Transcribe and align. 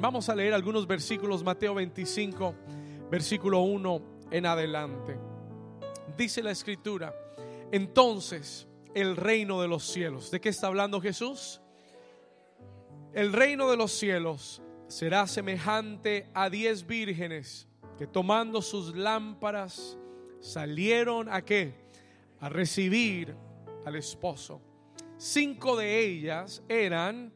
Vamos 0.00 0.30
a 0.30 0.34
leer 0.34 0.54
algunos 0.54 0.86
versículos, 0.86 1.44
Mateo 1.44 1.74
25, 1.74 2.54
versículo 3.10 3.60
1 3.60 4.02
en 4.30 4.46
adelante. 4.46 5.18
Dice 6.16 6.42
la 6.42 6.52
escritura, 6.52 7.14
entonces 7.70 8.66
el 8.94 9.14
reino 9.14 9.60
de 9.60 9.68
los 9.68 9.84
cielos, 9.84 10.30
¿de 10.30 10.40
qué 10.40 10.48
está 10.48 10.68
hablando 10.68 11.02
Jesús? 11.02 11.60
El 13.12 13.30
reino 13.34 13.70
de 13.70 13.76
los 13.76 13.92
cielos 13.92 14.62
será 14.88 15.26
semejante 15.26 16.30
a 16.32 16.48
diez 16.48 16.86
vírgenes 16.86 17.68
que 17.98 18.06
tomando 18.06 18.62
sus 18.62 18.96
lámparas 18.96 19.98
salieron 20.40 21.28
a 21.28 21.44
qué? 21.44 21.74
A 22.40 22.48
recibir 22.48 23.36
al 23.84 23.96
esposo. 23.96 24.62
Cinco 25.18 25.76
de 25.76 26.00
ellas 26.00 26.62
eran 26.70 27.34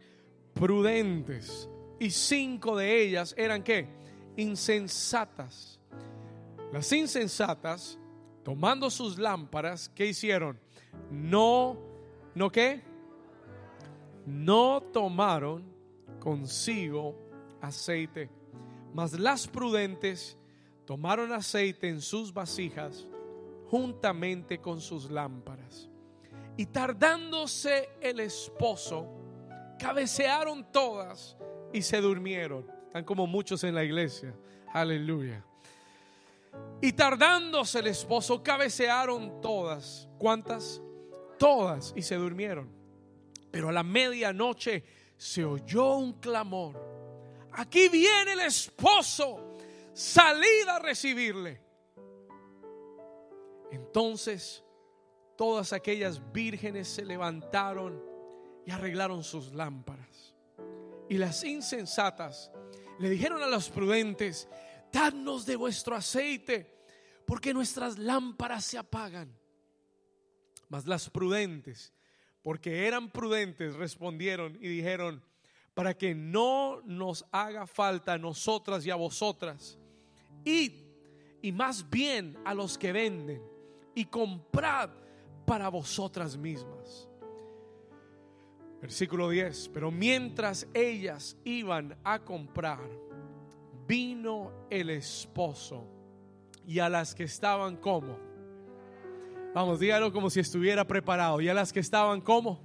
prudentes 0.54 1.68
y 1.98 2.10
cinco 2.10 2.76
de 2.76 3.02
ellas 3.02 3.34
eran 3.36 3.62
qué? 3.62 3.88
Insensatas. 4.36 5.78
Las 6.72 6.92
insensatas, 6.92 7.98
tomando 8.42 8.90
sus 8.90 9.18
lámparas, 9.18 9.88
¿qué 9.94 10.06
hicieron? 10.06 10.58
No, 11.10 11.76
¿no 12.34 12.50
qué? 12.50 12.82
No 14.26 14.82
tomaron 14.92 15.64
consigo 16.18 17.14
aceite. 17.60 18.28
Mas 18.92 19.18
las 19.18 19.46
prudentes 19.46 20.36
tomaron 20.84 21.32
aceite 21.32 21.88
en 21.88 22.00
sus 22.00 22.32
vasijas 22.32 23.06
juntamente 23.70 24.58
con 24.58 24.80
sus 24.80 25.10
lámparas. 25.10 25.88
Y 26.56 26.66
tardándose 26.66 27.90
el 28.00 28.20
esposo, 28.20 29.08
cabecearon 29.78 30.70
todas 30.70 31.36
y 31.74 31.82
se 31.82 32.00
durmieron. 32.00 32.66
Están 32.86 33.04
como 33.04 33.26
muchos 33.26 33.64
en 33.64 33.74
la 33.74 33.82
iglesia. 33.82 34.32
Aleluya. 34.72 35.44
Y 36.80 36.92
tardándose 36.92 37.80
el 37.80 37.88
esposo, 37.88 38.42
cabecearon 38.42 39.40
todas. 39.40 40.08
¿Cuántas? 40.16 40.80
Todas 41.36 41.92
y 41.96 42.02
se 42.02 42.14
durmieron. 42.14 42.70
Pero 43.50 43.68
a 43.68 43.72
la 43.72 43.82
medianoche 43.82 44.84
se 45.16 45.44
oyó 45.44 45.96
un 45.96 46.14
clamor. 46.14 46.80
Aquí 47.52 47.88
viene 47.88 48.32
el 48.32 48.40
esposo. 48.40 49.56
Salid 49.92 50.68
a 50.68 50.78
recibirle. 50.78 51.60
Entonces 53.72 54.62
todas 55.36 55.72
aquellas 55.72 56.20
vírgenes 56.32 56.86
se 56.86 57.04
levantaron 57.04 58.00
y 58.64 58.70
arreglaron 58.70 59.24
sus 59.24 59.52
lámparas. 59.52 60.23
Y 61.14 61.16
las 61.16 61.44
insensatas 61.44 62.50
le 62.98 63.08
dijeron 63.08 63.40
a 63.40 63.46
los 63.46 63.70
prudentes, 63.70 64.48
dadnos 64.92 65.46
de 65.46 65.54
vuestro 65.54 65.94
aceite, 65.94 66.68
porque 67.24 67.54
nuestras 67.54 67.98
lámparas 67.98 68.64
se 68.64 68.78
apagan. 68.78 69.32
Mas 70.68 70.88
las 70.88 71.08
prudentes, 71.08 71.92
porque 72.42 72.88
eran 72.88 73.12
prudentes, 73.12 73.76
respondieron 73.76 74.56
y 74.56 74.66
dijeron, 74.66 75.22
para 75.72 75.96
que 75.96 76.16
no 76.16 76.80
nos 76.84 77.24
haga 77.30 77.68
falta 77.68 78.14
a 78.14 78.18
nosotras 78.18 78.84
y 78.84 78.90
a 78.90 78.96
vosotras, 78.96 79.78
id 80.44 80.72
y 81.42 81.52
más 81.52 81.88
bien 81.88 82.36
a 82.44 82.54
los 82.54 82.76
que 82.76 82.90
venden 82.90 83.40
y 83.94 84.06
comprad 84.06 84.90
para 85.46 85.68
vosotras 85.68 86.36
mismas. 86.36 87.08
Versículo 88.84 89.30
10, 89.30 89.70
pero 89.72 89.90
mientras 89.90 90.68
ellas 90.74 91.38
iban 91.42 91.96
a 92.04 92.18
comprar, 92.18 92.86
vino 93.88 94.52
el 94.68 94.90
esposo 94.90 95.88
y 96.66 96.80
a 96.80 96.90
las 96.90 97.14
que 97.14 97.24
estaban 97.24 97.78
como. 97.78 98.18
Vamos, 99.54 99.80
dígalo 99.80 100.12
como 100.12 100.28
si 100.28 100.40
estuviera 100.40 100.86
preparado. 100.86 101.40
Y 101.40 101.48
a 101.48 101.54
las 101.54 101.72
que 101.72 101.80
estaban 101.80 102.20
como. 102.20 102.60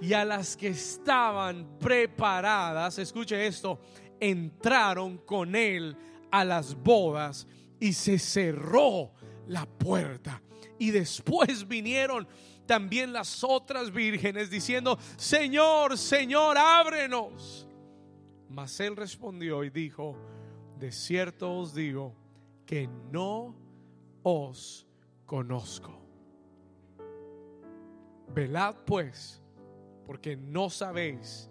Y 0.00 0.14
a 0.14 0.24
las 0.24 0.56
que 0.56 0.68
estaban 0.68 1.76
preparadas, 1.78 2.98
escuche 2.98 3.46
esto, 3.46 3.78
entraron 4.20 5.18
con 5.18 5.54
él 5.54 5.98
a 6.30 6.46
las 6.46 6.74
bodas 6.74 7.46
y 7.78 7.92
se 7.92 8.18
cerró 8.18 9.12
la 9.48 9.66
puerta. 9.66 10.40
Y 10.78 10.92
después 10.92 11.68
vinieron 11.68 12.26
también 12.70 13.12
las 13.12 13.42
otras 13.42 13.92
vírgenes 13.92 14.48
diciendo, 14.48 14.96
Señor, 15.16 15.98
Señor, 15.98 16.56
ábrenos. 16.56 17.66
Mas 18.48 18.78
él 18.78 18.94
respondió 18.94 19.64
y 19.64 19.70
dijo, 19.70 20.16
de 20.78 20.92
cierto 20.92 21.52
os 21.52 21.74
digo 21.74 22.14
que 22.64 22.88
no 23.10 23.56
os 24.22 24.86
conozco. 25.26 26.00
Velad 28.32 28.76
pues, 28.86 29.42
porque 30.06 30.36
no 30.36 30.70
sabéis 30.70 31.50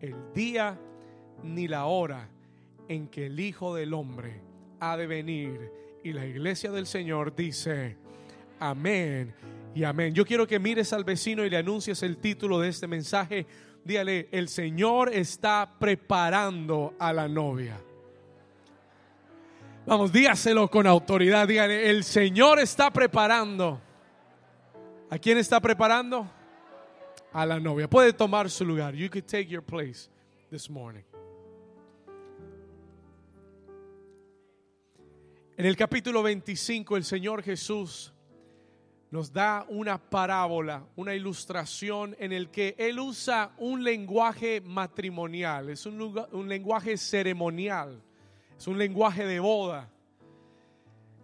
el 0.00 0.16
día 0.34 0.76
ni 1.44 1.68
la 1.68 1.84
hora 1.84 2.28
en 2.88 3.06
que 3.06 3.26
el 3.26 3.38
Hijo 3.38 3.72
del 3.72 3.94
Hombre 3.94 4.42
ha 4.80 4.96
de 4.96 5.06
venir. 5.06 5.70
Y 6.02 6.12
la 6.12 6.26
iglesia 6.26 6.72
del 6.72 6.88
Señor 6.88 7.36
dice, 7.36 7.96
amén 8.58 9.32
y 9.76 9.84
amén. 9.84 10.14
Yo 10.14 10.24
quiero 10.24 10.46
que 10.46 10.58
mires 10.58 10.94
al 10.94 11.04
vecino 11.04 11.44
y 11.44 11.50
le 11.50 11.58
anuncies 11.58 12.02
el 12.02 12.16
título 12.16 12.60
de 12.60 12.70
este 12.70 12.86
mensaje. 12.86 13.46
Dígale, 13.84 14.26
el 14.32 14.48
Señor 14.48 15.12
está 15.12 15.70
preparando 15.78 16.94
a 16.98 17.12
la 17.12 17.28
novia. 17.28 17.78
Vamos, 19.84 20.10
dígaselo 20.10 20.70
con 20.70 20.86
autoridad. 20.86 21.46
Dígale, 21.46 21.90
el 21.90 22.04
Señor 22.04 22.58
está 22.58 22.90
preparando. 22.90 23.78
¿A 25.10 25.18
quién 25.18 25.36
está 25.36 25.60
preparando? 25.60 26.26
A 27.34 27.44
la 27.44 27.60
novia. 27.60 27.86
Puede 27.86 28.14
tomar 28.14 28.48
su 28.48 28.64
lugar. 28.64 28.94
You 28.94 29.10
could 29.10 29.26
take 29.26 29.48
your 29.48 29.62
place 29.62 30.08
this 30.48 30.70
morning. 30.70 31.04
En 35.58 35.66
el 35.66 35.76
capítulo 35.76 36.22
25 36.22 36.96
el 36.96 37.04
Señor 37.04 37.42
Jesús 37.42 38.14
nos 39.10 39.32
da 39.32 39.64
una 39.68 39.98
parábola, 39.98 40.84
una 40.96 41.14
ilustración 41.14 42.16
en 42.18 42.32
el 42.32 42.50
que 42.50 42.74
Él 42.78 42.98
usa 42.98 43.52
un 43.58 43.84
lenguaje 43.84 44.60
matrimonial, 44.60 45.70
es 45.70 45.86
un, 45.86 46.48
lenguaje 46.48 46.96
ceremonial, 46.96 48.02
es 48.58 48.66
un 48.66 48.78
lenguaje 48.78 49.24
de 49.24 49.38
boda. 49.38 49.88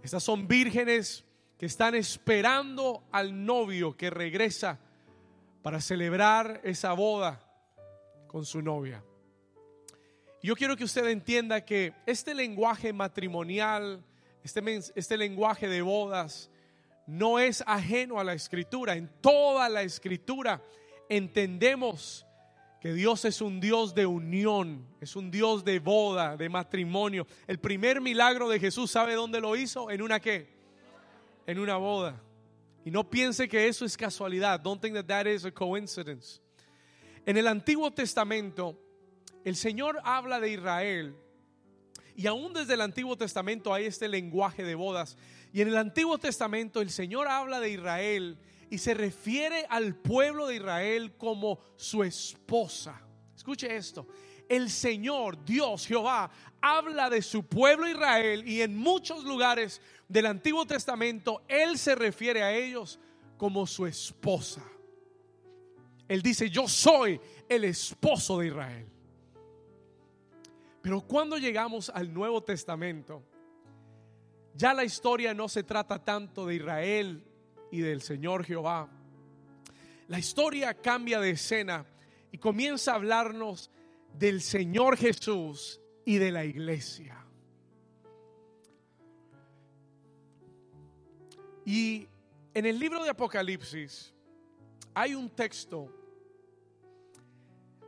Estas 0.03 0.23
son 0.23 0.47
vírgenes 0.47 1.25
que 1.59 1.67
están 1.67 1.95
esperando 1.95 3.05
al 3.11 3.45
novio 3.45 3.97
que 3.97 4.11
regresa 4.11 4.79
para 5.63 5.81
celebrar 5.81 6.61
esa 6.65 6.93
boda 6.93 7.41
con 8.27 8.45
su 8.45 8.63
novia. 8.63 9.03
Yo 10.43 10.57
quiero 10.57 10.77
que 10.77 10.85
usted 10.85 11.07
entienda 11.07 11.65
que 11.65 11.93
este 12.05 12.35
lenguaje 12.35 12.93
matrimonial, 12.93 14.05
este, 14.43 14.61
este 14.97 15.17
lenguaje 15.17 15.69
de 15.69 15.83
bodas 15.83 16.51
no 17.07 17.39
es 17.39 17.63
ajeno 17.67 18.21
a 18.21 18.25
la 18.25 18.35
escritura. 18.35 18.95
En 18.97 19.09
toda 19.21 19.69
la 19.69 19.83
escritura 19.83 20.63
entendemos 21.09 22.27
que 22.81 22.93
Dios 22.93 23.25
es 23.25 23.41
un 23.41 23.61
Dios 23.61 23.95
de 23.95 24.07
unión, 24.07 24.87
es 25.01 25.15
un 25.15 25.31
Dios 25.31 25.65
de 25.65 25.79
boda, 25.79 26.37
de 26.37 26.49
matrimonio. 26.49 27.27
El 27.47 27.59
primer 27.59 28.01
milagro 28.01 28.49
de 28.49 28.59
Jesús, 28.59 28.91
¿sabe 28.91 29.15
dónde 29.15 29.41
lo 29.41 29.55
hizo? 29.55 29.91
En 29.91 30.03
una 30.03 30.19
qué? 30.19 30.49
En 31.47 31.59
una 31.59 31.77
boda. 31.77 32.21
Y 32.85 32.91
no 32.91 33.09
piense 33.09 33.49
que 33.49 33.69
eso 33.69 33.85
es 33.85 33.97
casualidad. 33.97 34.59
Don't 34.59 34.81
think 34.81 34.95
that 34.95 35.07
that 35.07 35.27
is 35.27 35.45
a 35.45 35.53
coincidence. 35.53 36.41
En 37.25 37.37
el 37.37 37.47
Antiguo 37.47 37.93
Testamento, 37.93 38.77
el 39.45 39.55
Señor 39.55 40.01
habla 40.03 40.41
de 40.41 40.51
Israel 40.51 41.15
y 42.17 42.27
aún 42.27 42.53
desde 42.53 42.75
el 42.75 42.81
Antiguo 42.81 43.17
Testamento 43.17 43.73
hay 43.73 43.87
este 43.87 44.09
lenguaje 44.09 44.65
de 44.65 44.75
bodas. 44.75 45.17
Y 45.53 45.61
en 45.61 45.69
el 45.69 45.77
Antiguo 45.77 46.19
Testamento 46.19 46.81
el 46.81 46.91
Señor 46.91 47.29
habla 47.29 47.61
de 47.61 47.71
Israel 47.71 48.39
y 48.71 48.79
se 48.79 48.95
refiere 48.95 49.67
al 49.69 49.95
pueblo 49.95 50.47
de 50.47 50.57
Israel 50.57 51.13
como 51.19 51.61
su 51.77 52.03
esposa. 52.03 53.03
Escuche 53.37 53.75
esto. 53.77 54.07
El 54.49 54.71
Señor, 54.71 55.45
Dios, 55.45 55.87
Jehová, 55.87 56.31
habla 56.61 57.11
de 57.11 57.21
su 57.21 57.45
pueblo 57.45 57.89
Israel 57.89 58.49
y 58.49 58.63
en 58.63 58.77
muchos 58.77 59.25
lugares 59.25 59.81
del 60.09 60.27
Antiguo 60.27 60.65
Testamento 60.65 61.43
Él 61.49 61.77
se 61.79 61.95
refiere 61.95 62.43
a 62.43 62.55
ellos 62.55 62.99
como 63.37 63.67
su 63.67 63.87
esposa. 63.87 64.63
Él 66.09 66.23
dice, 66.23 66.49
yo 66.49 66.69
soy 66.69 67.21
el 67.49 67.65
esposo 67.65 68.39
de 68.39 68.47
Israel. 68.47 68.87
Pero 70.81 71.01
cuando 71.01 71.39
llegamos 71.39 71.91
al 71.91 72.13
Nuevo 72.13 72.43
Testamento, 72.43 73.23
ya 74.55 74.75
la 74.75 74.85
historia 74.85 75.35
no 75.35 75.49
se 75.49 75.63
trata 75.63 76.05
tanto 76.05 76.47
de 76.47 76.57
Israel 76.57 77.25
y 77.71 77.81
del 77.81 78.03
Señor 78.03 78.45
Jehová. 78.45 78.89
La 80.09 80.19
historia 80.19 80.75
cambia 80.75 81.21
de 81.21 81.31
escena 81.31 81.87
y 82.31 82.39
comienza 82.39 82.93
a 82.93 82.97
hablarnos 82.97 83.71
del 84.19 84.43
Señor 84.43 84.97
Jesús 84.97 85.81
y 86.05 86.19
de 86.19 86.31
la 86.31 86.45
iglesia. 86.45 87.19
Y 91.65 92.07
en 92.53 92.67
el 92.67 92.79
libro 92.79 93.03
de 93.03 93.11
Apocalipsis 93.11 94.13
hay 94.93 95.15
un 95.15 95.31
texto 95.31 95.89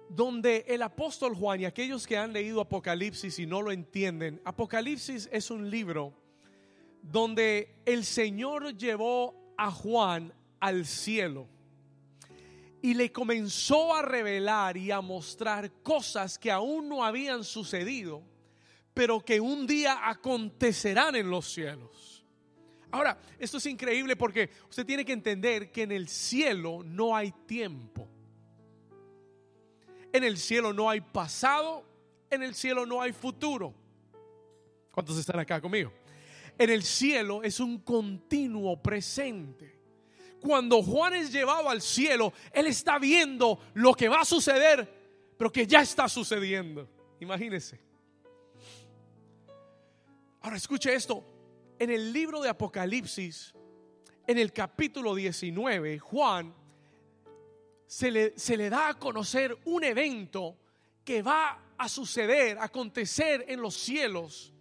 donde 0.09 0.65
el 0.69 0.81
apóstol 0.83 1.35
Juan 1.35 1.61
y 1.61 1.65
aquellos 1.65 2.07
que 2.07 2.17
han 2.17 2.33
leído 2.33 2.61
Apocalipsis 2.61 3.39
y 3.39 3.47
no 3.47 3.61
lo 3.61 3.73
entienden, 3.73 4.41
Apocalipsis 4.45 5.29
es 5.33 5.51
un 5.51 5.69
libro 5.69 6.15
donde 7.11 7.77
el 7.85 8.05
Señor 8.05 8.77
llevó 8.77 9.55
a 9.57 9.71
Juan 9.71 10.33
al 10.59 10.87
cielo 10.87 11.47
y 12.81 12.95
le 12.95 13.13
comenzó 13.13 13.95
a 13.95 14.03
revelar 14.03 14.77
y 14.77 14.91
a 14.91 15.01
mostrar 15.01 15.71
cosas 15.83 16.39
que 16.39 16.51
aún 16.51 16.89
no 16.89 17.05
habían 17.05 17.45
sucedido, 17.45 18.23
pero 18.93 19.21
que 19.21 19.41
un 19.41 19.67
día 19.67 20.09
acontecerán 20.09 21.17
en 21.17 21.31
los 21.31 21.53
cielos. 21.53 22.25
Ahora, 22.91 23.19
esto 23.39 23.59
es 23.59 23.67
increíble 23.67 24.17
porque 24.17 24.51
usted 24.69 24.87
tiene 24.87 25.05
que 25.05 25.13
entender 25.13 25.73
que 25.73 25.83
en 25.83 25.93
el 25.93 26.09
cielo 26.09 26.83
no 26.85 27.17
hay 27.17 27.33
tiempo. 27.47 28.09
En 30.13 30.23
el 30.23 30.39
cielo 30.39 30.73
no 30.73 30.89
hay 30.89 31.01
pasado, 31.01 31.85
en 32.31 32.43
el 32.43 32.55
cielo 32.55 32.87
no 32.87 33.01
hay 33.03 33.13
futuro. 33.13 33.75
¿Cuántos 34.91 35.19
están 35.19 35.41
acá 35.41 35.61
conmigo? 35.61 35.93
En 36.59 36.71
el 36.71 36.83
cielo 36.83 37.43
es 37.43 37.61
un 37.61 37.79
continuo 37.81 38.81
presente. 38.81 39.81
Cuando 40.41 40.83
Juan 40.83 41.15
es 41.15 41.33
llevado 41.33 41.69
al 41.69 41.81
cielo, 41.81 42.33
él 42.53 42.67
está 42.67 42.99
viendo 42.99 43.59
lo 43.75 43.95
que 43.95 44.09
va 44.09 44.21
a 44.21 44.25
suceder, 44.25 45.35
pero 45.37 45.51
que 45.51 45.67
ya 45.67 45.81
está 45.81 46.09
sucediendo. 46.09 46.89
Imagínese. 47.21 47.81
Ahora 50.43 50.57
escuche 50.57 50.95
esto. 50.95 51.25
En 51.79 51.91
el 51.91 52.13
libro 52.13 52.41
de 52.41 52.51
Apocalipsis, 52.51 53.55
en 54.27 54.39
el 54.39 54.53
capítulo 54.53 55.15
19, 55.15 55.99
Juan 55.99 56.55
se 57.87 58.11
le, 58.11 58.39
se 58.39 58.57
le 58.57 58.71
da 58.71 58.91
a 58.91 58.99
conocer 58.99 59.57
un 59.65 59.83
evento 59.83 60.57
que 61.05 61.23
va 61.23 61.75
a 61.77 61.89
suceder, 61.89 62.59
a 62.59 62.65
acontecer 62.65 63.45
en 63.49 63.61
los 63.61 63.75
cielos 63.75 64.54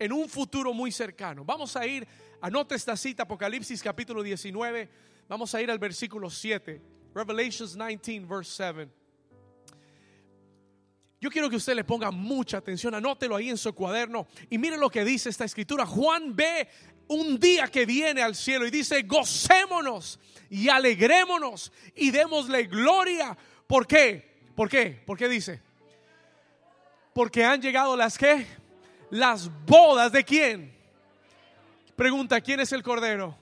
en 0.00 0.12
un 0.12 0.28
futuro 0.28 0.72
muy 0.72 0.90
cercano. 0.90 1.44
Vamos 1.44 1.76
a 1.76 1.86
ir, 1.86 2.08
anote 2.40 2.74
esta 2.74 2.96
cita, 2.96 3.24
Apocalipsis 3.24 3.82
capítulo 3.82 4.22
19, 4.22 4.88
vamos 5.28 5.54
a 5.54 5.60
ir 5.60 5.70
al 5.70 5.78
versículo 5.78 6.30
7, 6.30 6.80
Revelations 7.14 7.76
19, 7.76 8.26
verse 8.26 8.72
7. 8.74 8.90
Yo 11.20 11.30
quiero 11.30 11.50
que 11.50 11.56
usted 11.56 11.74
le 11.74 11.84
ponga 11.84 12.10
mucha 12.10 12.56
atención, 12.56 12.94
anótelo 12.94 13.36
ahí 13.36 13.50
en 13.50 13.58
su 13.58 13.74
cuaderno 13.74 14.26
y 14.48 14.56
mire 14.56 14.78
lo 14.78 14.88
que 14.88 15.04
dice 15.04 15.28
esta 15.28 15.44
escritura. 15.44 15.84
Juan 15.84 16.34
ve 16.34 16.66
un 17.08 17.38
día 17.38 17.68
que 17.68 17.84
viene 17.84 18.22
al 18.22 18.34
cielo 18.34 18.66
y 18.66 18.70
dice, 18.70 19.02
gocémonos 19.02 20.18
y 20.48 20.70
alegrémonos 20.70 21.70
y 21.94 22.10
démosle 22.10 22.64
gloria. 22.64 23.36
¿Por 23.66 23.86
qué? 23.86 24.48
¿Por 24.56 24.70
qué? 24.70 25.02
¿Por 25.04 25.18
qué 25.18 25.28
dice? 25.28 25.60
Porque 27.12 27.44
han 27.44 27.60
llegado 27.60 27.94
las 27.98 28.16
que? 28.16 28.59
Las 29.10 29.50
bodas 29.66 30.12
de 30.12 30.24
quién? 30.24 30.74
Pregunta, 31.96 32.40
¿quién 32.40 32.60
es 32.60 32.72
el 32.72 32.82
Cordero? 32.82 33.36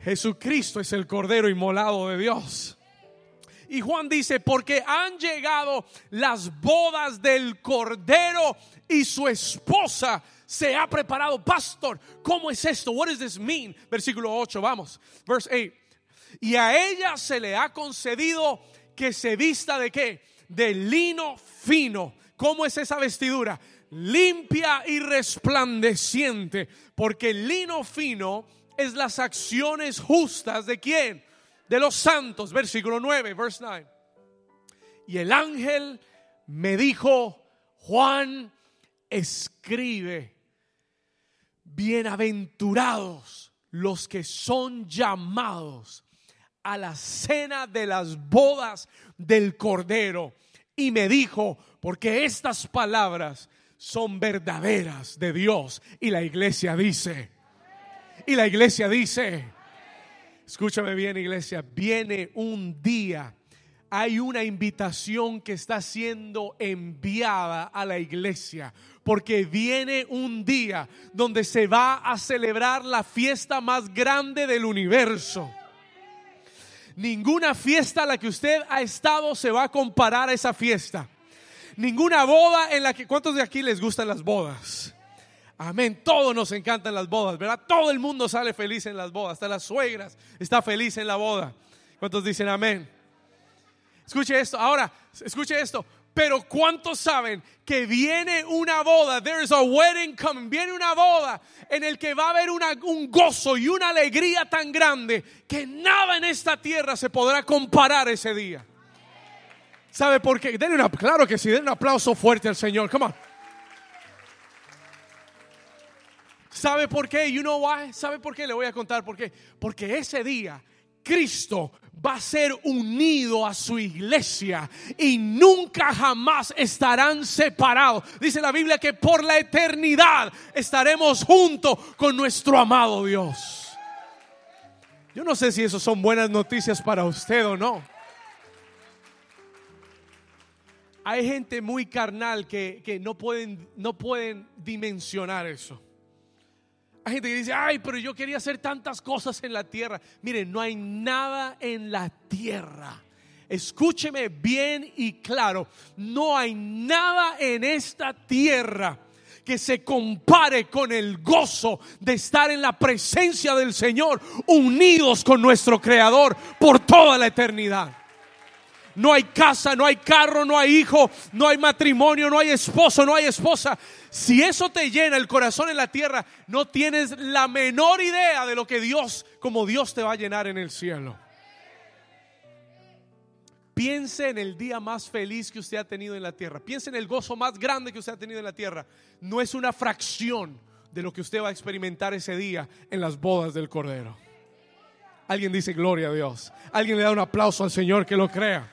Jesucristo 0.00 0.80
es 0.80 0.92
el 0.92 1.06
Cordero 1.06 1.48
inmolado 1.48 2.08
de 2.08 2.18
Dios. 2.18 2.78
Y 3.68 3.80
Juan 3.80 4.08
dice, 4.08 4.40
porque 4.40 4.84
han 4.86 5.18
llegado 5.18 5.86
las 6.10 6.60
bodas 6.60 7.20
del 7.20 7.60
Cordero 7.62 8.56
y 8.86 9.04
su 9.04 9.26
esposa 9.26 10.22
se 10.44 10.76
ha 10.76 10.86
preparado. 10.86 11.42
Pastor, 11.42 11.98
¿cómo 12.22 12.50
es 12.50 12.64
esto? 12.64 12.92
What 12.92 13.08
does 13.08 13.18
this 13.18 13.38
mean? 13.38 13.74
Versículo 13.90 14.36
8, 14.36 14.60
vamos. 14.60 15.00
Verse 15.26 15.48
8. 15.50 15.72
Y 16.40 16.56
a 16.56 16.76
ella 16.76 17.16
se 17.16 17.40
le 17.40 17.56
ha 17.56 17.72
concedido 17.72 18.60
que 18.94 19.12
se 19.12 19.36
vista 19.36 19.78
de 19.78 19.90
qué? 19.90 20.22
De 20.48 20.74
lino 20.74 21.36
fino. 21.38 22.14
¿Cómo 22.36 22.66
es 22.66 22.76
esa 22.76 22.98
vestidura? 22.98 23.58
Limpia 23.94 24.82
y 24.86 24.98
resplandeciente. 25.00 26.68
Porque 26.94 27.30
el 27.30 27.48
lino 27.48 27.84
fino 27.84 28.46
es 28.76 28.94
las 28.94 29.18
acciones 29.18 30.00
justas 30.00 30.66
de 30.66 30.78
quién? 30.78 31.24
De 31.68 31.78
los 31.78 31.94
santos. 31.94 32.52
Versículo 32.52 33.00
9, 33.00 33.34
verse 33.34 33.58
9. 33.62 33.86
Y 35.06 35.18
el 35.18 35.32
ángel 35.32 36.00
me 36.46 36.76
dijo, 36.76 37.40
Juan, 37.76 38.52
escribe, 39.10 40.34
bienaventurados 41.62 43.52
los 43.70 44.08
que 44.08 44.24
son 44.24 44.88
llamados 44.88 46.04
a 46.62 46.78
la 46.78 46.94
cena 46.94 47.66
de 47.66 47.86
las 47.86 48.16
bodas 48.28 48.88
del 49.18 49.56
Cordero. 49.56 50.34
Y 50.74 50.90
me 50.90 51.08
dijo, 51.08 51.58
porque 51.80 52.24
estas 52.24 52.66
palabras 52.66 53.48
son 53.76 54.20
verdaderas 54.20 55.18
de 55.18 55.32
Dios. 55.32 55.82
Y 56.00 56.10
la 56.10 56.22
iglesia 56.22 56.76
dice, 56.76 57.30
y 58.26 58.34
la 58.34 58.46
iglesia 58.46 58.88
dice, 58.88 59.44
escúchame 60.46 60.94
bien 60.94 61.16
iglesia, 61.16 61.62
viene 61.62 62.30
un 62.34 62.80
día 62.82 63.34
hay 63.96 64.18
una 64.18 64.42
invitación 64.42 65.40
que 65.40 65.52
está 65.52 65.80
siendo 65.80 66.56
enviada 66.58 67.62
a 67.62 67.84
la 67.84 67.96
iglesia. 67.96 68.74
Porque 69.04 69.44
viene 69.44 70.04
un 70.08 70.44
día 70.44 70.88
donde 71.12 71.44
se 71.44 71.68
va 71.68 71.98
a 71.98 72.18
celebrar 72.18 72.84
la 72.84 73.04
fiesta 73.04 73.60
más 73.60 73.94
grande 73.94 74.48
del 74.48 74.64
universo. 74.64 75.48
Ninguna 76.96 77.54
fiesta 77.54 78.02
a 78.02 78.06
la 78.06 78.18
que 78.18 78.26
usted 78.26 78.62
ha 78.68 78.82
estado 78.82 79.32
se 79.36 79.52
va 79.52 79.62
a 79.62 79.68
comparar 79.70 80.28
a 80.28 80.32
esa 80.32 80.52
fiesta. 80.52 81.08
Ninguna 81.76 82.24
boda 82.24 82.74
en 82.74 82.82
la 82.82 82.94
que... 82.94 83.06
¿Cuántos 83.06 83.34
de 83.34 83.42
aquí 83.42 83.62
les 83.62 83.80
gustan 83.80 84.08
las 84.08 84.22
bodas? 84.22 84.94
Amén. 85.58 86.00
Todos 86.04 86.34
nos 86.34 86.52
encantan 86.52 86.94
las 86.94 87.08
bodas, 87.08 87.38
¿verdad? 87.38 87.60
Todo 87.66 87.90
el 87.90 87.98
mundo 87.98 88.28
sale 88.28 88.52
feliz 88.52 88.86
en 88.86 88.96
las 88.96 89.12
bodas. 89.12 89.34
Hasta 89.34 89.48
las 89.48 89.62
suegras 89.62 90.16
está 90.38 90.62
feliz 90.62 90.96
en 90.96 91.06
la 91.06 91.16
boda. 91.16 91.52
¿Cuántos 91.98 92.24
dicen 92.24 92.48
amén? 92.48 92.88
Escuche 94.06 94.38
esto. 94.38 94.58
Ahora, 94.58 94.92
escuche 95.24 95.60
esto. 95.60 95.84
Pero 96.12 96.42
¿cuántos 96.42 97.00
saben 97.00 97.42
que 97.64 97.86
viene 97.86 98.44
una 98.44 98.82
boda? 98.82 99.20
There 99.20 99.42
is 99.42 99.50
a 99.50 99.62
wedding 99.62 100.14
coming. 100.14 100.48
Viene 100.48 100.72
una 100.72 100.94
boda 100.94 101.40
en 101.68 101.82
el 101.82 101.98
que 101.98 102.14
va 102.14 102.26
a 102.26 102.30
haber 102.30 102.48
un 102.50 103.10
gozo 103.10 103.56
y 103.56 103.68
una 103.68 103.88
alegría 103.88 104.48
tan 104.48 104.70
grande 104.70 105.24
que 105.48 105.66
nada 105.66 106.16
en 106.16 106.24
esta 106.24 106.56
tierra 106.56 106.96
se 106.96 107.10
podrá 107.10 107.42
comparar 107.42 108.08
ese 108.08 108.32
día. 108.32 108.64
¿Sabe 109.94 110.18
por 110.18 110.40
qué? 110.40 110.58
Denle 110.58 110.82
claro 110.98 111.24
que 111.24 111.38
sí, 111.38 111.50
den 111.50 111.62
un 111.62 111.68
aplauso 111.68 112.16
fuerte 112.16 112.48
al 112.48 112.56
Señor. 112.56 112.90
Come 112.90 113.04
on. 113.04 113.14
¿Sabe 116.50 116.88
por 116.88 117.08
qué? 117.08 117.30
You 117.30 117.42
know 117.42 117.64
why? 117.64 117.92
¿Sabe 117.92 118.18
por 118.18 118.34
qué? 118.34 118.44
Le 118.44 118.54
voy 118.54 118.66
a 118.66 118.72
contar 118.72 119.04
por 119.04 119.16
qué. 119.16 119.32
Porque 119.56 119.96
ese 119.96 120.24
día 120.24 120.60
Cristo 121.04 121.70
va 122.04 122.14
a 122.14 122.20
ser 122.20 122.52
unido 122.64 123.46
a 123.46 123.54
su 123.54 123.78
iglesia 123.78 124.68
y 124.98 125.16
nunca 125.16 125.94
jamás 125.94 126.52
estarán 126.56 127.24
separados. 127.24 128.02
Dice 128.18 128.40
la 128.40 128.50
Biblia 128.50 128.78
que 128.78 128.94
por 128.94 129.22
la 129.22 129.38
eternidad 129.38 130.32
estaremos 130.54 131.22
juntos 131.22 131.78
con 131.96 132.16
nuestro 132.16 132.58
amado 132.58 133.04
Dios. 133.04 133.78
Yo 135.14 135.22
no 135.22 135.36
sé 135.36 135.52
si 135.52 135.62
eso 135.62 135.78
son 135.78 136.02
buenas 136.02 136.28
noticias 136.30 136.82
para 136.82 137.04
usted 137.04 137.46
o 137.46 137.56
no. 137.56 137.93
Hay 141.04 141.26
gente 141.26 141.60
muy 141.60 141.86
carnal 141.86 142.46
que, 142.46 142.82
que 142.84 142.98
no, 142.98 143.16
pueden, 143.16 143.68
no 143.76 143.96
pueden 143.96 144.48
dimensionar 144.56 145.46
eso. 145.46 145.80
Hay 147.04 147.14
gente 147.14 147.28
que 147.28 147.34
dice, 147.34 147.52
ay, 147.52 147.78
pero 147.78 147.98
yo 147.98 148.14
quería 148.14 148.38
hacer 148.38 148.56
tantas 148.56 149.02
cosas 149.02 149.42
en 149.44 149.52
la 149.52 149.64
tierra. 149.64 150.00
Miren, 150.22 150.50
no 150.50 150.60
hay 150.60 150.74
nada 150.74 151.58
en 151.60 151.92
la 151.92 152.08
tierra. 152.08 153.02
Escúcheme 153.46 154.30
bien 154.30 154.90
y 154.96 155.20
claro, 155.20 155.68
no 155.98 156.36
hay 156.36 156.54
nada 156.54 157.36
en 157.38 157.62
esta 157.62 158.14
tierra 158.14 158.98
que 159.44 159.58
se 159.58 159.84
compare 159.84 160.70
con 160.70 160.90
el 160.90 161.18
gozo 161.18 161.78
de 162.00 162.14
estar 162.14 162.50
en 162.50 162.62
la 162.62 162.72
presencia 162.72 163.54
del 163.54 163.74
Señor, 163.74 164.22
unidos 164.46 165.22
con 165.22 165.42
nuestro 165.42 165.78
Creador 165.78 166.34
por 166.58 166.80
toda 166.80 167.18
la 167.18 167.26
eternidad. 167.26 168.03
No 168.96 169.12
hay 169.12 169.24
casa, 169.24 169.74
no 169.74 169.84
hay 169.84 169.96
carro, 169.96 170.44
no 170.44 170.58
hay 170.58 170.76
hijo, 170.76 171.10
no 171.32 171.48
hay 171.48 171.58
matrimonio, 171.58 172.30
no 172.30 172.38
hay 172.38 172.50
esposo, 172.50 173.04
no 173.04 173.14
hay 173.14 173.26
esposa. 173.26 173.78
Si 174.10 174.42
eso 174.42 174.70
te 174.70 174.90
llena 174.90 175.16
el 175.16 175.26
corazón 175.26 175.68
en 175.70 175.76
la 175.76 175.88
tierra, 175.88 176.24
no 176.46 176.66
tienes 176.66 177.18
la 177.18 177.48
menor 177.48 178.00
idea 178.00 178.46
de 178.46 178.54
lo 178.54 178.66
que 178.66 178.80
Dios, 178.80 179.26
como 179.40 179.66
Dios 179.66 179.94
te 179.94 180.02
va 180.02 180.12
a 180.12 180.16
llenar 180.16 180.46
en 180.46 180.58
el 180.58 180.70
cielo. 180.70 181.16
Piense 183.74 184.28
en 184.28 184.38
el 184.38 184.56
día 184.56 184.78
más 184.78 185.10
feliz 185.10 185.50
que 185.50 185.58
usted 185.58 185.78
ha 185.78 185.84
tenido 185.84 186.14
en 186.14 186.22
la 186.22 186.30
tierra. 186.30 186.60
Piense 186.60 186.90
en 186.90 186.96
el 186.96 187.08
gozo 187.08 187.34
más 187.34 187.58
grande 187.58 187.92
que 187.92 187.98
usted 187.98 188.12
ha 188.12 188.16
tenido 188.16 188.38
en 188.38 188.44
la 188.44 188.52
tierra. 188.52 188.86
No 189.20 189.40
es 189.40 189.52
una 189.52 189.72
fracción 189.72 190.60
de 190.92 191.02
lo 191.02 191.12
que 191.12 191.20
usted 191.20 191.42
va 191.42 191.48
a 191.48 191.50
experimentar 191.50 192.14
ese 192.14 192.36
día 192.36 192.68
en 192.88 193.00
las 193.00 193.20
bodas 193.20 193.52
del 193.52 193.68
Cordero. 193.68 194.16
Alguien 195.26 195.50
dice 195.50 195.72
gloria 195.72 196.08
a 196.08 196.12
Dios. 196.12 196.52
Alguien 196.72 196.98
le 196.98 197.02
da 197.02 197.10
un 197.10 197.18
aplauso 197.18 197.64
al 197.64 197.70
Señor 197.72 198.06
que 198.06 198.16
lo 198.16 198.30
crea. 198.30 198.70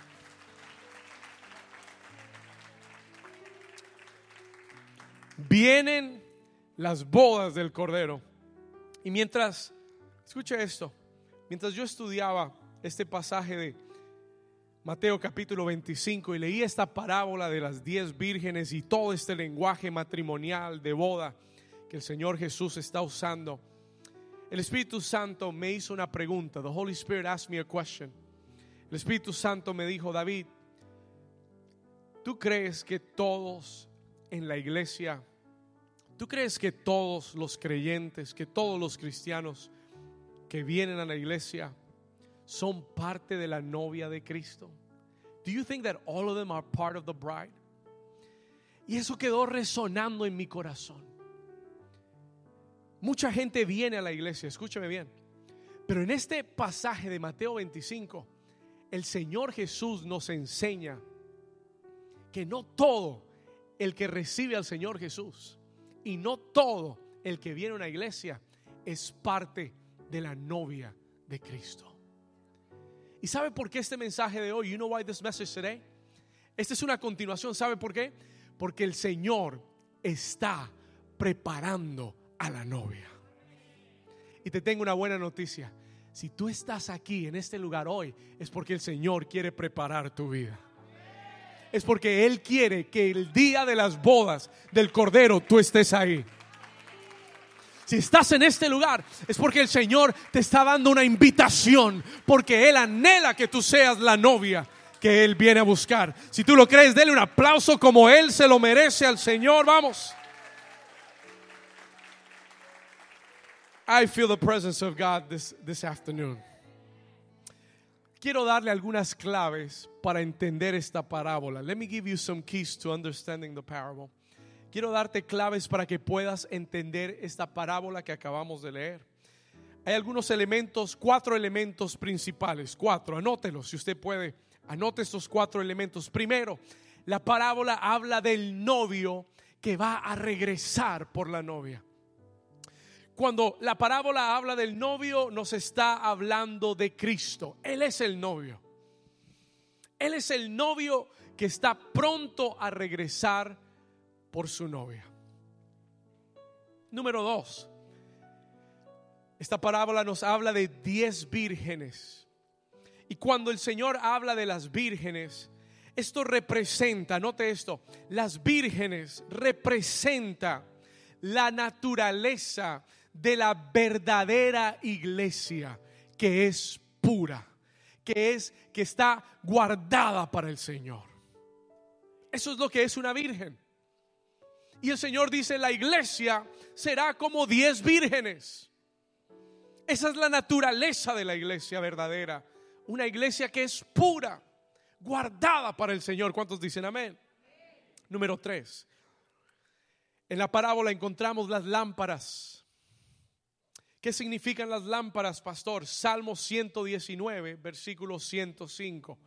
Vienen 5.49 6.21
las 6.77 7.09
bodas 7.09 7.55
del 7.55 7.71
Cordero. 7.71 8.21
Y 9.03 9.11
mientras, 9.11 9.73
escuche 10.25 10.61
esto, 10.61 10.93
mientras 11.49 11.73
yo 11.73 11.83
estudiaba 11.83 12.53
este 12.83 13.05
pasaje 13.05 13.55
de 13.55 13.75
Mateo 14.83 15.19
capítulo 15.19 15.65
25 15.65 16.35
y 16.35 16.39
leí 16.39 16.63
esta 16.63 16.91
parábola 16.91 17.49
de 17.49 17.61
las 17.61 17.83
diez 17.83 18.17
vírgenes 18.17 18.73
y 18.73 18.81
todo 18.81 19.13
este 19.13 19.35
lenguaje 19.35 19.89
matrimonial 19.89 20.81
de 20.81 20.93
boda 20.93 21.35
que 21.89 21.97
el 21.97 22.03
Señor 22.03 22.37
Jesús 22.37 22.77
está 22.77 23.01
usando, 23.01 23.59
el 24.49 24.59
Espíritu 24.59 24.99
Santo 25.01 25.51
me 25.51 25.71
hizo 25.71 25.93
una 25.93 26.11
pregunta. 26.11 26.61
The 26.61 26.67
Holy 26.67 26.93
Spirit 26.93 27.25
asked 27.25 27.49
me 27.49 27.59
a 27.59 27.63
question. 27.63 28.11
El 28.89 28.95
Espíritu 28.95 29.31
Santo 29.31 29.73
me 29.73 29.85
dijo, 29.85 30.11
David, 30.11 30.45
¿tú 32.23 32.37
crees 32.37 32.83
que 32.83 32.99
todos 32.99 33.87
en 34.31 34.47
la 34.47 34.57
iglesia, 34.57 35.21
tú 36.21 36.27
crees 36.27 36.59
que 36.59 36.71
todos 36.71 37.33
los 37.33 37.57
creyentes, 37.57 38.35
que 38.35 38.45
todos 38.45 38.79
los 38.79 38.95
cristianos 38.95 39.71
que 40.47 40.61
vienen 40.61 40.99
a 40.99 41.05
la 41.05 41.15
iglesia 41.15 41.73
son 42.45 42.85
parte 42.93 43.37
de 43.37 43.47
la 43.47 43.59
novia 43.59 44.07
de 44.07 44.23
Cristo? 44.23 44.69
Do 45.43 45.51
you 45.51 45.63
think 45.63 45.83
that 45.83 45.95
all 46.05 46.29
of 46.29 46.37
them 46.37 46.51
are 46.51 46.61
part 46.61 46.95
of 46.95 47.05
the 47.05 47.11
bride? 47.11 47.49
Y 48.87 48.97
eso 48.97 49.17
quedó 49.17 49.47
resonando 49.47 50.27
en 50.27 50.37
mi 50.37 50.45
corazón. 50.45 51.03
Mucha 52.99 53.31
gente 53.31 53.65
viene 53.65 53.97
a 53.97 54.01
la 54.03 54.11
iglesia, 54.11 54.47
escúchame 54.47 54.87
bien. 54.87 55.07
Pero 55.87 56.03
en 56.03 56.11
este 56.11 56.43
pasaje 56.43 57.09
de 57.09 57.17
Mateo 57.17 57.55
25, 57.55 58.27
el 58.91 59.05
Señor 59.05 59.53
Jesús 59.53 60.05
nos 60.05 60.29
enseña 60.29 60.99
que 62.31 62.45
no 62.45 62.61
todo 62.63 63.23
el 63.79 63.95
que 63.95 64.05
recibe 64.05 64.55
al 64.55 64.65
Señor 64.65 64.99
Jesús 64.99 65.57
y 66.03 66.17
no 66.17 66.37
todo 66.37 66.97
el 67.23 67.39
que 67.39 67.53
viene 67.53 67.73
a 67.73 67.75
una 67.75 67.87
iglesia 67.87 68.41
es 68.85 69.11
parte 69.11 69.73
de 70.09 70.21
la 70.21 70.35
novia 70.35 70.93
de 71.27 71.39
Cristo. 71.39 71.87
¿Y 73.21 73.27
sabe 73.27 73.51
por 73.51 73.69
qué 73.69 73.79
este 73.79 73.97
mensaje 73.97 74.41
de 74.41 74.51
hoy? 74.51 74.71
You 74.71 74.77
know 74.77 74.93
why 74.93 75.03
this 75.03 75.21
message 75.21 75.53
today? 75.53 75.81
Esta 76.57 76.73
es 76.73 76.83
una 76.83 76.99
continuación, 76.99 77.55
¿sabe 77.55 77.77
por 77.77 77.93
qué? 77.93 78.13
Porque 78.57 78.83
el 78.83 78.93
Señor 78.93 79.63
está 80.03 80.69
preparando 81.17 82.15
a 82.39 82.49
la 82.49 82.65
novia. 82.65 83.07
Y 84.43 84.49
te 84.49 84.61
tengo 84.61 84.81
una 84.81 84.93
buena 84.93 85.19
noticia. 85.19 85.71
Si 86.11 86.29
tú 86.29 86.49
estás 86.49 86.89
aquí 86.89 87.27
en 87.27 87.35
este 87.35 87.57
lugar 87.59 87.87
hoy, 87.87 88.13
es 88.39 88.49
porque 88.49 88.73
el 88.73 88.79
Señor 88.79 89.27
quiere 89.27 89.51
preparar 89.51 90.13
tu 90.13 90.29
vida. 90.29 90.59
Es 91.71 91.83
porque 91.83 92.25
Él 92.25 92.41
quiere 92.41 92.87
que 92.87 93.11
el 93.11 93.31
día 93.31 93.65
de 93.65 93.75
las 93.75 94.01
bodas 94.01 94.49
del 94.71 94.91
Cordero 94.91 95.39
tú 95.39 95.59
estés 95.59 95.93
ahí. 95.93 96.25
Si 97.85 97.97
estás 97.97 98.31
en 98.31 98.43
este 98.43 98.69
lugar, 98.69 99.03
es 99.27 99.37
porque 99.37 99.61
el 99.61 99.67
Señor 99.67 100.13
te 100.31 100.39
está 100.39 100.63
dando 100.63 100.89
una 100.89 101.03
invitación, 101.03 102.03
porque 102.25 102.69
Él 102.69 102.77
anhela 102.77 103.33
que 103.33 103.47
tú 103.47 103.61
seas 103.61 103.99
la 103.99 104.15
novia 104.15 104.65
que 105.01 105.25
Él 105.25 105.35
viene 105.35 105.59
a 105.59 105.63
buscar. 105.63 106.15
Si 106.29 106.43
tú 106.43 106.55
lo 106.55 106.67
crees, 106.67 106.95
dele 106.95 107.11
un 107.11 107.19
aplauso 107.19 107.77
como 107.79 108.07
Él 108.09 108.31
se 108.31 108.47
lo 108.47 108.59
merece 108.59 109.05
al 109.05 109.17
Señor. 109.17 109.65
Vamos. 109.65 110.13
I 113.87 114.05
feel 114.07 114.27
the 114.27 114.37
presence 114.37 114.81
of 114.81 114.95
God 114.95 115.23
this, 115.27 115.53
this 115.65 115.83
afternoon. 115.83 116.41
Quiero 118.21 118.45
darle 118.45 118.69
algunas 118.69 119.15
claves 119.15 119.89
para 120.03 120.21
entender 120.21 120.75
esta 120.75 121.01
parábola. 121.01 121.63
Let 121.63 121.75
me 121.75 121.87
give 121.87 122.07
you 122.07 122.17
some 122.17 122.43
keys 122.43 122.77
to 122.77 122.93
understanding 122.93 123.55
the 123.55 123.63
parable. 123.63 124.11
Quiero 124.71 124.91
darte 124.91 125.25
claves 125.25 125.67
para 125.67 125.87
que 125.87 125.97
puedas 125.97 126.47
entender 126.51 127.17
esta 127.19 127.51
parábola 127.51 128.03
que 128.03 128.11
acabamos 128.11 128.61
de 128.61 128.71
leer. 128.73 129.01
Hay 129.85 129.95
algunos 129.95 130.29
elementos, 130.29 130.95
cuatro 130.95 131.35
elementos 131.35 131.97
principales, 131.97 132.75
cuatro, 132.75 133.17
anótelos 133.17 133.69
si 133.69 133.75
usted 133.75 133.97
puede, 133.97 134.35
anote 134.67 135.01
estos 135.01 135.27
cuatro 135.27 135.59
elementos. 135.59 136.07
Primero, 136.07 136.59
la 137.07 137.17
parábola 137.17 137.73
habla 137.73 138.21
del 138.21 138.63
novio 138.63 139.25
que 139.59 139.77
va 139.77 139.97
a 139.97 140.15
regresar 140.15 141.11
por 141.11 141.27
la 141.27 141.41
novia. 141.41 141.83
Cuando 143.15 143.57
la 143.61 143.77
parábola 143.77 144.35
habla 144.35 144.55
del 144.55 144.77
novio, 144.77 145.29
nos 145.31 145.53
está 145.53 145.97
hablando 145.97 146.75
de 146.75 146.95
Cristo. 146.95 147.57
Él 147.61 147.81
es 147.81 148.01
el 148.01 148.19
novio. 148.19 148.59
Él 149.99 150.15
es 150.15 150.31
el 150.31 150.55
novio 150.55 151.09
que 151.37 151.45
está 151.45 151.77
pronto 151.77 152.59
a 152.59 152.69
regresar 152.69 153.57
por 154.31 154.49
su 154.49 154.67
novia. 154.67 155.05
Número 156.89 157.21
dos. 157.21 157.69
Esta 159.37 159.59
parábola 159.59 160.03
nos 160.03 160.23
habla 160.23 160.53
de 160.53 160.67
diez 160.67 161.29
vírgenes. 161.29 162.27
Y 163.09 163.15
cuando 163.15 163.51
el 163.51 163.59
Señor 163.59 163.97
habla 164.01 164.35
de 164.35 164.45
las 164.45 164.71
vírgenes, 164.71 165.49
esto 165.95 166.23
representa, 166.23 167.19
note 167.19 167.49
esto, 167.49 167.81
las 168.09 168.41
vírgenes 168.41 169.23
representa 169.29 170.63
la 171.21 171.51
naturaleza 171.51 172.85
de 173.13 173.35
la 173.35 173.53
verdadera 173.53 174.77
iglesia 174.81 175.79
que 176.17 176.47
es 176.47 176.79
pura, 176.99 177.47
que 178.03 178.33
es 178.33 178.53
que 178.71 178.81
está 178.81 179.23
guardada 179.43 180.29
para 180.29 180.49
el 180.49 180.57
Señor. 180.57 181.03
Eso 182.31 182.51
es 182.51 182.57
lo 182.57 182.69
que 182.69 182.83
es 182.83 182.95
una 182.97 183.13
virgen. 183.13 183.57
Y 184.81 184.89
el 184.89 184.97
Señor 184.97 185.29
dice, 185.29 185.57
la 185.57 185.71
iglesia 185.71 186.45
será 186.73 187.15
como 187.15 187.45
diez 187.45 187.81
vírgenes. 187.81 188.69
Esa 189.85 190.09
es 190.09 190.15
la 190.15 190.29
naturaleza 190.29 191.13
de 191.13 191.25
la 191.25 191.35
iglesia 191.35 191.79
verdadera. 191.79 192.43
Una 192.87 193.05
iglesia 193.05 193.51
que 193.51 193.63
es 193.63 193.83
pura, 193.93 194.41
guardada 194.99 195.75
para 195.75 195.93
el 195.93 196.01
Señor. 196.01 196.33
¿Cuántos 196.33 196.59
dicen 196.59 196.85
amén? 196.85 197.17
Número 198.09 198.39
tres. 198.39 198.87
En 200.29 200.37
la 200.37 200.49
parábola 200.49 200.91
encontramos 200.91 201.49
las 201.49 201.65
lámparas 201.65 202.60
¿Qué 204.01 204.11
significan 204.11 204.67
las 204.67 204.81
lámparas, 204.81 205.41
pastor? 205.41 205.85
Salmo 205.85 206.35
119, 206.35 207.57
versículo 207.57 208.17
105. 208.17 209.19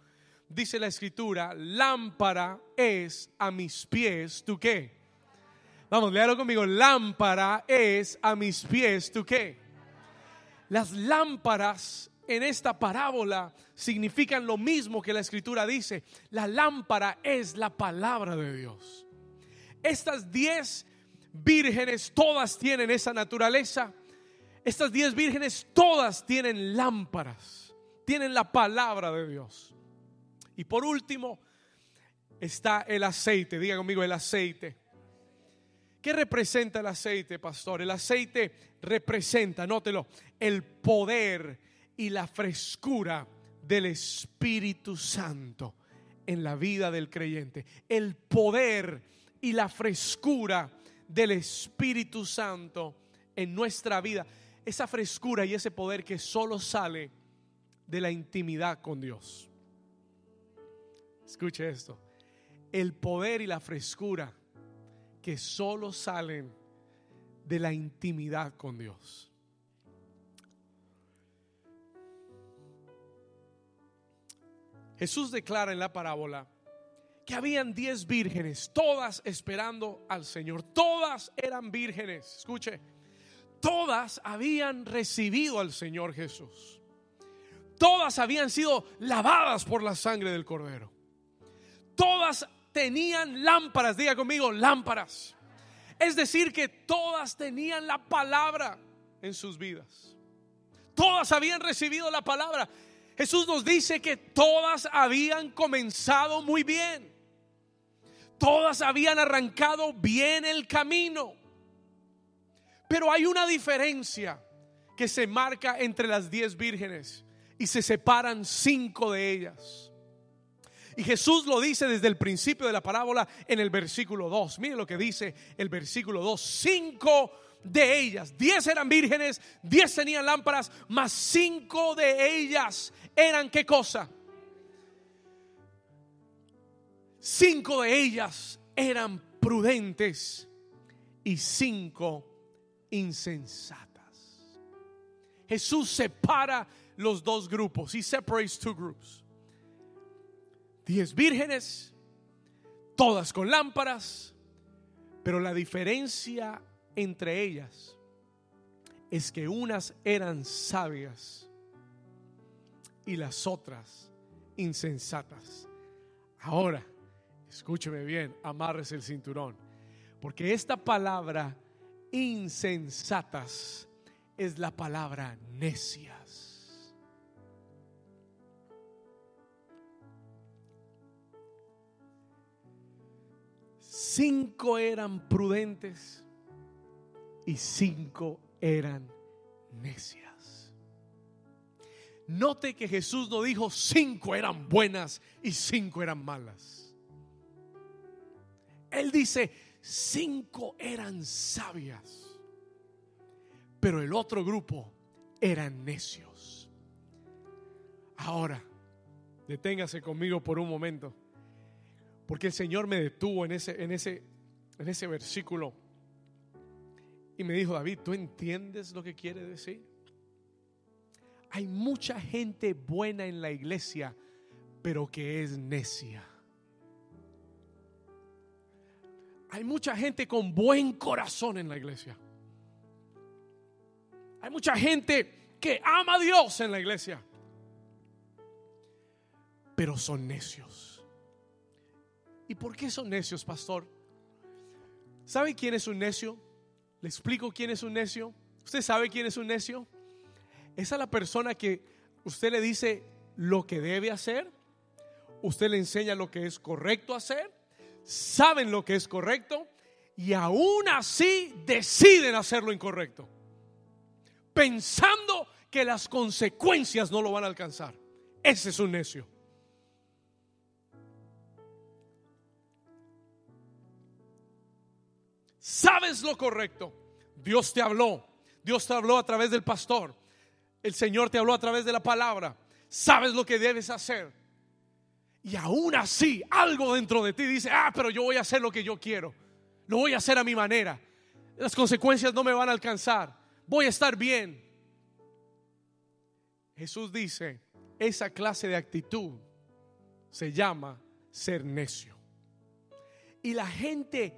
Dice 0.48 0.80
la 0.80 0.88
escritura, 0.88 1.54
lámpara 1.54 2.58
es 2.76 3.30
a 3.38 3.52
mis 3.52 3.86
pies, 3.86 4.42
¿tú 4.44 4.58
qué? 4.58 4.90
Vamos, 5.88 6.12
léalo 6.12 6.36
conmigo, 6.36 6.66
lámpara 6.66 7.64
es 7.68 8.18
a 8.20 8.34
mis 8.34 8.64
pies, 8.64 9.12
¿tú 9.12 9.24
qué? 9.24 9.56
Las 10.70 10.90
lámparas 10.90 12.10
en 12.26 12.42
esta 12.42 12.76
parábola 12.76 13.54
significan 13.76 14.44
lo 14.44 14.58
mismo 14.58 15.00
que 15.00 15.12
la 15.12 15.20
escritura 15.20 15.68
dice. 15.68 16.02
La 16.30 16.48
lámpara 16.48 17.20
es 17.22 17.56
la 17.56 17.70
palabra 17.70 18.34
de 18.34 18.56
Dios. 18.56 19.06
Estas 19.84 20.32
diez 20.32 20.84
vírgenes 21.32 22.10
todas 22.12 22.58
tienen 22.58 22.90
esa 22.90 23.12
naturaleza 23.12 23.92
estas 24.64 24.90
diez 24.90 25.14
vírgenes 25.14 25.66
todas 25.72 26.24
tienen 26.24 26.76
lámparas, 26.76 27.74
tienen 28.06 28.32
la 28.32 28.50
palabra 28.50 29.12
de 29.12 29.28
Dios. 29.28 29.74
Y 30.56 30.64
por 30.64 30.84
último 30.84 31.38
está 32.40 32.82
el 32.82 33.02
aceite, 33.02 33.58
diga 33.58 33.76
conmigo 33.76 34.02
el 34.02 34.12
aceite. 34.12 34.76
¿Qué 36.00 36.12
representa 36.12 36.80
el 36.80 36.86
aceite, 36.86 37.38
pastor? 37.38 37.82
El 37.82 37.90
aceite 37.90 38.52
representa, 38.82 39.66
nótelo, 39.66 40.06
el 40.38 40.62
poder 40.62 41.58
y 41.96 42.10
la 42.10 42.26
frescura 42.26 43.26
del 43.62 43.86
Espíritu 43.86 44.96
Santo 44.96 45.74
en 46.26 46.42
la 46.42 46.56
vida 46.56 46.90
del 46.90 47.08
creyente. 47.08 47.64
El 47.88 48.16
poder 48.16 49.02
y 49.40 49.52
la 49.52 49.68
frescura 49.68 50.70
del 51.08 51.32
Espíritu 51.32 52.24
Santo 52.24 52.96
en 53.36 53.54
nuestra 53.54 54.00
vida 54.00 54.26
esa 54.64 54.86
frescura 54.86 55.44
y 55.44 55.54
ese 55.54 55.70
poder 55.70 56.04
que 56.04 56.18
solo 56.18 56.58
sale 56.58 57.10
de 57.86 58.00
la 58.00 58.10
intimidad 58.10 58.80
con 58.80 59.00
Dios. 59.00 59.50
Escuche 61.24 61.68
esto. 61.68 61.98
El 62.72 62.94
poder 62.94 63.40
y 63.40 63.46
la 63.46 63.60
frescura 63.60 64.32
que 65.22 65.38
solo 65.38 65.92
salen 65.92 66.52
de 67.46 67.58
la 67.58 67.72
intimidad 67.72 68.54
con 68.56 68.76
Dios. 68.76 69.30
Jesús 74.98 75.30
declara 75.30 75.72
en 75.72 75.78
la 75.78 75.92
parábola 75.92 76.48
que 77.24 77.34
habían 77.34 77.72
diez 77.74 78.06
vírgenes, 78.06 78.70
todas 78.72 79.22
esperando 79.24 80.04
al 80.08 80.24
Señor. 80.24 80.62
Todas 80.62 81.32
eran 81.36 81.70
vírgenes. 81.70 82.38
Escuche, 82.38 82.80
todas 83.64 84.20
habían 84.24 84.84
recibido 84.84 85.58
al 85.58 85.72
Señor 85.72 86.12
Jesús. 86.12 86.82
Todas 87.78 88.18
habían 88.18 88.50
sido 88.50 88.86
lavadas 88.98 89.64
por 89.64 89.82
la 89.82 89.96
sangre 89.96 90.30
del 90.30 90.44
Cordero. 90.44 90.92
Todas 91.96 92.46
tenían 92.72 93.42
lámparas, 93.42 93.96
diga 93.96 94.14
conmigo, 94.14 94.52
lámparas. 94.52 95.34
Es 95.98 96.14
decir, 96.14 96.52
que 96.52 96.68
todas 96.68 97.38
tenían 97.38 97.86
la 97.86 98.04
palabra 98.04 98.78
en 99.22 99.32
sus 99.32 99.56
vidas. 99.56 100.14
Todas 100.94 101.32
habían 101.32 101.62
recibido 101.62 102.10
la 102.10 102.20
palabra. 102.20 102.68
Jesús 103.16 103.48
nos 103.48 103.64
dice 103.64 104.02
que 104.02 104.18
todas 104.18 104.86
habían 104.92 105.50
comenzado 105.50 106.42
muy 106.42 106.64
bien. 106.64 107.10
Todas 108.36 108.82
habían 108.82 109.18
arrancado 109.18 109.94
bien 109.94 110.44
el 110.44 110.66
camino. 110.66 111.43
Pero 112.94 113.10
hay 113.10 113.26
una 113.26 113.44
diferencia 113.44 114.40
que 114.96 115.08
se 115.08 115.26
marca 115.26 115.80
entre 115.80 116.06
las 116.06 116.30
diez 116.30 116.56
vírgenes 116.56 117.24
y 117.58 117.66
se 117.66 117.82
separan 117.82 118.44
cinco 118.44 119.10
de 119.10 119.32
ellas. 119.32 119.90
Y 120.96 121.02
Jesús 121.02 121.44
lo 121.44 121.60
dice 121.60 121.88
desde 121.88 122.06
el 122.06 122.16
principio 122.16 122.68
de 122.68 122.72
la 122.72 122.84
parábola 122.84 123.26
en 123.48 123.58
el 123.58 123.68
versículo 123.70 124.28
2. 124.28 124.60
Mire 124.60 124.76
lo 124.76 124.86
que 124.86 124.96
dice 124.96 125.34
el 125.58 125.68
versículo 125.68 126.22
2. 126.22 126.40
Cinco 126.40 127.32
de 127.64 127.98
ellas, 127.98 128.38
diez 128.38 128.64
eran 128.68 128.88
vírgenes, 128.88 129.40
diez 129.60 129.92
tenían 129.92 130.24
lámparas, 130.24 130.70
mas 130.86 131.10
cinco 131.10 131.96
de 131.96 132.36
ellas 132.42 132.92
eran 133.16 133.50
qué 133.50 133.66
cosa? 133.66 134.08
Cinco 137.18 137.82
de 137.82 137.92
ellas 137.92 138.60
eran 138.76 139.20
prudentes 139.40 140.46
y 141.24 141.36
cinco 141.36 142.30
insensatas. 142.94 144.48
Jesús 145.48 145.90
separa 145.90 146.66
los 146.96 147.22
dos 147.22 147.48
grupos. 147.48 147.94
He 147.94 148.02
separates 148.02 148.58
two 148.58 148.74
groups. 148.74 149.22
Diez 150.86 151.14
vírgenes, 151.14 151.92
todas 152.96 153.32
con 153.32 153.50
lámparas, 153.50 154.32
pero 155.22 155.40
la 155.40 155.54
diferencia 155.54 156.60
entre 156.94 157.42
ellas 157.42 157.96
es 159.10 159.32
que 159.32 159.48
unas 159.48 159.94
eran 160.04 160.44
sabias 160.44 161.48
y 163.06 163.16
las 163.16 163.46
otras 163.46 164.10
insensatas. 164.56 165.66
Ahora, 166.40 166.84
escúcheme 167.48 168.04
bien, 168.04 168.36
amarres 168.42 168.92
el 168.92 169.02
cinturón, 169.02 169.56
porque 170.20 170.52
esta 170.52 170.76
palabra 170.76 171.56
insensatas 172.12 173.88
es 174.36 174.58
la 174.58 174.70
palabra 174.70 175.38
necias. 175.52 176.14
Cinco 183.80 184.78
eran 184.78 185.28
prudentes 185.28 186.24
y 187.46 187.56
cinco 187.56 188.40
eran 188.60 189.08
necias. 189.72 190.72
Note 192.26 192.74
que 192.74 192.88
Jesús 192.88 193.28
no 193.28 193.42
dijo 193.42 193.70
cinco 193.70 194.34
eran 194.34 194.68
buenas 194.68 195.20
y 195.42 195.52
cinco 195.52 196.02
eran 196.02 196.24
malas. 196.24 196.94
Él 198.90 199.10
dice 199.10 199.50
cinco 199.84 200.76
eran 200.78 201.22
sabias, 201.26 202.40
pero 203.78 204.00
el 204.00 204.14
otro 204.14 204.42
grupo 204.42 204.90
eran 205.38 205.84
necios. 205.84 206.70
Ahora, 208.16 208.64
deténgase 209.46 210.00
conmigo 210.00 210.42
por 210.42 210.58
un 210.58 210.70
momento, 210.70 211.14
porque 212.26 212.46
el 212.46 212.54
Señor 212.54 212.86
me 212.86 212.98
detuvo 212.98 213.44
en 213.44 213.52
ese, 213.52 213.82
en 213.82 213.92
ese, 213.92 214.22
en 214.78 214.88
ese 214.88 215.06
versículo 215.06 215.74
y 217.36 217.44
me 217.44 217.52
dijo, 217.52 217.74
David, 217.74 217.98
¿tú 218.02 218.14
entiendes 218.14 218.92
lo 218.92 219.02
que 219.02 219.14
quiere 219.14 219.44
decir? 219.44 219.84
Hay 221.50 221.66
mucha 221.66 222.18
gente 222.18 222.72
buena 222.72 223.26
en 223.26 223.42
la 223.42 223.50
iglesia, 223.50 224.16
pero 224.80 225.10
que 225.10 225.42
es 225.42 225.58
necia. 225.58 226.26
Hay 229.54 229.62
mucha 229.62 229.96
gente 229.96 230.26
con 230.26 230.52
buen 230.52 230.94
corazón 230.94 231.58
en 231.58 231.68
la 231.68 231.76
iglesia. 231.76 232.18
Hay 234.42 234.50
mucha 234.50 234.74
gente 234.74 235.54
que 235.60 235.80
ama 235.84 236.16
a 236.16 236.18
Dios 236.18 236.58
en 236.58 236.72
la 236.72 236.80
iglesia. 236.80 237.22
Pero 239.76 239.96
son 239.96 240.26
necios. 240.26 241.04
¿Y 242.48 242.56
por 242.56 242.74
qué 242.74 242.90
son 242.90 243.08
necios, 243.08 243.44
pastor? 243.44 243.86
¿Sabe 245.24 245.54
quién 245.54 245.74
es 245.74 245.86
un 245.86 246.00
necio? 246.00 246.36
Le 247.00 247.08
explico 247.08 247.52
quién 247.52 247.70
es 247.70 247.84
un 247.84 247.92
necio. 247.92 248.34
¿Usted 248.64 248.82
sabe 248.82 249.08
quién 249.08 249.26
es 249.26 249.36
un 249.36 249.46
necio? 249.46 249.86
Esa 250.76 250.96
es 250.96 250.98
la 250.98 251.08
persona 251.08 251.54
que 251.54 251.80
usted 252.24 252.50
le 252.50 252.60
dice 252.60 253.04
lo 253.36 253.68
que 253.68 253.80
debe 253.80 254.10
hacer. 254.10 254.50
Usted 255.42 255.68
le 255.68 255.78
enseña 255.78 256.16
lo 256.16 256.28
que 256.28 256.44
es 256.44 256.58
correcto 256.58 257.14
hacer 257.14 257.63
saben 258.04 258.70
lo 258.70 258.84
que 258.84 258.94
es 258.94 259.08
correcto 259.08 259.68
y 260.16 260.32
aún 260.32 260.88
así 260.88 261.54
deciden 261.66 262.34
hacer 262.34 262.62
lo 262.62 262.72
incorrecto, 262.72 263.28
pensando 264.52 265.48
que 265.70 265.84
las 265.84 266.08
consecuencias 266.08 267.10
no 267.10 267.20
lo 267.20 267.32
van 267.32 267.44
a 267.44 267.48
alcanzar. 267.48 267.94
Ese 268.42 268.70
es 268.70 268.78
un 268.78 268.92
necio. 268.92 269.26
Sabes 275.58 276.22
lo 276.22 276.36
correcto. 276.36 276.92
Dios 277.36 277.72
te 277.72 277.80
habló. 277.80 278.24
Dios 278.62 278.86
te 278.86 278.94
habló 278.94 279.18
a 279.18 279.26
través 279.26 279.50
del 279.50 279.64
pastor. 279.64 280.14
El 280.82 280.94
Señor 280.94 281.30
te 281.30 281.38
habló 281.38 281.54
a 281.54 281.58
través 281.58 281.84
de 281.84 281.92
la 281.92 282.02
palabra. 282.02 282.56
Sabes 282.88 283.32
lo 283.32 283.44
que 283.44 283.58
debes 283.58 283.90
hacer 283.90 284.43
y 285.44 285.56
aún 285.56 285.94
así, 285.94 286.42
algo 286.50 286.94
dentro 286.94 287.22
de 287.22 287.34
ti 287.34 287.44
dice, 287.44 287.68
ah, 287.70 287.92
pero 287.94 288.08
yo 288.08 288.22
voy 288.22 288.36
a 288.36 288.40
hacer 288.40 288.62
lo 288.62 288.70
que 288.70 288.82
yo 288.82 288.98
quiero. 288.98 289.34
Lo 289.86 289.98
voy 289.98 290.14
a 290.14 290.16
hacer 290.16 290.38
a 290.38 290.42
mi 290.42 290.54
manera. 290.54 290.98
Las 291.58 291.76
consecuencias 291.76 292.32
no 292.32 292.42
me 292.42 292.54
van 292.54 292.70
a 292.70 292.72
alcanzar. 292.72 293.38
Voy 293.66 293.84
a 293.84 293.90
estar 293.90 294.16
bien. 294.16 294.64
Jesús 296.74 297.12
dice, 297.12 297.60
esa 297.98 298.30
clase 298.30 298.68
de 298.68 298.76
actitud 298.76 299.38
se 300.30 300.50
llama 300.50 300.98
ser 301.30 301.62
necio. 301.62 302.16
Y 303.42 303.52
la 303.52 303.66
gente 303.66 304.34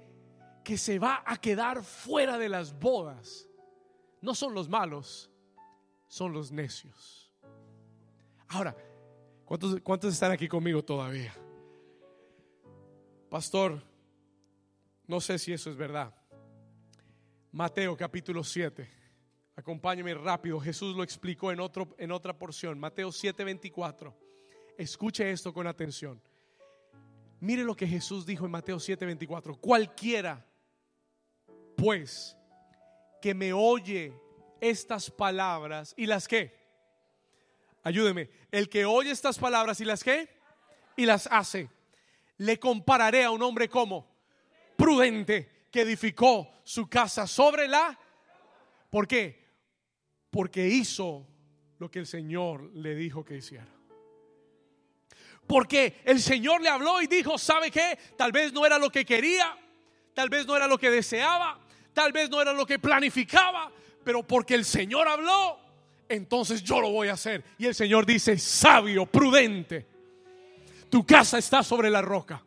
que 0.61 0.77
se 0.77 0.99
va 0.99 1.23
a 1.25 1.37
quedar 1.37 1.85
fuera 1.85 2.37
de 2.37 2.49
las 2.49 2.77
bodas 2.77 3.47
no 4.19 4.35
son 4.35 4.53
los 4.53 4.67
malos, 4.67 5.31
son 6.09 6.33
los 6.33 6.51
necios. 6.51 7.33
Ahora, 8.49 8.75
¿Cuántos, 9.47 10.13
están 10.13 10.33
aquí 10.33 10.49
conmigo 10.49 10.83
todavía? 10.83 11.33
Pastor, 13.29 13.81
no 15.07 15.21
sé 15.21 15.39
si 15.39 15.53
eso 15.53 15.69
es 15.69 15.77
verdad. 15.77 16.13
Mateo 17.53 17.95
capítulo 17.95 18.43
7. 18.43 18.85
Acompáñame 19.55 20.13
rápido. 20.15 20.59
Jesús 20.59 20.97
lo 20.97 21.01
explicó 21.01 21.49
en, 21.53 21.61
otro, 21.61 21.95
en 21.97 22.11
otra 22.11 22.37
porción. 22.37 22.77
Mateo 22.77 23.09
7, 23.09 23.45
24. 23.45 24.13
Escuche 24.77 25.31
esto 25.31 25.53
con 25.53 25.65
atención. 25.65 26.21
Mire 27.39 27.63
lo 27.63 27.73
que 27.73 27.87
Jesús 27.87 28.25
dijo 28.25 28.43
en 28.43 28.51
Mateo 28.51 28.81
7, 28.81 29.05
24. 29.05 29.55
Cualquiera, 29.55 30.45
pues, 31.77 32.35
que 33.21 33.33
me 33.33 33.53
oye 33.53 34.13
estas 34.59 35.09
palabras 35.09 35.93
y 35.95 36.05
las 36.05 36.27
que 36.27 36.56
ayúdeme, 37.87 38.29
el 38.51 38.69
que 38.69 38.85
oye 38.85 39.11
estas 39.11 39.37
palabras 39.37 39.79
y 39.81 39.85
las 39.85 40.03
que 40.03 40.29
y 40.95 41.05
las 41.05 41.27
hace, 41.31 41.69
le 42.37 42.59
compararé 42.59 43.23
a 43.23 43.31
un 43.31 43.41
hombre 43.41 43.69
como 43.69 44.07
prudente 44.75 45.67
que 45.71 45.81
edificó 45.81 46.49
su 46.63 46.89
casa 46.89 47.27
sobre 47.27 47.67
la 47.67 47.97
¿Por 48.89 49.07
qué? 49.07 49.45
Porque 50.29 50.67
hizo 50.67 51.27
lo 51.79 51.91
que 51.91 51.99
el 51.99 52.07
Señor 52.07 52.71
le 52.73 52.95
dijo 52.95 53.23
que 53.23 53.37
hiciera. 53.37 53.67
Porque 55.45 56.01
el 56.03 56.21
Señor 56.21 56.61
le 56.61 56.69
habló 56.69 57.01
y 57.01 57.07
dijo, 57.07 57.37
¿sabe 57.37 57.71
qué? 57.71 57.97
Tal 58.17 58.31
vez 58.31 58.51
no 58.51 58.65
era 58.65 58.77
lo 58.77 58.89
que 58.89 59.05
quería, 59.05 59.57
tal 60.13 60.29
vez 60.29 60.45
no 60.45 60.55
era 60.55 60.67
lo 60.67 60.77
que 60.77 60.89
deseaba, 60.89 61.59
tal 61.93 62.11
vez 62.11 62.29
no 62.29 62.41
era 62.41 62.53
lo 62.53 62.65
que 62.65 62.79
planificaba, 62.79 63.71
pero 64.03 64.23
porque 64.23 64.55
el 64.55 64.65
Señor 64.65 65.07
habló, 65.07 65.59
entonces 66.09 66.63
yo 66.63 66.79
lo 66.81 66.91
voy 66.91 67.07
a 67.07 67.13
hacer. 67.13 67.43
Y 67.57 67.65
el 67.65 67.75
Señor 67.75 68.05
dice, 68.05 68.37
sabio, 68.37 69.05
prudente. 69.05 69.85
Tu 70.89 71.05
casa 71.05 71.37
está 71.37 71.63
sobre 71.63 71.89
la 71.89 72.01
roca. 72.01 72.43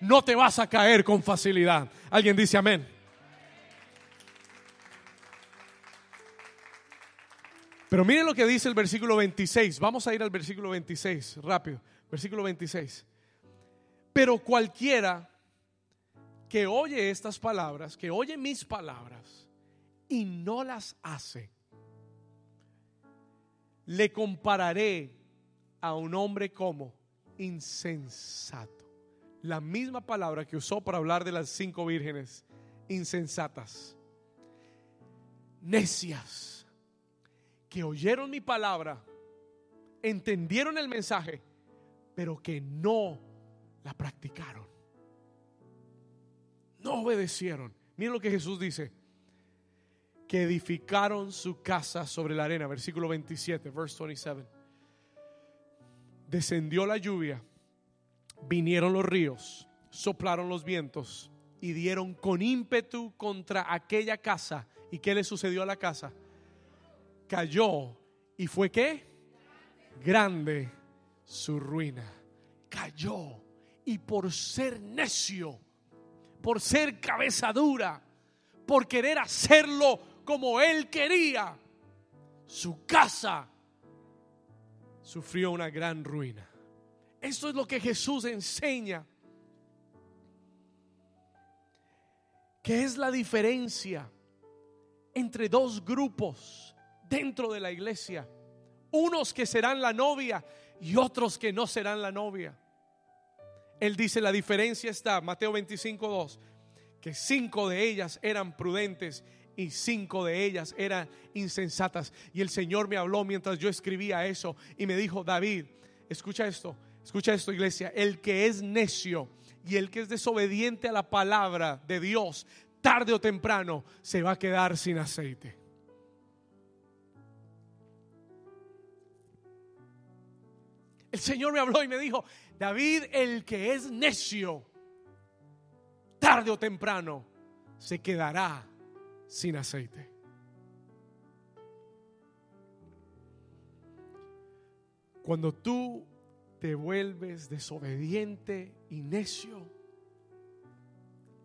No 0.00 0.22
te 0.22 0.34
vas 0.34 0.58
a 0.58 0.68
caer 0.68 1.04
con 1.04 1.22
facilidad. 1.22 1.88
Alguien 2.10 2.36
dice 2.36 2.56
amén. 2.56 2.86
Pero 7.88 8.06
miren 8.06 8.24
lo 8.24 8.34
que 8.34 8.46
dice 8.46 8.68
el 8.68 8.74
versículo 8.74 9.16
26. 9.16 9.78
Vamos 9.78 10.06
a 10.06 10.14
ir 10.14 10.22
al 10.22 10.30
versículo 10.30 10.70
26, 10.70 11.36
rápido. 11.42 11.78
Versículo 12.10 12.42
26. 12.42 13.04
Pero 14.14 14.38
cualquiera 14.38 15.28
que 16.48 16.66
oye 16.66 17.10
estas 17.10 17.38
palabras, 17.38 17.96
que 17.96 18.10
oye 18.10 18.36
mis 18.36 18.64
palabras 18.64 19.46
y 20.08 20.24
no 20.24 20.64
las 20.64 20.96
hace, 21.02 21.50
le 23.86 24.12
compararé 24.12 25.12
a 25.80 25.94
un 25.94 26.14
hombre 26.14 26.52
como 26.52 26.94
insensato. 27.38 28.84
La 29.42 29.60
misma 29.60 30.00
palabra 30.00 30.46
que 30.46 30.56
usó 30.56 30.80
para 30.80 30.98
hablar 30.98 31.24
de 31.24 31.32
las 31.32 31.48
cinco 31.48 31.84
vírgenes 31.84 32.44
insensatas, 32.88 33.96
necias 35.60 36.66
que 37.68 37.82
oyeron 37.82 38.30
mi 38.30 38.40
palabra, 38.40 39.02
entendieron 40.02 40.78
el 40.78 40.88
mensaje, 40.88 41.42
pero 42.14 42.40
que 42.40 42.60
no 42.60 43.18
la 43.82 43.94
practicaron. 43.94 44.66
No 46.78 47.02
obedecieron. 47.02 47.72
Miren 47.96 48.12
lo 48.12 48.20
que 48.20 48.30
Jesús 48.30 48.58
dice. 48.58 48.92
Que 50.32 50.44
edificaron 50.44 51.30
su 51.30 51.60
casa 51.60 52.06
sobre 52.06 52.34
la 52.34 52.44
arena. 52.44 52.66
Versículo 52.66 53.06
27, 53.06 53.68
verse 53.68 54.02
27. 54.02 54.46
Descendió 56.26 56.86
la 56.86 56.96
lluvia, 56.96 57.42
vinieron 58.48 58.94
los 58.94 59.04
ríos, 59.04 59.68
soplaron 59.90 60.48
los 60.48 60.64
vientos 60.64 61.30
y 61.60 61.74
dieron 61.74 62.14
con 62.14 62.40
ímpetu 62.40 63.14
contra 63.18 63.74
aquella 63.74 64.16
casa. 64.16 64.66
¿Y 64.90 65.00
qué 65.00 65.14
le 65.14 65.22
sucedió 65.22 65.62
a 65.64 65.66
la 65.66 65.76
casa? 65.76 66.14
cayó 67.28 67.94
y 68.38 68.46
fue 68.46 68.70
qué? 68.70 69.06
Grande 70.02 70.70
su 71.24 71.60
ruina. 71.60 72.10
Cayó 72.70 73.42
y 73.84 73.98
por 73.98 74.32
ser 74.32 74.80
necio, 74.80 75.60
por 76.40 76.58
ser 76.58 77.00
cabeza 77.00 77.52
dura, 77.52 78.02
por 78.66 78.88
querer 78.88 79.18
hacerlo 79.18 80.11
como 80.24 80.60
él 80.60 80.88
quería, 80.88 81.56
su 82.46 82.84
casa 82.86 83.48
sufrió 85.00 85.50
una 85.50 85.70
gran 85.70 86.04
ruina. 86.04 86.48
Esto 87.20 87.48
es 87.48 87.54
lo 87.54 87.66
que 87.66 87.80
Jesús 87.80 88.24
enseña. 88.24 89.06
¿Qué 92.62 92.84
es 92.84 92.96
la 92.96 93.10
diferencia 93.10 94.10
entre 95.14 95.48
dos 95.48 95.84
grupos 95.84 96.74
dentro 97.08 97.52
de 97.52 97.60
la 97.60 97.70
iglesia. 97.70 98.28
Unos 98.90 99.32
que 99.32 99.46
serán 99.46 99.80
la 99.80 99.92
novia 99.92 100.44
y 100.80 100.96
otros 100.96 101.38
que 101.38 101.52
no 101.52 101.66
serán 101.66 102.02
la 102.02 102.12
novia. 102.12 102.58
Él 103.80 103.96
dice, 103.96 104.20
la 104.20 104.32
diferencia 104.32 104.90
está, 104.90 105.20
Mateo 105.20 105.52
25, 105.52 106.08
2, 106.08 106.40
que 107.00 107.14
cinco 107.14 107.68
de 107.68 107.82
ellas 107.82 108.18
eran 108.22 108.56
prudentes 108.56 109.24
y 109.56 109.70
cinco 109.70 110.24
de 110.24 110.44
ellas 110.44 110.74
eran 110.78 111.08
insensatas. 111.34 112.12
Y 112.32 112.40
el 112.40 112.48
Señor 112.48 112.88
me 112.88 112.96
habló 112.96 113.24
mientras 113.24 113.58
yo 113.58 113.68
escribía 113.68 114.26
eso 114.26 114.56
y 114.76 114.86
me 114.86 114.96
dijo, 114.96 115.24
David, 115.24 115.66
escucha 116.08 116.46
esto, 116.46 116.76
escucha 117.04 117.34
esto 117.34 117.52
iglesia, 117.52 117.92
el 117.94 118.20
que 118.20 118.46
es 118.46 118.62
necio 118.62 119.28
y 119.66 119.76
el 119.76 119.90
que 119.90 120.00
es 120.00 120.08
desobediente 120.08 120.88
a 120.88 120.92
la 120.92 121.08
palabra 121.08 121.82
de 121.86 122.00
Dios, 122.00 122.46
tarde 122.80 123.12
o 123.12 123.20
temprano 123.20 123.84
se 124.00 124.22
va 124.22 124.32
a 124.32 124.38
quedar 124.38 124.76
sin 124.76 124.98
aceite. 124.98 125.62
el 131.12 131.20
Señor 131.20 131.52
me 131.52 131.60
habló 131.60 131.84
y 131.84 131.88
me 131.88 131.98
dijo, 131.98 132.24
David, 132.58 133.04
el 133.12 133.44
que 133.44 133.74
es 133.74 133.90
necio, 133.90 134.64
tarde 136.18 136.50
o 136.50 136.58
temprano, 136.58 137.26
se 137.78 138.00
quedará 138.00 138.66
sin 139.32 139.56
aceite. 139.56 140.10
Cuando 145.22 145.52
tú 145.52 146.04
te 146.58 146.74
vuelves 146.74 147.48
desobediente 147.48 148.74
y 148.90 149.02
necio, 149.02 149.70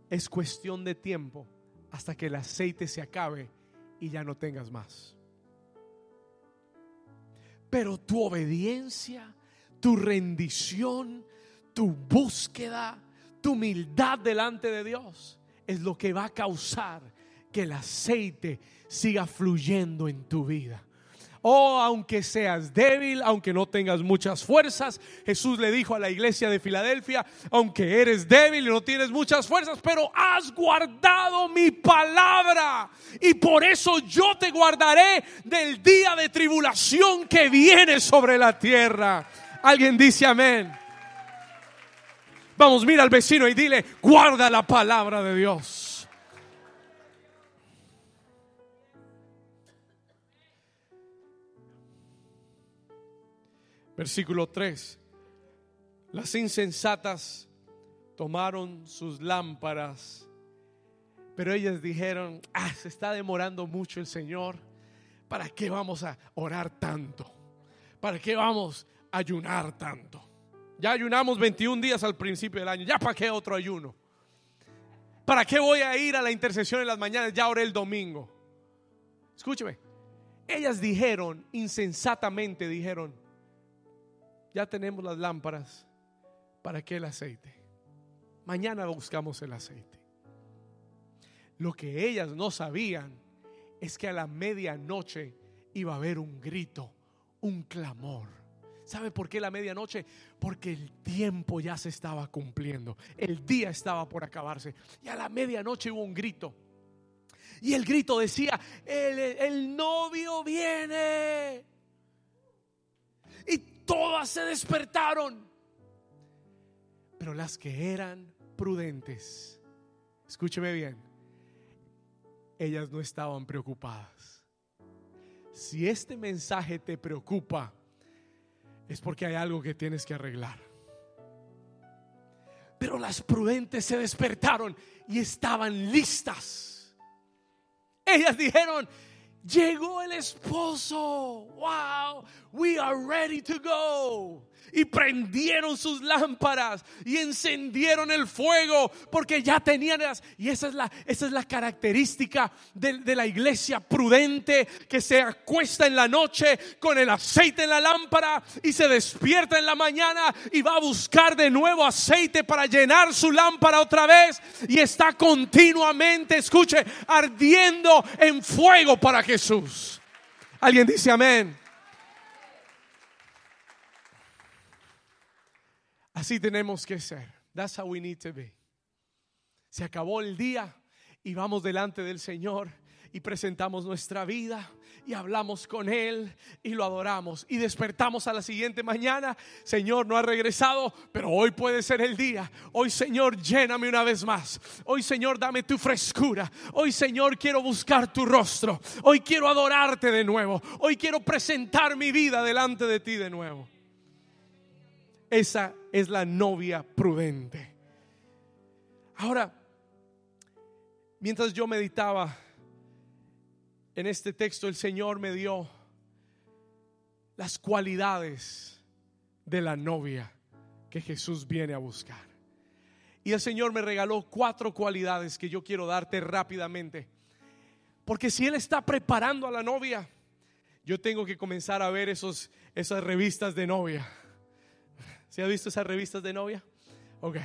es 0.09 0.27
cuestión 0.29 0.83
de 0.83 0.95
tiempo 0.95 1.47
hasta 1.91 2.15
que 2.15 2.27
el 2.27 2.35
aceite 2.35 2.87
se 2.87 3.01
acabe 3.01 3.49
y 3.99 4.09
ya 4.09 4.23
no 4.23 4.35
tengas 4.35 4.71
más. 4.71 5.15
Pero 7.69 7.99
tu 7.99 8.23
obediencia 8.23 9.35
tu 9.79 9.95
rendición, 9.95 11.25
tu 11.73 11.91
búsqueda, 11.91 13.01
tu 13.41 13.53
humildad 13.53 14.19
delante 14.19 14.69
de 14.69 14.83
Dios 14.83 15.39
es 15.65 15.81
lo 15.81 15.97
que 15.97 16.13
va 16.13 16.25
a 16.25 16.29
causar 16.29 17.01
que 17.57 17.63
el 17.63 17.71
aceite 17.71 18.59
siga 18.87 19.25
fluyendo 19.25 20.07
en 20.07 20.25
tu 20.25 20.45
vida. 20.45 20.79
Oh, 21.41 21.79
aunque 21.79 22.21
seas 22.21 22.71
débil, 22.71 23.19
aunque 23.23 23.51
no 23.51 23.65
tengas 23.65 24.01
muchas 24.01 24.43
fuerzas, 24.43 25.01
Jesús 25.25 25.57
le 25.57 25.71
dijo 25.71 25.95
a 25.95 25.99
la 25.99 26.11
iglesia 26.11 26.51
de 26.51 26.59
Filadelfia, 26.59 27.25
aunque 27.49 27.99
eres 27.99 28.29
débil 28.29 28.67
y 28.67 28.69
no 28.69 28.81
tienes 28.81 29.09
muchas 29.09 29.47
fuerzas, 29.47 29.79
pero 29.81 30.11
has 30.13 30.53
guardado 30.53 31.49
mi 31.49 31.71
palabra. 31.71 32.91
Y 33.19 33.33
por 33.33 33.63
eso 33.63 33.97
yo 34.01 34.37
te 34.37 34.51
guardaré 34.51 35.23
del 35.43 35.81
día 35.81 36.15
de 36.15 36.29
tribulación 36.29 37.27
que 37.27 37.49
viene 37.49 37.99
sobre 37.99 38.37
la 38.37 38.59
tierra. 38.59 39.27
Alguien 39.63 39.97
dice 39.97 40.27
amén. 40.27 40.71
Vamos, 42.55 42.85
mira 42.85 43.01
al 43.01 43.09
vecino 43.09 43.47
y 43.47 43.55
dile, 43.55 43.83
guarda 43.99 44.47
la 44.47 44.61
palabra 44.61 45.23
de 45.23 45.35
Dios. 45.35 45.86
Versículo 53.97 54.47
3. 54.47 54.99
Las 56.13 56.33
insensatas 56.35 57.49
tomaron 58.15 58.87
sus 58.87 59.19
lámparas, 59.21 60.25
pero 61.35 61.51
ellas 61.51 61.81
dijeron, 61.81 62.41
ah, 62.53 62.73
se 62.73 62.87
está 62.87 63.11
demorando 63.11 63.67
mucho 63.67 63.99
el 63.99 64.07
Señor. 64.07 64.55
¿Para 65.27 65.49
qué 65.49 65.69
vamos 65.69 66.03
a 66.03 66.17
orar 66.35 66.69
tanto? 66.79 67.29
¿Para 67.99 68.17
qué 68.17 68.35
vamos 68.35 68.87
ayunar 69.11 69.77
tanto. 69.77 70.23
Ya 70.79 70.91
ayunamos 70.91 71.39
21 71.39 71.81
días 71.81 72.03
al 72.03 72.15
principio 72.15 72.59
del 72.59 72.69
año. 72.69 72.85
¿Ya 72.85 72.99
para 72.99 73.13
qué 73.13 73.29
otro 73.29 73.55
ayuno? 73.55 73.95
¿Para 75.25 75.43
qué 75.43 75.59
voy 75.59 75.79
a 75.79 75.97
ir 75.97 76.15
a 76.15 76.21
la 76.21 76.31
intercesión 76.31 76.81
en 76.81 76.87
las 76.87 76.97
mañanas? 76.97 77.33
Ya 77.33 77.47
oré 77.47 77.63
el 77.63 77.73
domingo. 77.73 78.29
Escúcheme. 79.35 79.77
Ellas 80.47 80.79
dijeron, 80.79 81.45
insensatamente 81.51 82.67
dijeron, 82.67 83.13
ya 84.57 84.65
tenemos 84.65 85.03
las 85.03 85.17
lámparas. 85.17 85.85
¿Para 86.63 86.81
qué 86.81 86.97
el 86.97 87.05
aceite? 87.05 87.53
Mañana 88.45 88.85
buscamos 88.87 89.41
el 89.43 89.53
aceite. 89.53 89.99
Lo 91.59 91.73
que 91.73 92.09
ellas 92.09 92.29
no 92.29 92.49
sabían 92.51 93.19
es 93.79 93.97
que 93.97 94.07
a 94.07 94.13
la 94.13 94.27
medianoche 94.27 95.37
iba 95.73 95.93
a 95.93 95.97
haber 95.97 96.17
un 96.17 96.41
grito, 96.41 96.91
un 97.41 97.63
clamor 97.63 98.37
¿Sabe 98.87 99.11
por 99.11 99.27
qué 99.27 99.41
la 99.41 99.51
medianoche? 99.51 100.05
Porque 100.39 100.71
el 100.71 100.91
tiempo 101.03 101.59
ya 101.59 101.75
se 101.75 101.89
estaba 101.89 102.25
cumpliendo. 102.27 102.97
El 103.17 103.45
día 103.45 103.69
estaba 103.69 104.07
por 104.07 104.23
acabarse. 104.23 104.73
Y 105.01 105.09
a 105.09 105.15
la 105.15 105.27
medianoche 105.27 105.91
hubo 105.91 106.03
un 106.03 106.13
grito. 106.13 106.55
Y 107.59 107.73
el 107.73 107.83
grito 107.83 108.17
decía, 108.17 108.57
el, 108.85 109.75
novio 109.75 110.41
viene. 110.41 111.65
Y 113.45 113.57
todas 113.87 114.29
se 114.29 114.41
despertaron. 114.41 115.49
Pero 117.17 117.33
las 117.33 117.57
que 117.57 117.91
eran 117.91 118.31
prudentes, 118.55 119.59
escúcheme 120.27 120.71
bien, 120.73 120.97
ellas 122.59 122.91
no 122.91 122.99
estaban 122.99 123.47
preocupadas. 123.47 124.43
Si 125.53 125.89
este 125.89 126.15
mensaje 126.15 126.77
te 126.77 126.99
preocupa, 126.99 127.73
es 128.87 129.01
porque 129.01 129.25
hay 129.25 129.33
algo 129.33 129.61
que 129.61 129.73
tienes 129.73 130.05
que 130.05 130.13
arreglar. 130.13 130.59
Pero 132.77 132.99
las 132.99 133.23
prudentes 133.23 133.83
se 133.85 133.97
despertaron 133.97 134.77
y 135.07 135.17
estaban 135.17 135.91
listas. 135.91 136.95
Ellas 138.05 138.37
dijeron, 138.37 138.87
llegó 139.45 140.01
el 140.01 140.11
esposo. 140.11 141.47
Wow, 141.57 142.25
we 142.51 142.77
are 142.77 142.97
ready 142.97 143.41
to 143.41 143.59
go. 143.59 144.41
Y 144.71 144.85
prendieron 144.85 145.77
sus 145.77 146.01
lámparas 146.01 146.83
y 147.05 147.17
encendieron 147.17 148.11
el 148.11 148.27
fuego 148.27 148.91
porque 149.11 149.41
ya 149.41 149.59
tenían 149.59 149.99
las, 150.01 150.21
y 150.37 150.49
esa 150.49 150.67
es 150.67 150.73
la, 150.73 150.91
esa 151.05 151.25
es 151.25 151.31
la 151.31 151.43
característica 151.43 152.51
de, 152.73 152.99
de, 152.99 153.15
la 153.15 153.25
iglesia 153.25 153.79
prudente 153.79 154.67
que 154.87 155.01
se 155.01 155.21
acuesta 155.21 155.87
en 155.87 155.95
la 155.95 156.07
noche 156.07 156.59
con 156.79 156.97
el 156.97 157.09
aceite 157.09 157.63
en 157.63 157.69
la 157.69 157.81
lámpara 157.81 158.43
y 158.61 158.71
se 158.73 158.87
despierta 158.87 159.57
en 159.57 159.65
la 159.65 159.75
mañana 159.75 160.33
y 160.51 160.61
va 160.61 160.75
a 160.75 160.79
buscar 160.79 161.35
de 161.35 161.49
nuevo 161.49 161.85
aceite 161.85 162.43
para 162.43 162.65
llenar 162.65 163.13
su 163.13 163.31
lámpara 163.31 163.81
otra 163.81 164.05
vez 164.05 164.41
y 164.67 164.79
está 164.79 165.13
continuamente, 165.13 166.37
escuche, 166.37 166.85
ardiendo 167.07 168.03
en 168.19 168.43
fuego 168.43 168.97
para 168.97 169.23
Jesús. 169.23 170.01
Alguien 170.59 170.87
dice 170.87 171.11
amén. 171.11 171.66
Así 176.17 176.39
tenemos 176.39 176.83
que 176.83 176.99
ser. 176.99 177.31
That's 177.53 177.77
how 177.77 177.85
we 177.85 177.99
need 177.99 178.17
to 178.21 178.33
be. 178.33 178.51
Se 179.69 179.83
acabó 179.83 180.19
el 180.19 180.35
día 180.35 180.73
y 181.23 181.35
vamos 181.35 181.61
delante 181.61 182.01
del 182.01 182.17
Señor 182.17 182.71
y 183.13 183.19
presentamos 183.19 183.85
nuestra 183.85 184.25
vida 184.25 184.67
y 185.05 185.13
hablamos 185.13 185.67
con 185.67 185.89
Él 185.89 186.35
y 186.63 186.69
lo 186.71 186.85
adoramos 186.85 187.45
y 187.47 187.57
despertamos 187.57 188.25
a 188.25 188.33
la 188.33 188.41
siguiente 188.41 188.81
mañana. 188.81 189.37
Señor, 189.63 190.07
no 190.07 190.17
ha 190.17 190.23
regresado, 190.23 190.91
pero 191.11 191.29
hoy 191.29 191.51
puede 191.51 191.83
ser 191.83 192.01
el 192.01 192.17
día. 192.17 192.51
Hoy, 192.71 192.89
Señor, 192.89 193.39
lléname 193.39 193.87
una 193.87 194.01
vez 194.01 194.25
más. 194.25 194.59
Hoy, 194.85 195.03
Señor, 195.03 195.37
dame 195.37 195.61
tu 195.61 195.77
frescura. 195.77 196.51
Hoy, 196.73 196.91
Señor, 196.91 197.37
quiero 197.37 197.61
buscar 197.61 198.11
tu 198.11 198.25
rostro. 198.25 198.81
Hoy 199.03 199.19
quiero 199.19 199.47
adorarte 199.47 200.09
de 200.09 200.23
nuevo. 200.23 200.63
Hoy 200.79 200.97
quiero 200.97 201.19
presentar 201.19 201.95
mi 201.95 202.11
vida 202.11 202.41
delante 202.41 202.87
de 202.87 202.99
ti 202.99 203.17
de 203.17 203.29
nuevo. 203.29 203.69
Esa 205.29 205.73
es 205.91 206.07
la 206.09 206.25
novia 206.25 206.83
prudente. 206.83 207.73
Ahora, 209.17 209.53
mientras 211.19 211.53
yo 211.53 211.67
meditaba 211.67 212.37
en 213.95 214.07
este 214.07 214.31
texto, 214.31 214.67
el 214.67 214.75
Señor 214.75 215.19
me 215.19 215.33
dio 215.33 215.69
las 217.35 217.59
cualidades 217.59 218.81
de 219.45 219.61
la 219.61 219.75
novia 219.75 220.31
que 220.89 221.01
Jesús 221.01 221.47
viene 221.47 221.73
a 221.73 221.77
buscar. 221.77 222.25
Y 223.23 223.33
el 223.33 223.41
Señor 223.41 223.73
me 223.73 223.81
regaló 223.81 224.21
cuatro 224.21 224.73
cualidades 224.73 225.37
que 225.37 225.49
yo 225.49 225.61
quiero 225.61 225.85
darte 225.85 226.21
rápidamente. 226.21 227.09
Porque 228.05 228.31
si 228.31 228.47
Él 228.47 228.55
está 228.55 228.85
preparando 228.85 229.47
a 229.47 229.51
la 229.51 229.63
novia, 229.63 230.07
yo 230.85 231.01
tengo 231.01 231.25
que 231.25 231.37
comenzar 231.37 231.81
a 231.81 231.89
ver 231.89 232.07
esos, 232.07 232.49
esas 232.73 233.03
revistas 233.03 233.53
de 233.53 233.67
novia 233.67 234.07
¿Se 235.37 235.43
ha 235.43 235.45
visto 235.45 235.69
esas 235.69 235.85
revistas 235.85 236.23
de 236.23 236.33
novia? 236.33 236.63
Ok. 237.21 237.37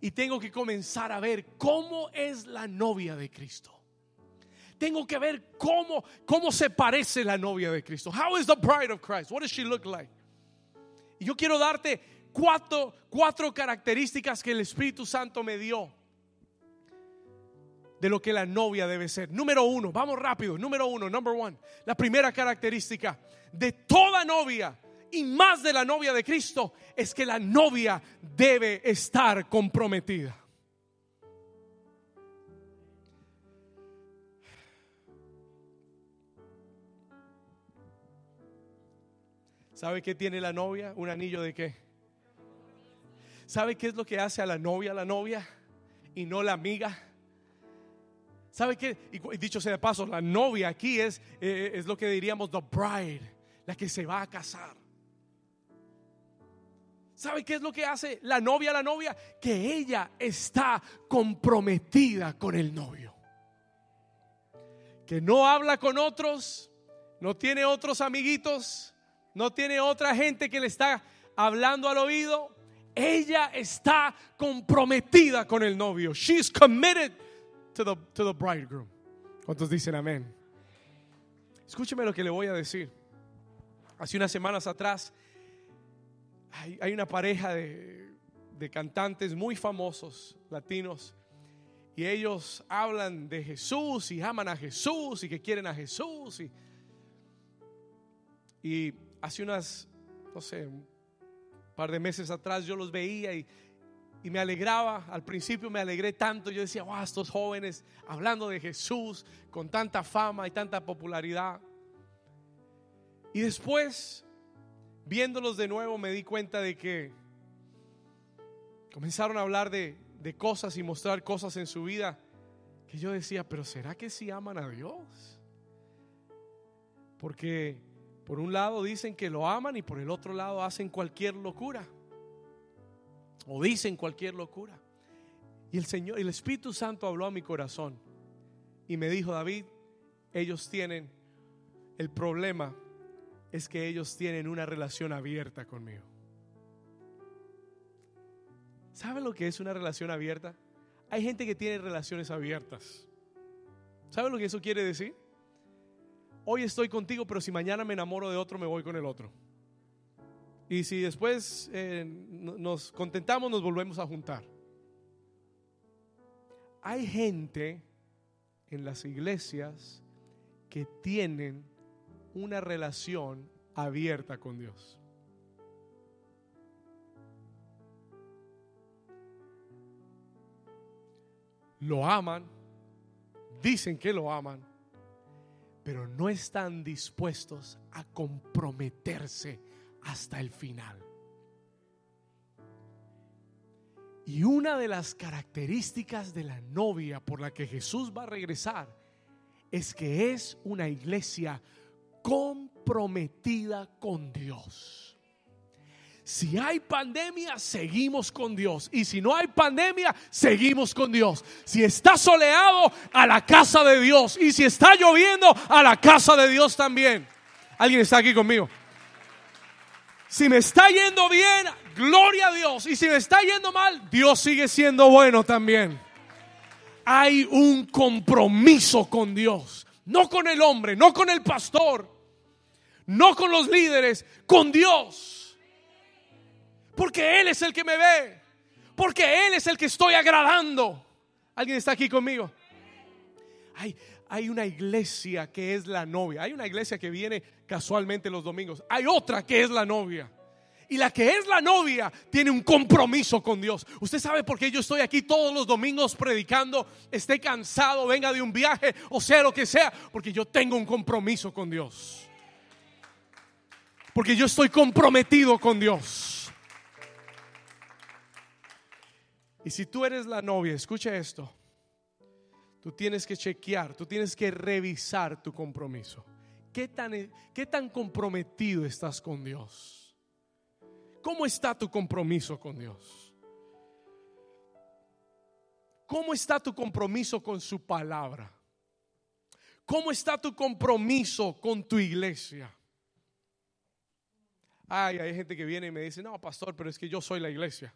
Y 0.00 0.10
tengo 0.10 0.40
que 0.40 0.50
comenzar 0.50 1.12
a 1.12 1.20
ver 1.20 1.46
cómo 1.56 2.10
es 2.12 2.44
la 2.44 2.66
novia 2.66 3.14
de 3.14 3.30
Cristo. 3.30 3.70
Tengo 4.76 5.06
que 5.06 5.16
ver 5.16 5.52
cómo, 5.56 6.02
cómo 6.24 6.50
se 6.50 6.70
parece 6.70 7.22
la 7.22 7.38
novia 7.38 7.70
de 7.70 7.84
Cristo. 7.84 8.10
How 8.10 8.36
is 8.36 8.48
the 8.48 8.56
bride 8.56 8.92
of 8.92 9.00
Christ? 9.00 9.30
What 9.30 9.42
does 9.42 9.52
she 9.52 9.62
look 9.62 9.86
like? 9.86 10.10
Y 11.20 11.24
yo 11.24 11.36
quiero 11.36 11.56
darte 11.56 12.00
cuatro, 12.32 12.92
cuatro 13.08 13.54
características 13.54 14.42
que 14.42 14.50
el 14.50 14.58
Espíritu 14.58 15.06
Santo 15.06 15.44
me 15.44 15.56
dio 15.56 15.94
de 18.00 18.08
lo 18.08 18.20
que 18.20 18.32
la 18.32 18.44
novia 18.44 18.88
debe 18.88 19.08
ser. 19.08 19.30
Número 19.30 19.62
uno, 19.62 19.92
vamos 19.92 20.18
rápido. 20.18 20.58
Número 20.58 20.88
uno, 20.88 21.08
number 21.08 21.32
one. 21.32 21.56
La 21.84 21.94
primera 21.94 22.32
característica 22.32 23.20
de 23.52 23.70
toda 23.70 24.24
novia 24.24 24.76
y 25.10 25.24
más 25.24 25.62
de 25.62 25.72
la 25.72 25.84
novia 25.84 26.12
de 26.12 26.24
Cristo 26.24 26.72
es 26.94 27.14
que 27.14 27.26
la 27.26 27.38
novia 27.38 28.02
debe 28.20 28.80
estar 28.88 29.48
comprometida. 29.48 30.36
¿Sabe 39.76 40.00
qué 40.00 40.14
tiene 40.14 40.40
la 40.40 40.54
novia? 40.54 40.94
¿Un 40.96 41.10
anillo 41.10 41.42
de 41.42 41.52
qué? 41.52 41.76
¿Sabe 43.44 43.76
qué 43.76 43.88
es 43.88 43.94
lo 43.94 44.06
que 44.06 44.18
hace 44.18 44.40
a 44.40 44.46
la 44.46 44.58
novia 44.58 44.94
la 44.94 45.04
novia 45.04 45.46
y 46.14 46.24
no 46.24 46.42
la 46.42 46.54
amiga? 46.54 46.98
¿Sabe 48.50 48.76
qué? 48.76 48.96
Y 49.12 49.36
dicho 49.36 49.60
sea 49.60 49.72
de 49.72 49.78
paso, 49.78 50.06
la 50.06 50.22
novia 50.22 50.68
aquí 50.68 50.98
es, 50.98 51.20
eh, 51.42 51.72
es 51.74 51.84
lo 51.84 51.94
que 51.94 52.08
diríamos 52.08 52.50
the 52.50 52.62
bride, 52.70 53.20
la 53.66 53.74
que 53.74 53.86
se 53.86 54.06
va 54.06 54.22
a 54.22 54.26
casar. 54.26 54.74
¿Sabe 57.16 57.44
qué 57.44 57.54
es 57.54 57.62
lo 57.62 57.72
que 57.72 57.84
hace 57.84 58.18
la 58.22 58.42
novia 58.42 58.70
a 58.70 58.74
la 58.74 58.82
novia? 58.82 59.16
Que 59.40 59.74
ella 59.74 60.10
está 60.18 60.82
comprometida 61.08 62.38
con 62.38 62.54
el 62.54 62.74
novio. 62.74 63.14
Que 65.06 65.22
no 65.22 65.48
habla 65.48 65.78
con 65.78 65.96
otros, 65.96 66.70
no 67.20 67.34
tiene 67.34 67.64
otros 67.64 68.02
amiguitos, 68.02 68.92
no 69.32 69.50
tiene 69.50 69.80
otra 69.80 70.14
gente 70.14 70.50
que 70.50 70.60
le 70.60 70.66
está 70.66 71.02
hablando 71.36 71.88
al 71.88 71.96
oído. 71.96 72.54
Ella 72.94 73.46
está 73.46 74.14
comprometida 74.36 75.46
con 75.46 75.62
el 75.62 75.76
novio. 75.76 76.12
She's 76.12 76.50
committed 76.50 77.12
to 77.72 77.82
the, 77.82 77.96
to 78.12 78.30
the 78.30 78.34
bridegroom. 78.34 78.88
¿Cuántos 79.46 79.70
dicen 79.70 79.94
amén? 79.94 80.34
Escúcheme 81.66 82.04
lo 82.04 82.12
que 82.12 82.22
le 82.22 82.28
voy 82.28 82.48
a 82.48 82.52
decir. 82.52 82.90
Hace 83.98 84.18
unas 84.18 84.30
semanas 84.30 84.66
atrás 84.66 85.14
hay, 86.80 86.92
una 86.92 87.06
pareja 87.06 87.54
de, 87.54 88.14
cantantes 88.72 89.34
muy 89.34 89.54
famosos 89.54 90.36
latinos 90.50 91.14
y 91.94 92.06
ellos 92.06 92.64
hablan 92.68 93.28
de 93.28 93.44
Jesús 93.44 94.10
y 94.10 94.20
aman 94.20 94.48
a 94.48 94.56
Jesús 94.56 95.22
y 95.24 95.28
que 95.28 95.40
quieren 95.40 95.66
a 95.66 95.74
Jesús. 95.74 96.40
Y, 96.40 96.50
y 98.62 98.94
hace 99.20 99.42
unas, 99.42 99.88
no 100.34 100.40
sé, 100.40 100.66
un 100.66 100.86
par 101.74 101.90
de 101.90 101.98
meses 101.98 102.30
atrás 102.30 102.66
yo 102.66 102.76
los 102.76 102.90
veía 102.90 103.32
y, 103.32 103.46
y, 104.22 104.30
me 104.30 104.38
alegraba. 104.38 105.06
Al 105.08 105.24
principio 105.24 105.70
me 105.70 105.80
alegré 105.80 106.12
tanto. 106.12 106.50
Yo 106.50 106.60
decía, 106.62 106.82
wow, 106.82 107.02
estos 107.02 107.30
jóvenes 107.30 107.84
hablando 108.06 108.48
de 108.48 108.60
Jesús 108.60 109.24
con 109.50 109.70
tanta 109.70 110.02
fama 110.02 110.46
y 110.46 110.50
tanta 110.50 110.84
popularidad. 110.84 111.60
Y 113.32 113.40
después 113.40 114.25
viéndolos 115.06 115.56
de 115.56 115.68
nuevo 115.68 115.96
me 115.96 116.10
di 116.10 116.22
cuenta 116.22 116.60
de 116.60 116.76
que 116.76 117.12
comenzaron 118.92 119.38
a 119.38 119.42
hablar 119.42 119.70
de, 119.70 119.96
cosas 120.36 120.76
y 120.76 120.82
mostrar 120.82 121.22
cosas 121.22 121.56
en 121.56 121.68
su 121.68 121.84
vida 121.84 122.18
que 122.88 122.98
yo 122.98 123.12
decía, 123.12 123.48
pero 123.48 123.64
¿será 123.64 123.94
que 123.94 124.10
sí 124.10 124.28
aman 124.28 124.58
a 124.58 124.68
Dios? 124.68 125.38
Porque 127.18 127.78
por 128.24 128.40
un 128.40 128.52
lado 128.52 128.82
dicen 128.82 129.14
que 129.14 129.30
lo 129.30 129.48
aman 129.48 129.76
y 129.76 129.82
por 129.82 130.00
el 130.00 130.10
otro 130.10 130.34
lado 130.34 130.64
hacen 130.64 130.88
cualquier 130.88 131.36
locura. 131.36 131.86
O 133.46 133.62
dicen 133.62 133.96
cualquier 133.96 134.34
locura. 134.34 134.76
Y 135.70 135.78
el 135.78 135.86
Señor, 135.86 136.18
el 136.18 136.28
Espíritu 136.28 136.72
Santo 136.72 137.06
habló 137.06 137.26
a 137.26 137.30
mi 137.30 137.42
corazón 137.42 137.96
y 138.88 138.96
me 138.96 139.08
dijo, 139.08 139.30
David, 139.30 139.64
ellos 140.32 140.68
tienen 140.68 141.08
el 141.98 142.10
problema 142.10 142.74
es 143.56 143.68
que 143.68 143.88
ellos 143.88 144.16
tienen 144.16 144.46
una 144.46 144.66
relación 144.66 145.12
abierta 145.12 145.64
conmigo. 145.64 146.04
¿Sabe 148.92 149.20
lo 149.20 149.32
que 149.32 149.46
es 149.46 149.60
una 149.60 149.72
relación 149.72 150.10
abierta? 150.10 150.54
Hay 151.10 151.22
gente 151.22 151.46
que 151.46 151.54
tiene 151.54 151.78
relaciones 151.78 152.30
abiertas. 152.30 153.06
¿Sabe 154.10 154.30
lo 154.30 154.38
que 154.38 154.44
eso 154.44 154.60
quiere 154.60 154.84
decir? 154.84 155.14
Hoy 156.44 156.62
estoy 156.62 156.88
contigo, 156.88 157.26
pero 157.26 157.40
si 157.40 157.50
mañana 157.50 157.84
me 157.84 157.94
enamoro 157.94 158.30
de 158.30 158.36
otro, 158.36 158.58
me 158.58 158.66
voy 158.66 158.82
con 158.82 158.94
el 158.94 159.04
otro. 159.04 159.32
Y 160.68 160.84
si 160.84 161.00
después 161.00 161.70
eh, 161.72 162.04
nos 162.06 162.92
contentamos, 162.92 163.50
nos 163.50 163.62
volvemos 163.62 163.98
a 163.98 164.06
juntar. 164.06 164.44
Hay 166.82 167.06
gente 167.06 167.82
en 168.70 168.84
las 168.84 169.04
iglesias 169.04 170.02
que 170.68 170.86
tienen 171.02 171.64
una 172.36 172.60
relación 172.60 173.50
abierta 173.74 174.38
con 174.38 174.58
Dios. 174.58 174.98
Lo 181.80 182.04
aman, 182.04 182.44
dicen 183.62 183.98
que 183.98 184.12
lo 184.12 184.30
aman, 184.30 184.62
pero 185.82 186.06
no 186.06 186.28
están 186.28 186.84
dispuestos 186.84 187.78
a 187.92 188.04
comprometerse 188.04 189.62
hasta 190.02 190.38
el 190.38 190.50
final. 190.50 191.02
Y 194.26 194.42
una 194.42 194.76
de 194.76 194.88
las 194.88 195.14
características 195.14 196.34
de 196.34 196.44
la 196.44 196.60
novia 196.60 197.20
por 197.20 197.40
la 197.40 197.54
que 197.54 197.66
Jesús 197.66 198.12
va 198.14 198.24
a 198.24 198.26
regresar 198.26 198.94
es 199.70 199.94
que 199.94 200.32
es 200.32 200.58
una 200.64 200.88
iglesia 200.88 201.62
comprometida 202.26 203.88
con 204.00 204.32
Dios. 204.32 205.16
Si 206.24 206.58
hay 206.58 206.80
pandemia, 206.80 207.56
seguimos 207.56 208.32
con 208.32 208.56
Dios. 208.56 208.88
Y 208.90 209.04
si 209.04 209.20
no 209.20 209.32
hay 209.32 209.46
pandemia, 209.46 210.12
seguimos 210.28 210.92
con 210.92 211.12
Dios. 211.12 211.44
Si 211.64 211.84
está 211.84 212.16
soleado, 212.16 212.90
a 213.12 213.28
la 213.28 213.46
casa 213.46 213.84
de 213.84 214.00
Dios. 214.00 214.36
Y 214.40 214.50
si 214.50 214.64
está 214.64 214.96
lloviendo, 214.96 215.54
a 215.68 215.84
la 215.84 216.00
casa 216.00 216.34
de 216.34 216.48
Dios 216.48 216.74
también. 216.74 217.28
¿Alguien 217.78 218.00
está 218.00 218.16
aquí 218.16 218.34
conmigo? 218.34 218.68
Si 220.26 220.48
me 220.48 220.56
está 220.56 220.88
yendo 220.88 221.28
bien, 221.28 221.68
gloria 221.94 222.48
a 222.48 222.54
Dios. 222.54 222.86
Y 222.86 222.96
si 222.96 223.06
me 223.06 223.16
está 223.16 223.40
yendo 223.42 223.70
mal, 223.70 224.10
Dios 224.10 224.40
sigue 224.40 224.66
siendo 224.66 225.08
bueno 225.10 225.44
también. 225.44 225.96
Hay 227.04 227.46
un 227.48 227.86
compromiso 227.86 229.08
con 229.08 229.32
Dios. 229.32 229.86
No 230.06 230.28
con 230.28 230.48
el 230.48 230.60
hombre, 230.60 230.96
no 230.96 231.12
con 231.12 231.30
el 231.30 231.42
pastor, 231.42 232.15
no 233.06 233.34
con 233.34 233.50
los 233.50 233.68
líderes, 233.68 234.24
con 234.46 234.72
Dios. 234.72 235.56
Porque 236.94 237.40
Él 237.40 237.48
es 237.48 237.62
el 237.62 237.72
que 237.72 237.84
me 237.84 237.96
ve. 237.96 238.40
Porque 238.94 239.46
Él 239.46 239.54
es 239.54 239.66
el 239.66 239.76
que 239.76 239.86
estoy 239.86 240.14
agradando. 240.14 241.04
¿Alguien 241.54 241.78
está 241.78 241.92
aquí 241.92 242.08
conmigo? 242.08 242.50
Hay, 243.76 243.94
hay 244.28 244.48
una 244.48 244.64
iglesia 244.66 245.50
que 245.52 245.74
es 245.74 245.86
la 245.86 246.06
novia. 246.06 246.42
Hay 246.42 246.52
una 246.52 246.66
iglesia 246.66 246.98
que 246.98 247.10
viene 247.10 247.42
casualmente 247.66 248.30
los 248.30 248.42
domingos. 248.42 248.82
Hay 248.88 249.06
otra 249.06 249.44
que 249.44 249.62
es 249.62 249.70
la 249.70 249.84
novia. 249.84 250.30
Y 250.88 250.96
la 250.96 251.10
que 251.10 251.30
es 251.30 251.46
la 251.46 251.60
novia 251.60 252.12
tiene 252.30 252.50
un 252.50 252.60
compromiso 252.60 253.42
con 253.42 253.60
Dios. 253.60 253.86
Usted 254.00 254.18
sabe 254.18 254.44
por 254.44 254.58
qué 254.58 254.70
yo 254.70 254.80
estoy 254.80 255.00
aquí 255.00 255.22
todos 255.22 255.52
los 255.52 255.66
domingos 255.66 256.14
predicando, 256.14 256.86
esté 257.10 257.40
cansado, 257.40 258.06
venga 258.06 258.32
de 258.32 258.40
un 258.40 258.52
viaje 258.52 258.94
o 259.10 259.20
sea 259.20 259.42
lo 259.42 259.52
que 259.52 259.66
sea, 259.66 259.92
porque 260.12 260.32
yo 260.32 260.44
tengo 260.44 260.76
un 260.76 260.86
compromiso 260.86 261.52
con 261.52 261.68
Dios. 261.68 262.25
Porque 264.16 264.34
yo 264.34 264.46
estoy 264.46 264.70
comprometido 264.70 265.58
con 265.58 265.78
Dios. 265.78 266.50
Y 269.62 269.68
si 269.68 269.84
tú 269.84 270.06
eres 270.06 270.24
la 270.24 270.40
novia, 270.40 270.72
escucha 270.72 271.14
esto. 271.14 271.52
Tú 272.80 272.92
tienes 272.92 273.26
que 273.26 273.36
chequear, 273.36 273.94
tú 273.94 274.06
tienes 274.06 274.34
que 274.34 274.50
revisar 274.50 275.42
tu 275.42 275.52
compromiso. 275.52 276.24
¿Qué 276.72 276.88
tan, 276.88 277.30
qué 277.52 277.66
tan 277.66 277.90
comprometido 277.90 278.86
estás 278.86 279.20
con 279.20 279.44
Dios? 279.44 280.16
¿Cómo 281.20 281.44
está 281.44 281.76
tu 281.76 281.90
compromiso 281.90 282.58
con 282.58 282.78
Dios? 282.78 283.34
¿Cómo 286.06 286.32
está 286.32 286.58
tu 286.58 286.74
compromiso 286.74 287.42
con 287.42 287.60
su 287.60 287.84
palabra? 287.84 288.50
¿Cómo 289.84 290.10
está 290.10 290.40
tu 290.40 290.56
compromiso 290.56 291.60
con 291.60 291.86
tu 291.86 291.98
iglesia? 291.98 292.75
Ay, 294.88 295.18
hay 295.18 295.34
gente 295.34 295.56
que 295.56 295.64
viene 295.64 295.88
y 295.88 295.90
me 295.90 296.00
dice, 296.00 296.22
no, 296.22 296.40
pastor, 296.40 296.74
pero 296.76 296.88
es 296.88 296.98
que 296.98 297.08
yo 297.08 297.20
soy 297.20 297.40
la 297.40 297.50
iglesia. 297.50 297.94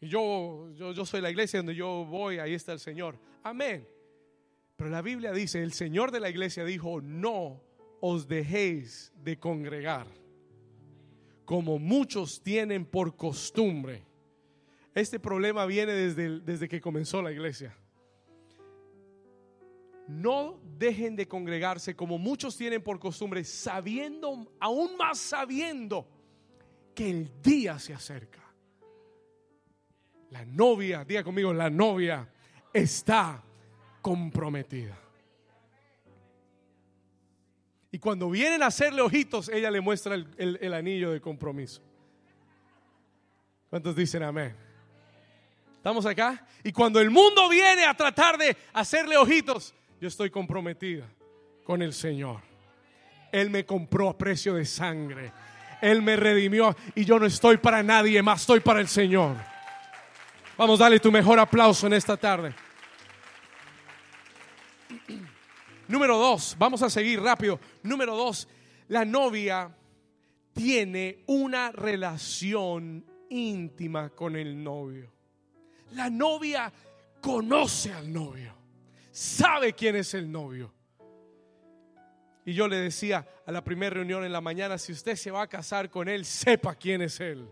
Y 0.00 0.08
yo, 0.08 0.70
yo, 0.72 1.04
soy 1.04 1.20
la 1.20 1.30
iglesia 1.30 1.58
donde 1.58 1.74
yo 1.74 2.06
voy, 2.06 2.38
ahí 2.38 2.54
está 2.54 2.72
el 2.72 2.80
Señor. 2.80 3.18
Amén. 3.42 3.86
Pero 4.76 4.88
la 4.88 5.02
Biblia 5.02 5.32
dice, 5.32 5.62
el 5.62 5.72
Señor 5.72 6.10
de 6.10 6.20
la 6.20 6.30
iglesia 6.30 6.64
dijo, 6.64 7.02
no 7.02 7.62
os 8.00 8.26
dejéis 8.26 9.12
de 9.22 9.38
congregar, 9.38 10.06
como 11.44 11.78
muchos 11.78 12.42
tienen 12.42 12.86
por 12.86 13.14
costumbre. 13.14 14.02
Este 14.94 15.20
problema 15.20 15.66
viene 15.66 15.92
desde, 15.92 16.40
desde 16.40 16.68
que 16.68 16.80
comenzó 16.80 17.20
la 17.20 17.30
iglesia. 17.30 17.76
No 20.10 20.60
dejen 20.76 21.14
de 21.14 21.28
congregarse 21.28 21.94
como 21.94 22.18
muchos 22.18 22.56
tienen 22.56 22.82
por 22.82 22.98
costumbre, 22.98 23.44
sabiendo, 23.44 24.52
aún 24.58 24.96
más 24.96 25.18
sabiendo, 25.18 26.04
que 26.94 27.08
el 27.08 27.40
día 27.40 27.78
se 27.78 27.94
acerca. 27.94 28.40
La 30.30 30.44
novia, 30.44 31.04
diga 31.04 31.22
conmigo, 31.22 31.52
la 31.52 31.70
novia 31.70 32.28
está 32.72 33.40
comprometida. 34.02 34.98
Y 37.92 37.98
cuando 38.00 38.28
vienen 38.28 38.64
a 38.64 38.66
hacerle 38.66 39.02
ojitos, 39.02 39.48
ella 39.48 39.70
le 39.70 39.80
muestra 39.80 40.16
el, 40.16 40.74
anillo 40.74 41.12
de 41.12 41.20
compromiso. 41.20 41.82
¿Cuántos 43.68 43.94
dicen 43.94 44.24
amén? 44.24 44.56
¿Estamos 45.76 46.04
acá? 46.04 46.44
Y 46.64 46.72
cuando 46.72 47.00
el 47.00 47.10
mundo 47.10 47.48
viene 47.48 47.86
a 47.86 47.94
tratar 47.94 48.36
de 48.36 48.56
hacerle 48.72 49.16
ojitos, 49.16 49.72
yo 50.00 50.08
estoy 50.08 50.30
comprometida 50.30 51.06
con 51.64 51.82
el 51.82 51.92
Señor. 51.92 52.40
Él 53.32 53.50
me 53.50 53.64
compró 53.64 54.08
a 54.08 54.18
precio 54.18 54.54
de 54.54 54.64
sangre. 54.64 55.32
Él 55.82 56.02
me 56.02 56.16
redimió 56.16 56.74
y 56.94 57.04
yo 57.04 57.18
no 57.18 57.26
estoy 57.26 57.58
para 57.58 57.82
nadie 57.82 58.22
más, 58.22 58.40
estoy 58.40 58.60
para 58.60 58.80
el 58.80 58.88
Señor. 58.88 59.36
Vamos, 60.56 60.78
dale 60.78 61.00
tu 61.00 61.12
mejor 61.12 61.38
aplauso 61.38 61.86
en 61.86 61.92
esta 61.92 62.16
tarde. 62.16 62.54
Número 65.88 66.18
dos, 66.18 66.56
vamos 66.58 66.82
a 66.82 66.90
seguir 66.90 67.20
rápido. 67.20 67.58
Número 67.82 68.14
dos, 68.14 68.48
la 68.88 69.04
novia 69.04 69.74
tiene 70.52 71.24
una 71.26 71.72
relación 71.72 73.04
íntima 73.28 74.10
con 74.10 74.36
el 74.36 74.62
novio. 74.62 75.10
La 75.92 76.08
novia 76.10 76.72
conoce 77.20 77.92
al 77.92 78.12
novio, 78.12 78.54
sabe 79.20 79.74
quién 79.74 79.96
es 79.96 80.14
el 80.14 80.32
novio. 80.32 80.72
Y 82.46 82.54
yo 82.54 82.66
le 82.66 82.76
decía 82.76 83.28
a 83.44 83.52
la 83.52 83.62
primera 83.62 83.90
reunión 83.90 84.24
en 84.24 84.32
la 84.32 84.40
mañana, 84.40 84.78
si 84.78 84.92
usted 84.92 85.14
se 85.14 85.30
va 85.30 85.42
a 85.42 85.46
casar 85.46 85.90
con 85.90 86.08
él, 86.08 86.24
sepa 86.24 86.74
quién 86.74 87.02
es 87.02 87.20
él. 87.20 87.46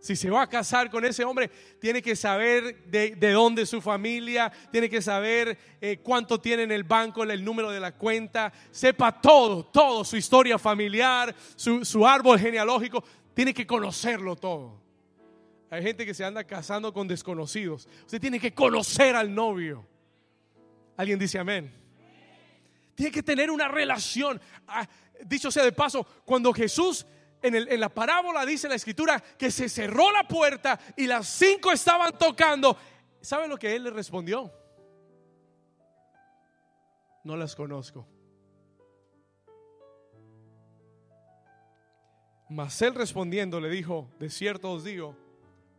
Si 0.00 0.14
se 0.16 0.28
va 0.28 0.42
a 0.42 0.46
casar 0.46 0.90
con 0.90 1.02
ese 1.06 1.24
hombre, 1.24 1.50
tiene 1.80 2.02
que 2.02 2.14
saber 2.14 2.84
de, 2.84 3.16
dónde 3.32 3.62
es 3.62 3.70
su 3.70 3.80
familia, 3.80 4.52
tiene 4.70 4.90
que 4.90 5.00
saber 5.00 5.56
eh, 5.80 5.98
cuánto 6.02 6.38
tiene 6.38 6.64
en 6.64 6.72
el 6.72 6.84
banco, 6.84 7.22
el 7.22 7.42
número 7.42 7.70
de 7.70 7.80
la 7.80 7.92
cuenta, 7.92 8.52
sepa 8.70 9.18
todo, 9.18 9.64
todo, 9.64 10.04
su 10.04 10.18
historia 10.18 10.58
familiar, 10.58 11.34
su, 11.56 11.86
su 11.86 12.06
árbol 12.06 12.38
genealógico, 12.38 13.02
tiene 13.32 13.54
que 13.54 13.66
conocerlo 13.66 14.36
todo. 14.36 14.78
Hay 15.70 15.82
gente 15.82 16.04
que 16.04 16.12
se 16.12 16.24
anda 16.24 16.44
casando 16.44 16.92
con 16.92 17.08
desconocidos. 17.08 17.88
Usted 18.04 18.20
tiene 18.20 18.38
que 18.38 18.52
conocer 18.52 19.16
al 19.16 19.34
novio. 19.34 19.86
¿Alguien 21.00 21.18
dice 21.18 21.38
amén? 21.38 21.72
Tiene 22.94 23.10
que 23.10 23.22
tener 23.22 23.50
una 23.50 23.68
relación. 23.68 24.38
Ah, 24.68 24.86
dicho 25.24 25.50
sea 25.50 25.64
de 25.64 25.72
paso, 25.72 26.04
cuando 26.26 26.52
Jesús 26.52 27.06
en, 27.40 27.80
la 27.80 27.88
parábola 27.88 28.44
dice 28.44 28.68
la 28.68 28.74
escritura 28.74 29.18
que 29.18 29.50
se 29.50 29.70
cerró 29.70 30.12
la 30.12 30.28
puerta 30.28 30.78
y 30.98 31.06
las 31.06 31.26
cinco 31.26 31.72
estaban 31.72 32.18
tocando. 32.18 32.76
¿Sabe 33.22 33.48
lo 33.48 33.56
que 33.56 33.74
él 33.74 33.84
le 33.84 33.90
respondió? 33.90 34.52
No 37.24 37.34
las 37.34 37.56
conozco. 37.56 38.06
Mas 42.50 42.82
él 42.82 42.94
respondiendo 42.94 43.58
le 43.58 43.70
dijo, 43.70 44.10
de 44.18 44.28
cierto 44.28 44.70
os 44.70 44.84
digo, 44.84 45.16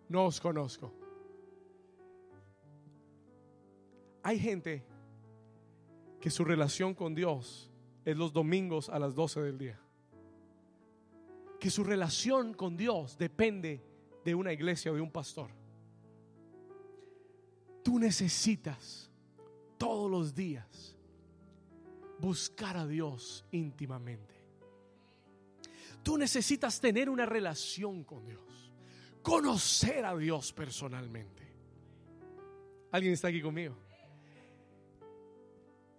no 0.10 0.26
os 0.26 0.42
conozco. 0.42 0.92
Hay 4.24 4.40
gente 4.40 4.90
que 6.22 6.30
su 6.30 6.46
relación 6.46 6.94
con 6.94 7.14
Dios 7.14 7.70
es 8.06 8.16
los 8.16 8.32
domingos 8.32 8.90
a 8.90 9.00
las 9.00 9.16
12 9.16 9.42
del 9.42 9.58
día 9.58 9.82
que 11.62 11.70
su 11.70 11.84
relación 11.84 12.56
con 12.56 12.76
Dios 12.76 13.20
depende 13.20 13.86
de 14.26 14.34
una 14.34 14.52
iglesia 14.52 14.92
o 14.92 14.96
de 14.96 15.02
un 15.02 15.12
pastor. 15.12 15.52
Tú 17.84 18.00
necesitas 18.00 19.12
todos 19.78 20.10
los 20.10 20.34
días 20.34 20.98
buscar 22.18 22.78
a 22.78 22.88
Dios 22.88 23.46
íntimamente. 23.52 24.34
Tú 26.02 26.18
necesitas 26.18 26.82
tener 26.82 27.12
una 27.12 27.28
relación 27.28 28.04
con 28.06 28.26
Dios, 28.26 28.72
conocer 29.22 30.04
a 30.04 30.18
Dios 30.18 30.52
personalmente. 30.54 31.48
¿Alguien 32.92 33.14
está 33.14 33.28
aquí 33.28 33.40
conmigo? 33.40 33.78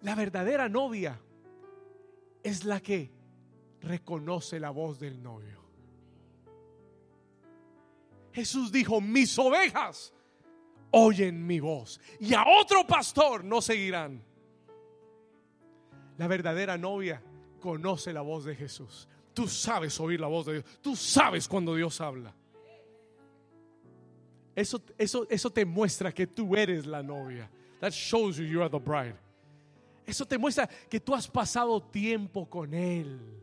La 0.03 0.15
verdadera 0.15 0.69
novia 0.69 1.19
es 2.43 2.65
la 2.65 2.81
que 2.81 3.11
reconoce 3.81 4.59
la 4.59 4.71
voz 4.71 4.99
del 4.99 5.23
novio. 5.23 5.61
Jesús 8.33 8.73
dijo, 8.73 9.01
mis 9.01 9.39
ovejas 9.39 10.13
oyen 10.91 11.47
mi 11.47 11.61
voz 11.61 12.01
y 12.19 12.35
a 12.35 12.45
otro 12.61 12.87
pastor 12.87 13.45
no 13.45 13.61
seguirán. 13.61 14.23
La 16.19 16.27
verdadera 16.27 16.77
novia 16.77 17.23
conoce 17.61 18.13
la 18.13 18.23
voz 18.23 18.45
de 18.45 18.55
Jesús. 18.55 19.09
Tú 19.35 19.49
sabes 19.49 19.99
oír 20.01 20.21
la 20.21 20.27
voz 20.27 20.47
de 20.47 20.53
Dios. 20.55 20.65
Tú 20.81 20.97
sabes 20.97 21.49
cuando 21.49 21.75
Dios 21.75 22.01
habla. 22.01 22.35
Eso, 24.55 24.83
eso, 24.99 25.27
eso 25.31 25.51
te 25.51 25.65
muestra 25.65 26.13
que 26.13 26.27
tú 26.27 26.55
eres 26.57 26.87
la 26.87 27.03
novia. 27.03 27.51
That 27.81 27.93
shows 27.93 28.37
you 28.37 28.45
you 28.45 28.61
are 28.61 28.71
the 28.71 28.79
bride. 28.79 29.17
Eso 30.07 30.27
te 30.27 30.39
muestra 30.39 30.67
que 30.67 31.01
tú 31.01 31.15
has 31.15 31.29
pasado 31.29 31.83
tiempo 31.83 32.49
con 32.49 32.75
Él 32.75 33.43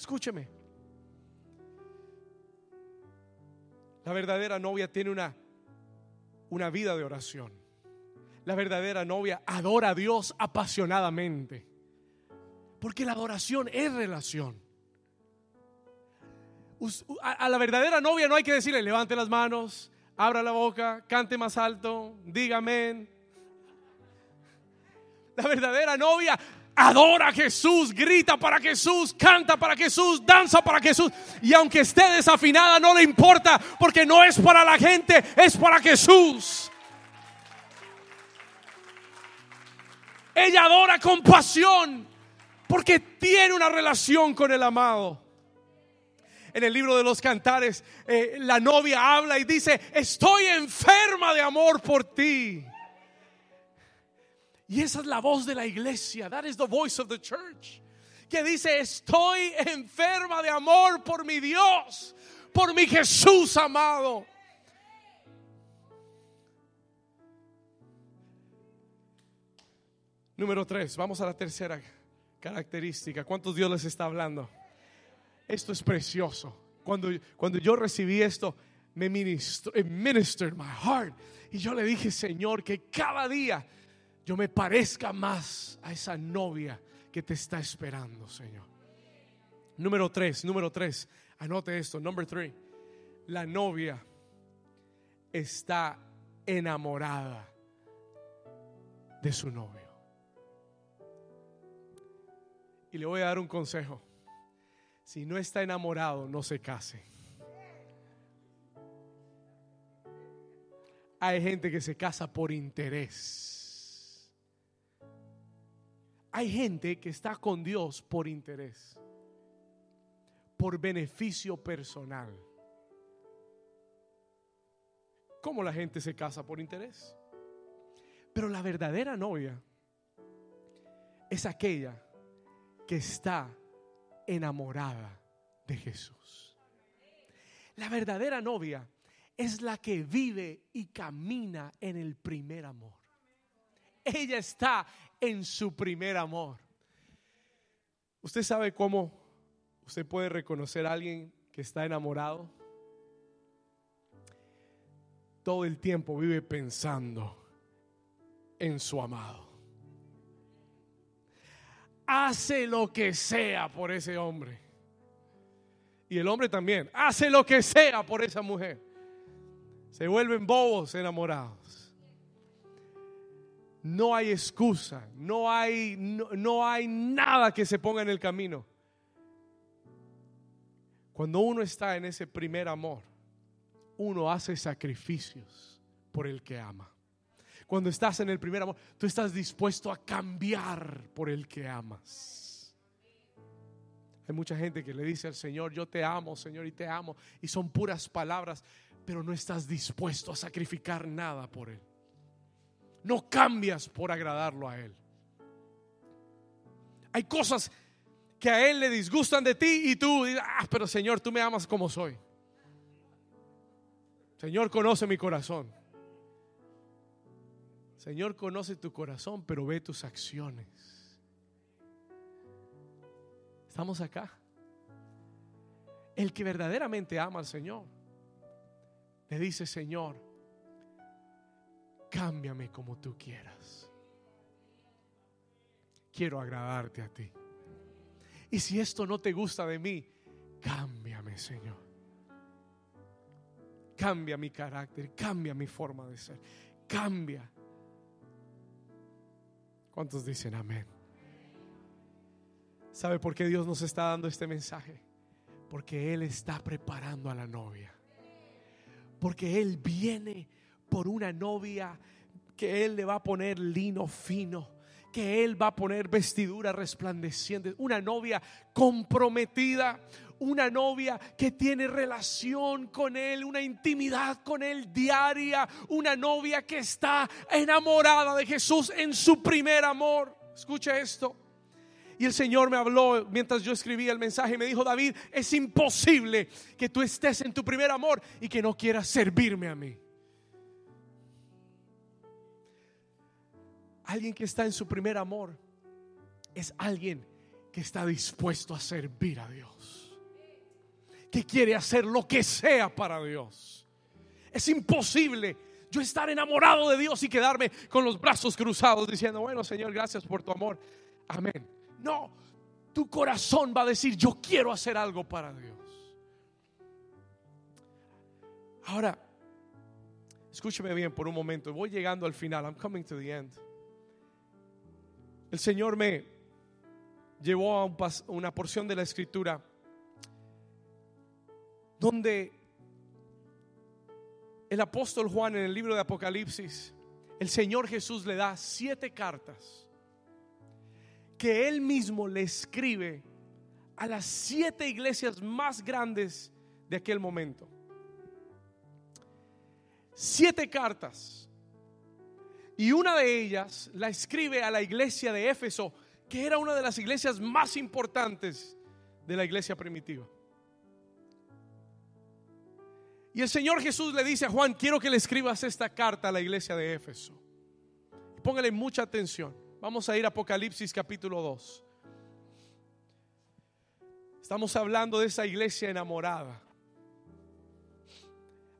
Escúcheme. 0.00 0.48
La 4.06 4.14
verdadera 4.14 4.58
novia 4.58 4.90
tiene 4.90 5.10
una, 5.10 5.36
una 6.48 6.70
vida 6.70 6.96
de 6.96 7.04
oración. 7.04 7.52
La 8.46 8.54
verdadera 8.54 9.04
novia 9.04 9.42
adora 9.44 9.90
a 9.90 9.94
Dios 9.94 10.34
apasionadamente. 10.38 11.66
Porque 12.80 13.04
la 13.04 13.12
adoración 13.12 13.68
es 13.70 13.92
relación. 13.92 14.58
A 17.20 17.50
la 17.50 17.58
verdadera 17.58 18.00
novia 18.00 18.26
no 18.26 18.36
hay 18.36 18.42
que 18.42 18.54
decirle, 18.54 18.80
levante 18.80 19.14
las 19.14 19.28
manos, 19.28 19.92
abra 20.16 20.42
la 20.42 20.52
boca, 20.52 21.04
cante 21.08 21.36
más 21.36 21.58
alto, 21.58 22.16
dígame. 22.24 23.19
La 25.40 25.48
verdadera 25.48 25.96
novia 25.96 26.38
adora 26.76 27.28
a 27.28 27.32
Jesús, 27.32 27.94
grita 27.94 28.36
para 28.36 28.58
Jesús, 28.60 29.14
canta 29.18 29.56
para 29.56 29.74
Jesús, 29.74 30.20
danza 30.24 30.60
para 30.62 30.80
Jesús. 30.80 31.10
Y 31.40 31.54
aunque 31.54 31.80
esté 31.80 32.10
desafinada, 32.10 32.78
no 32.78 32.94
le 32.94 33.02
importa, 33.02 33.58
porque 33.78 34.04
no 34.04 34.22
es 34.22 34.38
para 34.38 34.62
la 34.64 34.76
gente, 34.76 35.24
es 35.36 35.56
para 35.56 35.80
Jesús. 35.80 36.70
Ella 40.34 40.64
adora 40.64 40.98
con 40.98 41.22
pasión, 41.22 42.06
porque 42.68 43.00
tiene 43.00 43.54
una 43.54 43.70
relación 43.70 44.34
con 44.34 44.52
el 44.52 44.62
amado. 44.62 45.18
En 46.52 46.64
el 46.64 46.72
libro 46.72 46.98
de 46.98 47.04
los 47.04 47.20
cantares, 47.22 47.82
eh, 48.06 48.34
la 48.40 48.60
novia 48.60 49.16
habla 49.16 49.38
y 49.38 49.44
dice, 49.44 49.80
estoy 49.94 50.46
enferma 50.46 51.32
de 51.32 51.40
amor 51.40 51.80
por 51.80 52.04
ti. 52.04 52.66
Y 54.70 54.82
esa 54.82 55.00
es 55.00 55.06
la 55.06 55.20
voz 55.20 55.46
de 55.46 55.54
la 55.56 55.66
iglesia. 55.66 56.30
That 56.30 56.44
is 56.44 56.56
the 56.56 56.68
voice 56.68 57.00
of 57.02 57.08
the 57.08 57.18
church. 57.18 57.82
Que 58.28 58.44
dice, 58.44 58.78
estoy 58.78 59.52
enferma 59.66 60.40
de 60.42 60.48
amor 60.48 61.02
por 61.02 61.24
mi 61.24 61.40
Dios, 61.40 62.14
por 62.52 62.72
mi 62.72 62.86
Jesús 62.86 63.56
amado. 63.56 64.24
Número 70.36 70.64
tres, 70.64 70.96
vamos 70.96 71.20
a 71.20 71.26
la 71.26 71.34
tercera 71.34 71.82
característica. 72.38 73.24
¿Cuántos 73.24 73.56
Dios 73.56 73.68
les 73.68 73.84
está 73.84 74.04
hablando? 74.04 74.48
Esto 75.48 75.72
es 75.72 75.82
precioso. 75.82 76.56
Cuando, 76.84 77.08
cuando 77.36 77.58
yo 77.58 77.74
recibí 77.74 78.22
esto, 78.22 78.54
me 78.94 79.08
ministró, 79.08 79.72
it 79.74 79.86
ministered 79.86 80.54
my 80.54 80.62
heart. 80.64 81.12
Y 81.50 81.58
yo 81.58 81.74
le 81.74 81.82
dije, 81.82 82.12
Señor, 82.12 82.62
que 82.62 82.88
cada 82.88 83.28
día 83.28 83.66
yo 84.30 84.36
me 84.36 84.48
parezca 84.48 85.12
más 85.12 85.76
a 85.82 85.90
esa 85.90 86.16
novia 86.16 86.80
que 87.10 87.20
te 87.20 87.34
está 87.34 87.58
esperando, 87.58 88.28
Señor. 88.28 88.64
Número 89.76 90.08
tres, 90.08 90.44
número 90.44 90.70
tres, 90.70 91.08
anote 91.40 91.76
esto, 91.76 91.98
number 91.98 92.24
three. 92.24 92.54
La 93.26 93.44
novia 93.44 94.00
está 95.32 95.98
enamorada 96.46 97.52
de 99.20 99.32
su 99.32 99.50
novio. 99.50 99.90
Y 102.92 102.98
le 102.98 103.06
voy 103.06 103.22
a 103.22 103.24
dar 103.24 103.38
un 103.40 103.48
consejo. 103.48 104.00
Si 105.02 105.26
no 105.26 105.38
está 105.38 105.60
enamorado, 105.60 106.28
no 106.28 106.44
se 106.44 106.60
case. 106.60 107.02
Hay 111.18 111.42
gente 111.42 111.68
que 111.68 111.80
se 111.80 111.96
casa 111.96 112.32
por 112.32 112.52
interés. 112.52 113.59
Hay 116.32 116.50
gente 116.50 117.00
que 117.00 117.08
está 117.08 117.36
con 117.36 117.64
Dios 117.64 118.02
por 118.02 118.28
interés, 118.28 118.96
por 120.56 120.78
beneficio 120.78 121.56
personal. 121.56 122.32
¿Cómo 125.42 125.62
la 125.62 125.72
gente 125.72 126.00
se 126.00 126.14
casa 126.14 126.46
por 126.46 126.60
interés? 126.60 127.16
Pero 128.32 128.48
la 128.48 128.62
verdadera 128.62 129.16
novia 129.16 129.60
es 131.28 131.46
aquella 131.46 132.00
que 132.86 132.96
está 132.96 133.52
enamorada 134.26 135.20
de 135.66 135.76
Jesús. 135.76 136.56
La 137.76 137.88
verdadera 137.88 138.40
novia 138.40 138.86
es 139.36 139.62
la 139.62 139.78
que 139.78 140.02
vive 140.02 140.66
y 140.72 140.86
camina 140.86 141.72
en 141.80 141.96
el 141.96 142.14
primer 142.16 142.66
amor. 142.66 142.99
Ella 144.04 144.38
está 144.38 144.86
en 145.20 145.44
su 145.44 145.74
primer 145.74 146.16
amor. 146.16 146.56
¿Usted 148.22 148.42
sabe 148.42 148.72
cómo 148.72 149.12
usted 149.86 150.06
puede 150.06 150.28
reconocer 150.28 150.86
a 150.86 150.92
alguien 150.92 151.32
que 151.52 151.62
está 151.62 151.84
enamorado? 151.84 152.50
Todo 155.42 155.64
el 155.64 155.78
tiempo 155.78 156.18
vive 156.18 156.42
pensando 156.42 157.36
en 158.58 158.78
su 158.78 159.00
amado. 159.00 159.48
Hace 162.06 162.66
lo 162.66 162.92
que 162.92 163.14
sea 163.14 163.70
por 163.70 163.90
ese 163.90 164.18
hombre. 164.18 164.58
Y 166.08 166.18
el 166.18 166.26
hombre 166.28 166.48
también. 166.48 166.90
Hace 166.92 167.30
lo 167.30 167.46
que 167.46 167.62
sea 167.62 168.04
por 168.04 168.22
esa 168.22 168.42
mujer. 168.42 168.82
Se 169.90 170.08
vuelven 170.08 170.46
bobos 170.46 170.94
enamorados. 170.94 171.79
No 173.82 174.14
hay 174.14 174.30
excusa, 174.30 175.08
no 175.16 175.50
hay, 175.50 175.96
no, 175.96 176.66
hay 176.66 176.86
nada 176.86 177.52
que 177.52 177.64
se 177.64 177.78
ponga 177.78 178.02
en 178.02 178.10
el 178.10 178.20
camino. 178.20 178.66
Cuando 181.12 181.40
uno 181.40 181.62
está 181.62 181.96
en 181.96 182.04
ese 182.04 182.26
primer 182.26 182.68
amor, 182.68 183.02
uno 183.96 184.30
hace 184.30 184.56
sacrificios 184.56 185.80
por 186.12 186.26
el 186.26 186.42
que 186.42 186.58
ama. 186.58 186.90
Cuando 187.66 187.88
estás 187.88 188.20
en 188.20 188.28
el 188.28 188.38
primer 188.38 188.62
amor, 188.62 188.76
tú 188.98 189.06
estás 189.06 189.32
dispuesto 189.32 189.90
a 189.90 189.96
cambiar 189.96 191.08
por 191.14 191.30
el 191.30 191.46
que 191.46 191.68
amas. 191.68 192.74
Hay 194.28 194.34
mucha 194.34 194.56
gente 194.56 194.84
que 194.84 194.94
le 194.94 195.04
dice 195.04 195.28
al 195.28 195.34
Señor, 195.34 195.72
yo 195.72 195.88
te 195.88 196.04
amo, 196.04 196.36
Señor, 196.36 196.66
y 196.66 196.72
te 196.72 196.86
amo. 196.86 197.16
Y 197.40 197.48
son 197.48 197.68
puras 197.70 198.08
palabras, 198.08 198.62
pero 199.04 199.22
no 199.22 199.32
estás 199.32 199.66
dispuesto 199.66 200.32
a 200.32 200.36
sacrificar 200.36 201.08
nada 201.08 201.50
por 201.50 201.68
Él. 201.68 201.80
No 203.02 203.28
cambias 203.28 203.88
por 203.88 204.12
agradarlo 204.12 204.68
a 204.68 204.78
Él. 204.78 204.94
Hay 207.12 207.24
cosas 207.24 207.70
que 208.38 208.50
a 208.50 208.70
Él 208.70 208.80
le 208.80 208.88
disgustan 208.88 209.44
de 209.44 209.54
ti 209.54 209.90
y 209.90 209.96
tú 209.96 210.24
dices, 210.24 210.42
ah, 210.44 210.66
pero 210.70 210.86
Señor, 210.86 211.20
tú 211.20 211.32
me 211.32 211.40
amas 211.40 211.66
como 211.66 211.88
soy. 211.88 212.16
Señor 214.36 214.70
conoce 214.70 215.06
mi 215.06 215.18
corazón. 215.18 215.70
Señor 217.96 218.34
conoce 218.34 218.76
tu 218.76 218.92
corazón, 218.92 219.44
pero 219.44 219.66
ve 219.66 219.80
tus 219.80 220.04
acciones. 220.04 220.66
Estamos 223.68 224.00
acá. 224.00 224.32
El 226.16 226.32
que 226.32 226.42
verdaderamente 226.42 227.18
ama 227.20 227.40
al 227.40 227.46
Señor, 227.46 227.84
le 229.28 229.38
dice, 229.38 229.66
Señor, 229.66 230.16
cámbiame 232.10 232.70
como 232.70 232.98
tú 232.98 233.16
quieras. 233.16 233.90
Quiero 236.12 236.40
agradarte 236.40 237.02
a 237.02 237.08
ti. 237.08 237.30
Y 238.50 238.58
si 238.58 238.80
esto 238.80 239.06
no 239.06 239.18
te 239.18 239.32
gusta 239.32 239.66
de 239.66 239.78
mí, 239.78 240.04
cámbiame, 240.60 241.38
Señor. 241.38 241.78
Cambia 243.96 244.36
mi 244.36 244.50
carácter, 244.50 245.14
cambia 245.14 245.54
mi 245.54 245.66
forma 245.66 246.06
de 246.08 246.16
ser, 246.16 246.40
cambia. 246.86 247.48
¿Cuántos 249.92 250.24
dicen 250.24 250.54
amén? 250.54 250.86
¿Sabe 252.92 253.18
por 253.18 253.34
qué 253.34 253.46
Dios 253.46 253.66
nos 253.66 253.82
está 253.82 254.04
dando 254.04 254.26
este 254.26 254.46
mensaje? 254.46 255.00
Porque 255.68 256.12
Él 256.12 256.22
está 256.22 256.58
preparando 256.58 257.30
a 257.30 257.34
la 257.34 257.46
novia. 257.46 257.94
Porque 259.18 259.60
Él 259.60 259.76
viene 259.76 260.48
por 260.90 261.08
una 261.08 261.32
novia 261.32 261.98
que 262.56 262.84
Él 262.84 262.96
le 262.96 263.06
va 263.06 263.14
a 263.14 263.22
poner 263.22 263.58
lino 263.58 264.06
fino, 264.06 264.68
que 265.10 265.42
Él 265.42 265.60
va 265.60 265.68
a 265.68 265.76
poner 265.76 266.08
vestidura 266.08 266.72
resplandeciente, 266.72 267.74
una 267.78 268.02
novia 268.02 268.42
comprometida, 268.74 269.98
una 270.40 270.68
novia 270.68 271.18
que 271.38 271.52
tiene 271.52 271.86
relación 271.86 272.88
con 272.88 273.16
Él, 273.16 273.44
una 273.44 273.62
intimidad 273.62 274.42
con 274.42 274.62
Él 274.62 274.92
diaria, 274.92 275.68
una 275.88 276.16
novia 276.16 276.66
que 276.66 276.78
está 276.78 277.28
enamorada 277.50 278.36
de 278.36 278.44
Jesús 278.44 278.92
en 278.94 279.14
su 279.14 279.42
primer 279.42 279.84
amor. 279.84 280.36
Escucha 280.54 280.98
esto. 280.98 281.36
Y 282.18 282.26
el 282.26 282.34
Señor 282.34 282.68
me 282.68 282.76
habló 282.76 283.26
mientras 283.30 283.62
yo 283.62 283.72
escribía 283.72 284.12
el 284.12 284.18
mensaje 284.18 284.58
me 284.58 284.66
dijo, 284.66 284.84
David, 284.84 285.16
es 285.32 285.50
imposible 285.54 286.48
que 286.76 286.90
tú 286.90 287.00
estés 287.00 287.40
en 287.40 287.54
tu 287.54 287.64
primer 287.64 287.90
amor 287.90 288.20
y 288.42 288.48
que 288.48 288.60
no 288.60 288.76
quieras 288.76 289.08
servirme 289.08 289.68
a 289.68 289.74
mí. 289.74 289.96
Alguien 294.10 294.34
que 294.34 294.42
está 294.42 294.64
en 294.64 294.72
su 294.72 294.88
primer 294.88 295.16
amor 295.16 295.56
es 296.52 296.74
alguien 296.78 297.24
que 297.70 297.80
está 297.80 298.04
dispuesto 298.04 298.74
a 298.74 298.80
servir 298.80 299.38
a 299.38 299.48
Dios. 299.48 300.18
Que 301.30 301.46
quiere 301.46 301.76
hacer 301.76 302.04
lo 302.04 302.26
que 302.26 302.42
sea 302.42 302.92
para 302.92 303.22
Dios. 303.22 303.86
Es 304.50 304.66
imposible 304.66 305.56
yo 305.92 306.00
estar 306.00 306.28
enamorado 306.28 306.90
de 306.90 306.98
Dios 306.98 307.22
y 307.22 307.28
quedarme 307.28 307.70
con 307.88 308.04
los 308.04 308.20
brazos 308.20 308.56
cruzados 308.56 309.06
diciendo, 309.06 309.42
bueno 309.42 309.62
Señor, 309.62 309.92
gracias 309.92 310.26
por 310.26 310.42
tu 310.42 310.50
amor. 310.50 310.76
Amén. 311.28 311.64
No, 312.00 312.32
tu 312.92 313.08
corazón 313.08 313.72
va 313.76 313.82
a 313.82 313.86
decir, 313.86 314.16
yo 314.16 314.40
quiero 314.42 314.72
hacer 314.72 314.96
algo 314.96 315.22
para 315.22 315.52
Dios. 315.52 315.78
Ahora, 318.86 319.16
escúcheme 320.50 320.94
bien 320.94 321.14
por 321.14 321.28
un 321.28 321.34
momento, 321.36 321.72
voy 321.72 321.90
llegando 321.90 322.26
al 322.26 322.34
final, 322.34 322.64
I'm 322.64 322.74
coming 322.74 323.04
to 323.04 323.16
the 323.16 323.30
end. 323.30 323.69
El 325.50 325.58
Señor 325.58 325.96
me 325.96 326.24
llevó 327.42 327.78
a 327.78 328.10
una 328.28 328.54
porción 328.54 328.86
de 328.86 328.94
la 328.94 329.02
escritura 329.02 329.60
donde 331.98 332.52
el 334.68 334.80
apóstol 334.80 335.28
Juan 335.28 335.56
en 335.56 335.64
el 335.64 335.74
libro 335.74 335.94
de 335.94 336.00
Apocalipsis, 336.00 336.94
el 337.40 337.48
Señor 337.48 337.88
Jesús 337.88 338.24
le 338.24 338.36
da 338.36 338.56
siete 338.56 339.10
cartas 339.10 339.86
que 341.36 341.66
él 341.66 341.80
mismo 341.80 342.28
le 342.28 342.42
escribe 342.42 343.22
a 343.96 344.06
las 344.06 344.24
siete 344.24 344.88
iglesias 344.88 345.42
más 345.42 345.84
grandes 345.84 346.52
de 346.88 346.96
aquel 346.96 347.18
momento. 347.18 347.66
Siete 350.14 350.68
cartas. 350.70 351.49
Y 352.80 352.92
una 352.92 353.14
de 353.14 353.42
ellas 353.42 353.90
la 353.92 354.08
escribe 354.08 354.62
a 354.62 354.70
la 354.70 354.80
iglesia 354.80 355.34
de 355.34 355.50
Éfeso, 355.50 355.92
que 356.30 356.46
era 356.46 356.56
una 356.56 356.74
de 356.74 356.80
las 356.80 356.96
iglesias 356.96 357.38
más 357.38 357.76
importantes 357.76 358.74
de 359.26 359.36
la 359.36 359.44
iglesia 359.44 359.76
primitiva. 359.76 360.26
Y 363.34 363.42
el 363.42 363.50
Señor 363.50 363.82
Jesús 363.82 364.14
le 364.14 364.24
dice 364.24 364.46
a 364.46 364.48
Juan, 364.48 364.72
quiero 364.72 364.98
que 364.98 365.10
le 365.10 365.18
escribas 365.18 365.62
esta 365.62 365.90
carta 365.90 366.30
a 366.30 366.32
la 366.32 366.40
iglesia 366.40 366.74
de 366.74 366.94
Éfeso. 366.94 367.38
Póngale 368.42 368.70
mucha 368.70 369.02
atención. 369.02 369.54
Vamos 369.78 370.08
a 370.08 370.16
ir 370.16 370.24
a 370.24 370.28
Apocalipsis 370.28 370.90
capítulo 370.90 371.42
2. 371.42 371.84
Estamos 374.40 374.74
hablando 374.74 375.20
de 375.20 375.26
esa 375.26 375.44
iglesia 375.44 375.90
enamorada. 375.90 376.62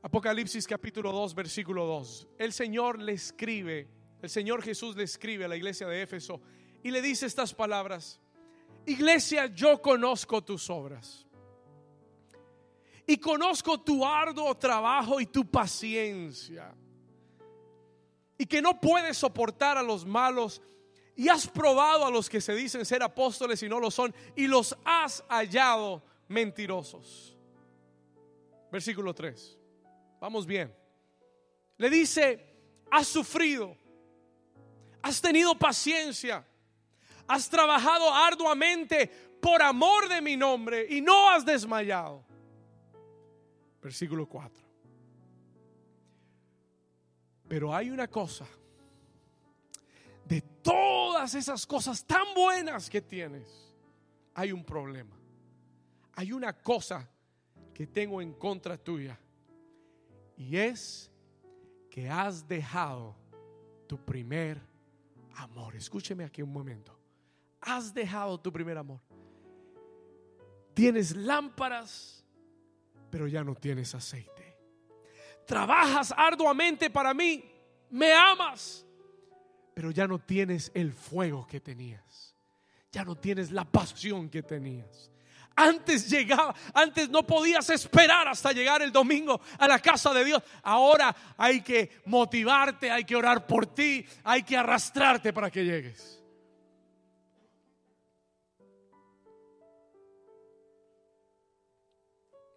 Apocalipsis 0.03 0.65
capítulo 0.65 1.11
2, 1.11 1.35
versículo 1.35 1.85
2. 1.85 2.27
El 2.39 2.53
Señor 2.53 2.99
le 2.99 3.13
escribe, 3.13 3.87
el 4.21 4.29
Señor 4.29 4.63
Jesús 4.63 4.95
le 4.95 5.03
escribe 5.03 5.45
a 5.45 5.47
la 5.47 5.55
iglesia 5.55 5.87
de 5.87 6.01
Éfeso 6.01 6.41
y 6.81 6.89
le 6.89 7.01
dice 7.01 7.27
estas 7.27 7.53
palabras. 7.53 8.19
Iglesia, 8.87 9.45
yo 9.45 9.79
conozco 9.79 10.43
tus 10.43 10.69
obras. 10.71 11.27
Y 13.05 13.17
conozco 13.17 13.79
tu 13.79 14.03
arduo 14.03 14.55
trabajo 14.55 15.21
y 15.21 15.27
tu 15.27 15.45
paciencia. 15.45 16.73
Y 18.39 18.47
que 18.47 18.61
no 18.61 18.79
puedes 18.79 19.17
soportar 19.17 19.77
a 19.77 19.83
los 19.83 20.03
malos 20.03 20.63
y 21.15 21.29
has 21.29 21.45
probado 21.45 22.05
a 22.07 22.11
los 22.11 22.27
que 22.27 22.41
se 22.41 22.55
dicen 22.55 22.85
ser 22.85 23.03
apóstoles 23.03 23.61
y 23.61 23.69
no 23.69 23.79
lo 23.79 23.91
son, 23.91 24.15
y 24.35 24.47
los 24.47 24.75
has 24.83 25.23
hallado 25.29 26.01
mentirosos. 26.27 27.37
Versículo 28.71 29.13
3. 29.13 29.60
Vamos 30.21 30.45
bien. 30.45 30.71
Le 31.77 31.89
dice, 31.89 32.39
has 32.91 33.07
sufrido, 33.07 33.75
has 35.01 35.19
tenido 35.19 35.57
paciencia, 35.57 36.45
has 37.27 37.49
trabajado 37.49 38.13
arduamente 38.13 39.07
por 39.41 39.63
amor 39.63 40.07
de 40.07 40.21
mi 40.21 40.37
nombre 40.37 40.85
y 40.87 41.01
no 41.01 41.31
has 41.31 41.43
desmayado. 41.43 42.23
Versículo 43.81 44.27
4. 44.27 44.63
Pero 47.47 47.73
hay 47.73 47.89
una 47.89 48.07
cosa 48.07 48.45
de 50.23 50.39
todas 50.61 51.33
esas 51.33 51.65
cosas 51.65 52.05
tan 52.05 52.35
buenas 52.35 52.91
que 52.91 53.01
tienes, 53.01 53.73
hay 54.35 54.51
un 54.51 54.63
problema. 54.63 55.17
Hay 56.13 56.31
una 56.31 56.53
cosa 56.53 57.09
que 57.73 57.87
tengo 57.87 58.21
en 58.21 58.33
contra 58.33 58.77
tuya. 58.77 59.19
Y 60.41 60.57
es 60.57 61.11
que 61.89 62.09
has 62.09 62.47
dejado 62.47 63.15
tu 63.87 63.97
primer 63.97 64.61
amor. 65.35 65.75
Escúcheme 65.75 66.23
aquí 66.23 66.41
un 66.41 66.51
momento. 66.51 66.97
Has 67.61 67.93
dejado 67.93 68.39
tu 68.39 68.51
primer 68.51 68.77
amor. 68.77 68.99
Tienes 70.73 71.15
lámparas, 71.15 72.25
pero 73.09 73.27
ya 73.27 73.43
no 73.43 73.55
tienes 73.55 73.93
aceite. 73.93 74.57
Trabajas 75.45 76.13
arduamente 76.15 76.89
para 76.89 77.13
mí. 77.13 77.43
Me 77.89 78.13
amas 78.13 78.85
pero 79.73 79.91
ya 79.91 80.07
no 80.07 80.19
tienes 80.19 80.71
el 80.73 80.91
fuego 80.93 81.47
que 81.47 81.59
tenías. 81.59 82.35
Ya 82.91 83.05
no 83.05 83.15
tienes 83.15 83.51
la 83.51 83.65
pasión 83.65 84.29
que 84.29 84.43
tenías. 84.43 85.10
Antes 85.61 86.09
llegaba, 86.09 86.55
antes 86.73 87.09
no 87.09 87.25
podías 87.25 87.69
esperar 87.69 88.27
hasta 88.27 88.51
llegar 88.51 88.81
el 88.81 88.91
domingo 88.91 89.41
a 89.57 89.67
la 89.67 89.79
casa 89.79 90.13
de 90.13 90.25
Dios. 90.25 90.41
Ahora 90.63 91.15
hay 91.37 91.61
que 91.61 92.01
motivarte, 92.05 92.89
hay 92.89 93.03
que 93.03 93.15
orar 93.15 93.45
por 93.45 93.67
ti, 93.67 94.05
hay 94.23 94.43
que 94.43 94.57
arrastrarte 94.57 95.33
para 95.33 95.49
que 95.49 95.63
llegues. 95.63 96.17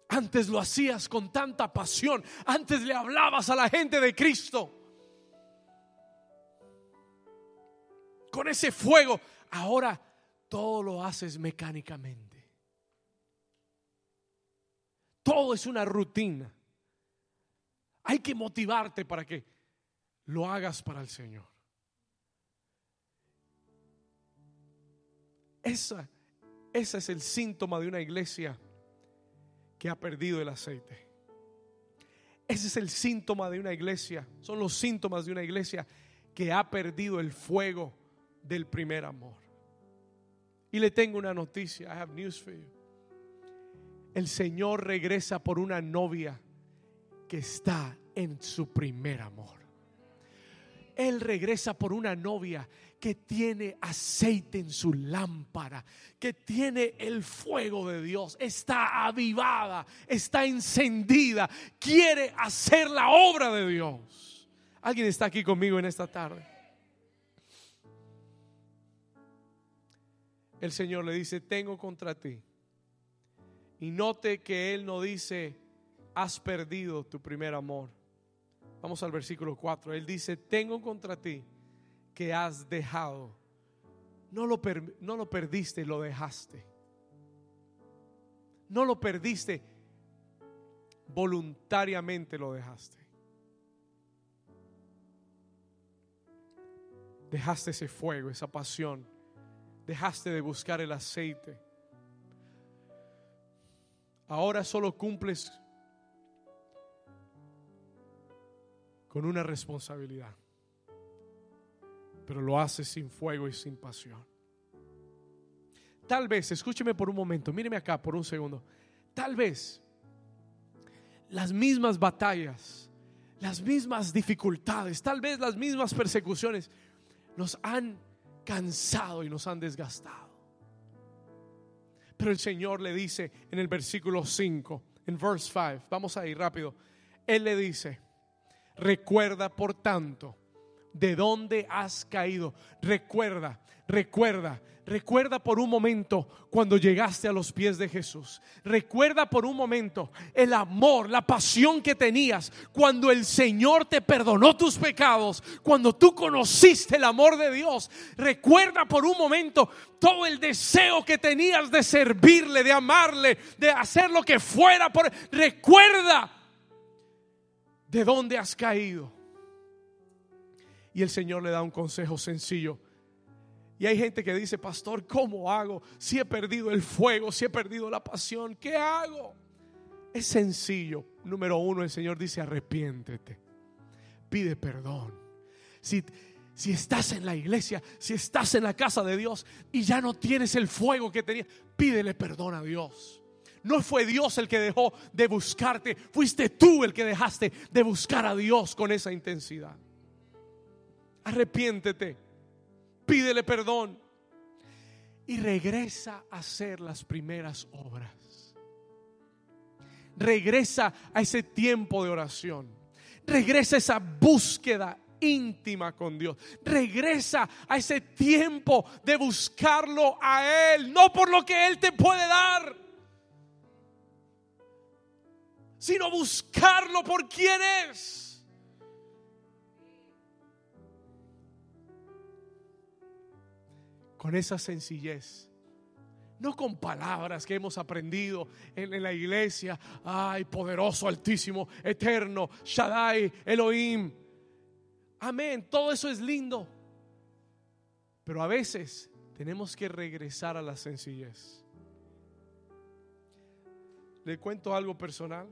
Antes 0.09 0.47
lo 0.47 0.59
hacías 0.59 1.09
con 1.09 1.31
tanta 1.31 1.71
pasión, 1.73 2.23
antes 2.45 2.81
le 2.81 2.93
hablabas 2.93 3.49
a 3.49 3.55
la 3.55 3.69
gente 3.69 3.99
de 3.99 4.15
Cristo. 4.15 4.81
con 8.35 8.49
ese 8.49 8.69
fuego. 8.69 9.19
Ahora 9.51 9.99
todo 10.49 10.83
lo 10.83 11.03
haces 11.03 11.39
mecánicamente. 11.39 12.34
Todo 15.25 15.55
es 15.55 15.65
una 15.65 15.83
rutina. 15.83 16.53
Hay 18.03 18.19
que 18.19 18.35
motivarte 18.35 19.03
para 19.05 19.25
que 19.25 19.43
lo 20.25 20.47
hagas 20.47 20.83
para 20.83 21.01
el 21.01 21.09
Señor. 21.09 21.43
Esa, 25.63 26.07
ese 26.71 26.99
es 26.99 27.09
el 27.09 27.21
síntoma 27.21 27.79
de 27.79 27.87
una 27.87 28.01
iglesia 28.01 28.55
que 29.79 29.89
ha 29.89 29.99
perdido 29.99 30.39
el 30.39 30.49
aceite. 30.49 31.07
Ese 32.47 32.67
es 32.67 32.77
el 32.77 32.91
síntoma 32.91 33.49
de 33.49 33.59
una 33.59 33.73
iglesia. 33.73 34.27
Son 34.41 34.59
los 34.59 34.75
síntomas 34.75 35.25
de 35.25 35.31
una 35.31 35.41
iglesia 35.41 35.87
que 36.35 36.51
ha 36.51 36.69
perdido 36.69 37.19
el 37.19 37.33
fuego 37.33 37.97
del 38.43 38.67
primer 38.67 39.05
amor. 39.05 39.37
Y 40.71 40.77
le 40.77 40.91
tengo 40.91 41.17
una 41.17 41.33
noticia. 41.33 41.87
I 41.87 41.97
have 41.97 42.13
news 42.13 42.39
for 42.39 42.53
you. 42.53 42.74
El 44.15 44.27
Señor 44.27 44.87
regresa 44.87 45.43
por 45.43 45.59
una 45.59 45.81
novia 45.81 46.41
que 47.27 47.37
está 47.37 47.97
en 48.15 48.41
su 48.41 48.71
primer 48.71 49.21
amor. 49.21 49.59
Él 50.95 51.19
regresa 51.19 51.77
por 51.77 51.91
una 51.91 52.15
novia 52.15 52.67
que 52.97 53.15
tiene 53.15 53.77
aceite 53.81 54.59
en 54.59 54.69
su 54.69 54.93
lámpara, 54.93 55.83
que 56.17 56.31
tiene 56.33 56.95
el 56.97 57.21
fuego 57.21 57.89
de 57.89 58.01
Dios, 58.01 58.37
está 58.39 59.05
avivada, 59.05 59.85
está 60.07 60.45
encendida, 60.45 61.49
quiere 61.77 62.33
hacer 62.37 62.89
la 62.89 63.09
obra 63.09 63.53
de 63.53 63.67
Dios. 63.67 64.49
¿Alguien 64.81 65.07
está 65.07 65.25
aquí 65.25 65.43
conmigo 65.43 65.77
en 65.77 65.85
esta 65.85 66.07
tarde? 66.07 66.55
el 70.61 70.71
Señor 70.71 71.05
le 71.05 71.13
dice, 71.13 71.41
tengo 71.41 71.77
contra 71.77 72.15
ti. 72.15 72.41
Y 73.79 73.91
note 73.91 74.41
que 74.41 74.73
Él 74.73 74.85
no 74.85 75.01
dice, 75.01 75.55
has 76.13 76.39
perdido 76.39 77.03
tu 77.03 77.21
primer 77.21 77.53
amor. 77.53 77.89
Vamos 78.81 79.01
al 79.03 79.11
versículo 79.11 79.55
4. 79.55 79.93
Él 79.93 80.05
dice, 80.05 80.37
tengo 80.37 80.81
contra 80.81 81.19
ti 81.19 81.43
que 82.13 82.33
has 82.33 82.69
dejado. 82.69 83.35
No 84.31 84.45
lo, 84.45 84.61
no 84.99 85.17
lo 85.17 85.29
perdiste, 85.29 85.85
lo 85.85 86.01
dejaste. 86.01 86.65
No 88.67 88.83
lo 88.83 88.99
perdiste, 88.99 89.61
voluntariamente 91.07 92.37
lo 92.37 92.53
dejaste. 92.53 92.97
Dejaste 97.29 97.71
ese 97.71 97.87
fuego, 97.87 98.29
esa 98.29 98.47
pasión 98.47 99.05
dejaste 99.85 100.29
de 100.31 100.41
buscar 100.41 100.81
el 100.81 100.91
aceite. 100.91 101.57
Ahora 104.27 104.63
solo 104.63 104.97
cumples 104.97 105.51
con 109.07 109.25
una 109.25 109.43
responsabilidad, 109.43 110.35
pero 112.25 112.41
lo 112.41 112.59
haces 112.59 112.87
sin 112.87 113.09
fuego 113.09 113.47
y 113.47 113.53
sin 113.53 113.77
pasión. 113.77 114.25
tal 116.07 116.27
vez, 116.27 116.51
escúcheme 116.51 116.93
por 116.93 117.09
un 117.09 117.15
momento, 117.15 117.51
míreme 117.51 117.77
acá 117.77 117.99
por 117.99 118.15
un 118.15 118.23
segundo, 118.23 118.63
tal 119.13 119.35
vez 119.35 119.81
las 121.29 121.51
mismas 121.51 121.97
batallas, 121.97 122.89
las 123.39 123.61
mismas 123.61 124.13
dificultades, 124.13 125.01
tal 125.01 125.21
vez 125.21 125.39
las 125.39 125.55
mismas 125.55 125.93
persecuciones 125.93 126.69
nos 127.37 127.57
han 127.61 127.97
cansado 128.43 129.23
y 129.23 129.29
nos 129.29 129.47
han 129.47 129.59
desgastado. 129.59 130.24
Pero 132.17 132.31
el 132.31 132.39
Señor 132.39 132.81
le 132.81 132.93
dice 132.93 133.31
en 133.51 133.59
el 133.59 133.67
versículo 133.67 134.25
5, 134.25 134.83
en 135.07 135.17
verse 135.17 135.51
5, 135.51 135.85
vamos 135.89 136.17
a 136.17 136.25
ir 136.27 136.37
rápido, 136.37 136.75
Él 137.27 137.43
le 137.43 137.55
dice, 137.55 137.99
recuerda 138.77 139.49
por 139.49 139.73
tanto 139.73 140.37
de 140.93 141.15
dónde 141.15 141.67
has 141.69 142.05
caído, 142.05 142.53
recuerda, 142.81 143.59
recuerda, 143.87 144.61
Recuerda 144.85 145.39
por 145.39 145.59
un 145.59 145.67
momento 145.67 146.27
cuando 146.51 146.77
llegaste 146.77 147.27
a 147.27 147.31
los 147.31 147.51
pies 147.51 147.79
de 147.79 147.89
Jesús. 147.89 148.39
Recuerda 148.63 149.27
por 149.27 149.43
un 149.43 149.55
momento 149.55 150.11
el 150.31 150.53
amor, 150.53 151.09
la 151.09 151.25
pasión 151.25 151.81
que 151.81 151.95
tenías 151.95 152.53
cuando 152.71 153.09
el 153.09 153.25
Señor 153.25 153.85
te 153.85 154.01
perdonó 154.01 154.55
tus 154.55 154.77
pecados, 154.77 155.43
cuando 155.63 155.95
tú 155.95 156.13
conociste 156.13 156.97
el 156.97 157.03
amor 157.03 157.35
de 157.35 157.51
Dios. 157.51 157.89
Recuerda 158.15 158.85
por 158.85 159.05
un 159.05 159.17
momento 159.17 159.67
todo 159.97 160.27
el 160.27 160.39
deseo 160.39 161.03
que 161.03 161.17
tenías 161.17 161.71
de 161.71 161.81
servirle, 161.81 162.63
de 162.63 162.71
amarle, 162.71 163.39
de 163.57 163.71
hacer 163.71 164.11
lo 164.11 164.21
que 164.21 164.39
fuera 164.39 164.93
por 164.93 165.11
Recuerda 165.31 166.31
de 167.87 168.03
dónde 168.03 168.37
has 168.37 168.55
caído. 168.55 169.11
Y 170.93 171.01
el 171.01 171.09
Señor 171.09 171.41
le 171.41 171.49
da 171.49 171.63
un 171.63 171.71
consejo 171.71 172.19
sencillo 172.19 172.84
y 173.77 173.85
hay 173.85 173.97
gente 173.97 174.23
que 174.23 174.33
dice, 174.33 174.57
pastor, 174.57 175.05
¿cómo 175.05 175.51
hago? 175.51 175.81
Si 175.97 176.17
he 176.17 176.25
perdido 176.25 176.71
el 176.71 176.81
fuego, 176.81 177.31
si 177.31 177.45
he 177.45 177.49
perdido 177.49 177.89
la 177.89 178.03
pasión, 178.03 178.55
¿qué 178.55 178.77
hago? 178.77 179.35
Es 180.13 180.27
sencillo. 180.27 181.05
Número 181.25 181.57
uno, 181.57 181.83
el 181.83 181.89
Señor 181.89 182.17
dice, 182.17 182.39
arrepiéntete. 182.39 183.37
Pide 184.29 184.55
perdón. 184.55 185.13
Si, 185.81 186.03
si 186.53 186.71
estás 186.71 187.11
en 187.11 187.25
la 187.25 187.35
iglesia, 187.35 187.83
si 187.97 188.13
estás 188.13 188.55
en 188.55 188.63
la 188.63 188.73
casa 188.73 189.03
de 189.03 189.17
Dios 189.17 189.45
y 189.73 189.81
ya 189.81 189.99
no 189.99 190.13
tienes 190.13 190.55
el 190.55 190.69
fuego 190.69 191.11
que 191.11 191.23
tenías, 191.23 191.47
pídele 191.75 192.13
perdón 192.13 192.53
a 192.53 192.63
Dios. 192.63 193.21
No 193.63 193.81
fue 193.81 194.05
Dios 194.05 194.37
el 194.37 194.47
que 194.47 194.59
dejó 194.59 194.93
de 195.11 195.27
buscarte, 195.27 195.95
fuiste 195.95 196.49
tú 196.49 196.85
el 196.85 196.93
que 196.93 197.03
dejaste 197.03 197.51
de 197.71 197.83
buscar 197.83 198.25
a 198.25 198.35
Dios 198.35 198.73
con 198.73 198.91
esa 198.91 199.11
intensidad. 199.11 199.75
Arrepiéntete 201.25 202.24
pídele 203.05 203.43
perdón 203.43 203.99
y 205.27 205.37
regresa 205.37 206.25
a 206.29 206.37
hacer 206.37 206.79
las 206.79 207.03
primeras 207.03 207.67
obras. 207.71 208.55
Regresa 210.17 210.93
a 211.13 211.21
ese 211.21 211.43
tiempo 211.43 212.03
de 212.03 212.09
oración. 212.09 212.69
Regresa 213.25 213.75
a 213.75 213.79
esa 213.79 213.99
búsqueda 213.99 214.97
íntima 215.19 215.95
con 215.95 216.17
Dios. 216.17 216.37
Regresa 216.63 217.49
a 217.67 217.77
ese 217.77 218.01
tiempo 218.01 218.85
de 219.03 219.15
buscarlo 219.17 220.17
a 220.21 220.73
Él, 220.75 220.93
no 220.93 221.11
por 221.11 221.29
lo 221.29 221.43
que 221.43 221.67
Él 221.67 221.79
te 221.79 221.91
puede 221.91 222.27
dar, 222.27 222.75
sino 225.77 226.09
buscarlo 226.09 227.03
por 227.03 227.27
quien 227.27 227.59
es. 227.89 228.24
Con 234.25 234.35
esa 234.35 234.57
sencillez. 234.57 235.47
No 236.39 236.55
con 236.55 236.77
palabras 236.77 237.45
que 237.45 237.53
hemos 237.53 237.77
aprendido 237.77 238.47
en, 238.75 239.03
la 239.03 239.13
iglesia. 239.13 239.79
Ay, 240.03 240.45
poderoso, 240.45 241.07
altísimo, 241.07 241.69
eterno, 241.83 242.49
Shaddai, 242.63 243.31
Elohim. 243.45 244.11
Amén, 245.19 245.67
todo 245.69 245.91
eso 245.91 246.09
es 246.09 246.19
lindo. 246.19 246.67
Pero 248.23 248.41
a 248.41 248.47
veces 248.47 249.11
tenemos 249.37 249.75
que 249.75 249.89
regresar 249.89 250.57
a 250.57 250.63
la 250.63 250.75
sencillez. 250.75 251.63
Le 254.23 254.39
cuento 254.39 254.73
algo 254.73 254.97
personal. 254.97 255.47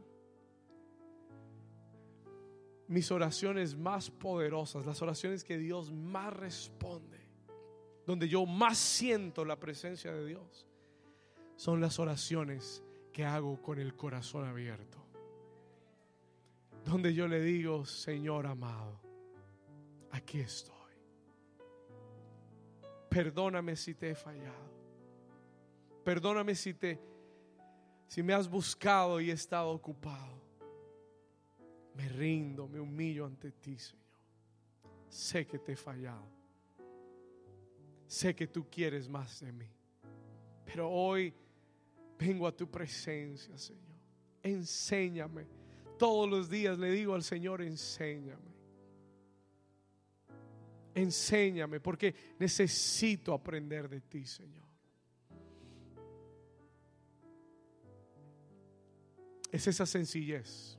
Mis 2.88 3.12
oraciones 3.12 3.76
más 3.78 4.10
poderosas, 4.10 4.84
las 4.84 5.00
oraciones 5.04 5.44
que 5.44 5.60
Dios 5.60 5.92
más 5.92 6.34
responde 6.34 7.23
donde 8.06 8.28
yo 8.28 8.45
más 8.45 8.78
siento 8.78 9.45
la 9.45 9.60
presencia 9.60 10.14
de 10.14 10.26
Dios, 10.26 10.68
son 11.56 11.80
las 11.80 11.99
oraciones 11.99 12.84
que 13.12 13.24
hago 13.24 13.62
con 13.62 13.80
el 13.80 13.95
corazón 13.95 14.45
abierto. 14.45 14.97
Donde 16.84 17.14
yo 17.14 17.28
le 17.28 17.39
digo, 17.41 17.86
Señor 17.86 18.45
amado, 18.45 18.99
aquí 20.12 20.39
estoy. 20.39 20.74
Perdóname 23.10 23.76
si 23.76 23.93
te 23.93 24.12
he 24.12 24.16
fallado. 24.16 24.74
Perdóname 26.04 26.56
si 26.56 26.74
te 26.74 26.99
si 28.08 28.22
me 28.22 28.34
has 28.34 28.47
buscado 28.47 29.20
y 29.22 29.32
he 29.32 29.34
estado 29.34 29.70
ocupado. 29.70 30.41
Me 31.95 32.10
rindo, 32.10 32.68
me 32.68 32.80
humillo 32.80 33.26
ante 33.26 33.51
ti, 33.51 33.78
Señor. 33.78 34.04
Sé 35.08 35.47
que 35.47 35.58
te 35.58 35.74
he 35.74 35.76
fallado 35.76 36.33
sé 38.14 38.36
que 38.36 38.45
tú 38.45 38.70
quieres 38.70 39.09
más 39.09 39.39
de 39.39 39.51
mí. 39.51 39.68
Pero 40.66 40.88
hoy 40.88 41.34
vengo 42.20 42.45
a 42.45 42.55
tu 42.55 42.70
presencia, 42.70 43.57
Señor. 43.57 43.82
Enséñame. 44.43 45.47
Todos 45.97 46.30
los 46.30 46.47
días 46.47 46.78
le 46.78 46.91
digo 46.91 47.16
al 47.16 47.24
Señor, 47.24 47.64
enséñame. 47.64 48.53
Enséñame 50.93 51.80
porque 51.80 52.14
necesito 52.38 53.34
aprender 53.34 53.89
de 53.89 54.01
ti, 54.01 54.28
Señor. 54.28 54.68
Es 59.51 59.66
esa 59.66 59.88
sencillez 59.88 60.78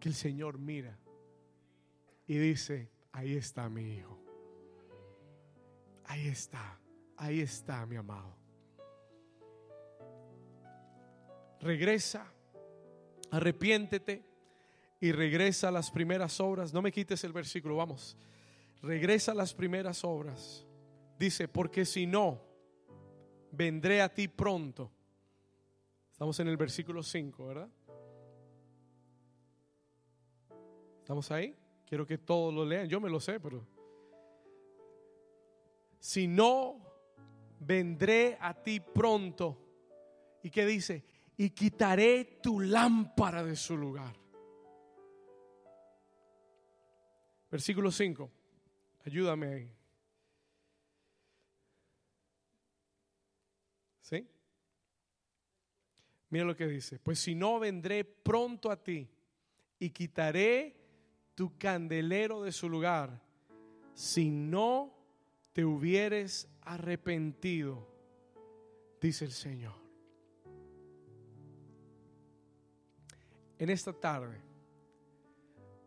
que 0.00 0.08
el 0.08 0.14
Señor 0.16 0.58
mira 0.58 0.98
y 2.26 2.38
dice, 2.38 2.90
ahí 3.12 3.36
está 3.36 3.68
mi 3.68 3.94
hijo. 3.94 4.29
Ahí 6.10 6.26
está, 6.26 6.76
ahí 7.16 7.38
está 7.38 7.86
mi 7.86 7.94
amado. 7.94 8.34
Regresa, 11.60 12.26
arrepiéntete 13.30 14.24
y 15.00 15.12
regresa 15.12 15.68
a 15.68 15.70
las 15.70 15.88
primeras 15.92 16.40
obras. 16.40 16.74
No 16.74 16.82
me 16.82 16.90
quites 16.90 17.22
el 17.22 17.32
versículo, 17.32 17.76
vamos. 17.76 18.16
Regresa 18.82 19.30
a 19.30 19.36
las 19.36 19.54
primeras 19.54 20.02
obras. 20.02 20.66
Dice, 21.16 21.46
porque 21.46 21.84
si 21.84 22.06
no, 22.06 22.42
vendré 23.52 24.02
a 24.02 24.12
ti 24.12 24.26
pronto. 24.26 24.90
Estamos 26.10 26.40
en 26.40 26.48
el 26.48 26.56
versículo 26.56 27.04
5, 27.04 27.46
¿verdad? 27.46 27.68
¿Estamos 30.98 31.30
ahí? 31.30 31.56
Quiero 31.86 32.04
que 32.04 32.18
todos 32.18 32.52
lo 32.52 32.64
lean. 32.64 32.88
Yo 32.88 33.00
me 33.00 33.08
lo 33.08 33.20
sé, 33.20 33.38
pero 33.38 33.64
si 36.00 36.26
no, 36.26 36.80
vendré 37.60 38.38
a 38.40 38.54
ti 38.54 38.80
pronto. 38.80 39.58
¿Y 40.42 40.50
qué 40.50 40.64
dice? 40.64 41.04
Y 41.36 41.50
quitaré 41.50 42.40
tu 42.42 42.60
lámpara 42.60 43.44
de 43.44 43.54
su 43.54 43.76
lugar. 43.76 44.18
Versículo 47.50 47.90
5. 47.90 48.30
Ayúdame 49.04 49.46
ahí. 49.46 49.76
¿Sí? 54.00 54.26
Mira 56.30 56.44
lo 56.46 56.56
que 56.56 56.66
dice. 56.66 56.98
Pues 56.98 57.18
si 57.18 57.34
no, 57.34 57.58
vendré 57.58 58.04
pronto 58.04 58.70
a 58.70 58.82
ti 58.82 59.08
y 59.78 59.90
quitaré 59.90 60.76
tu 61.34 61.58
candelero 61.58 62.42
de 62.42 62.52
su 62.52 62.68
lugar. 62.68 63.22
Si 63.94 64.30
no 64.30 64.99
te 65.52 65.64
hubieres 65.64 66.48
arrepentido, 66.62 67.86
dice 69.00 69.24
el 69.24 69.32
Señor. 69.32 69.74
En 73.58 73.68
esta 73.68 73.92
tarde 73.92 74.40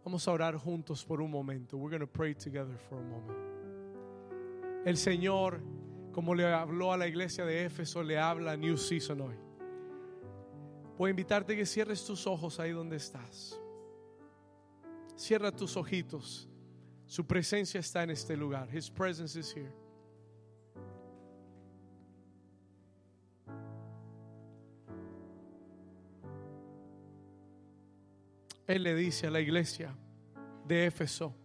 vamos 0.04 0.28
a 0.28 0.32
orar 0.32 0.56
juntos 0.58 1.04
por 1.04 1.22
un 1.22 1.32
momento. 1.32 1.78
We're 1.78 1.98
going 1.98 2.08
to 2.08 2.12
pray 2.12 2.36
together 2.36 2.78
for 2.90 3.00
a 3.00 3.02
moment. 3.02 3.54
El 4.86 4.98
Señor, 4.98 5.62
como 6.12 6.36
le 6.36 6.46
habló 6.46 6.92
a 6.92 6.98
la 6.98 7.08
iglesia 7.08 7.46
de 7.46 7.66
Éfeso, 7.66 8.04
le 8.04 8.20
habla 8.20 8.52
a 8.52 8.58
New 8.58 8.78
Season 8.78 9.20
hoy. 9.22 9.36
Voy 10.98 11.08
a 11.08 11.12
invitarte 11.12 11.56
que 11.56 11.66
cierres 11.66 12.06
tus 12.06 12.28
ojos 12.28 12.60
ahí 12.60 12.72
donde 12.72 12.98
estás. 12.98 13.60
Cierra 15.16 15.52
tus 15.52 15.78
ojitos 15.78 16.50
su 17.14 17.28
presencia 17.28 17.80
está 17.80 18.02
en 18.02 18.10
este 18.10 18.36
lugar. 18.36 18.68
His 18.76 18.90
presence 18.90 19.38
is 19.38 19.54
here. 19.56 19.72
Él 28.66 28.82
le 28.82 28.96
dice 28.96 29.28
a 29.28 29.30
la 29.30 29.40
iglesia 29.40 29.96
de 30.68 30.88
Éfeso, 30.88 31.36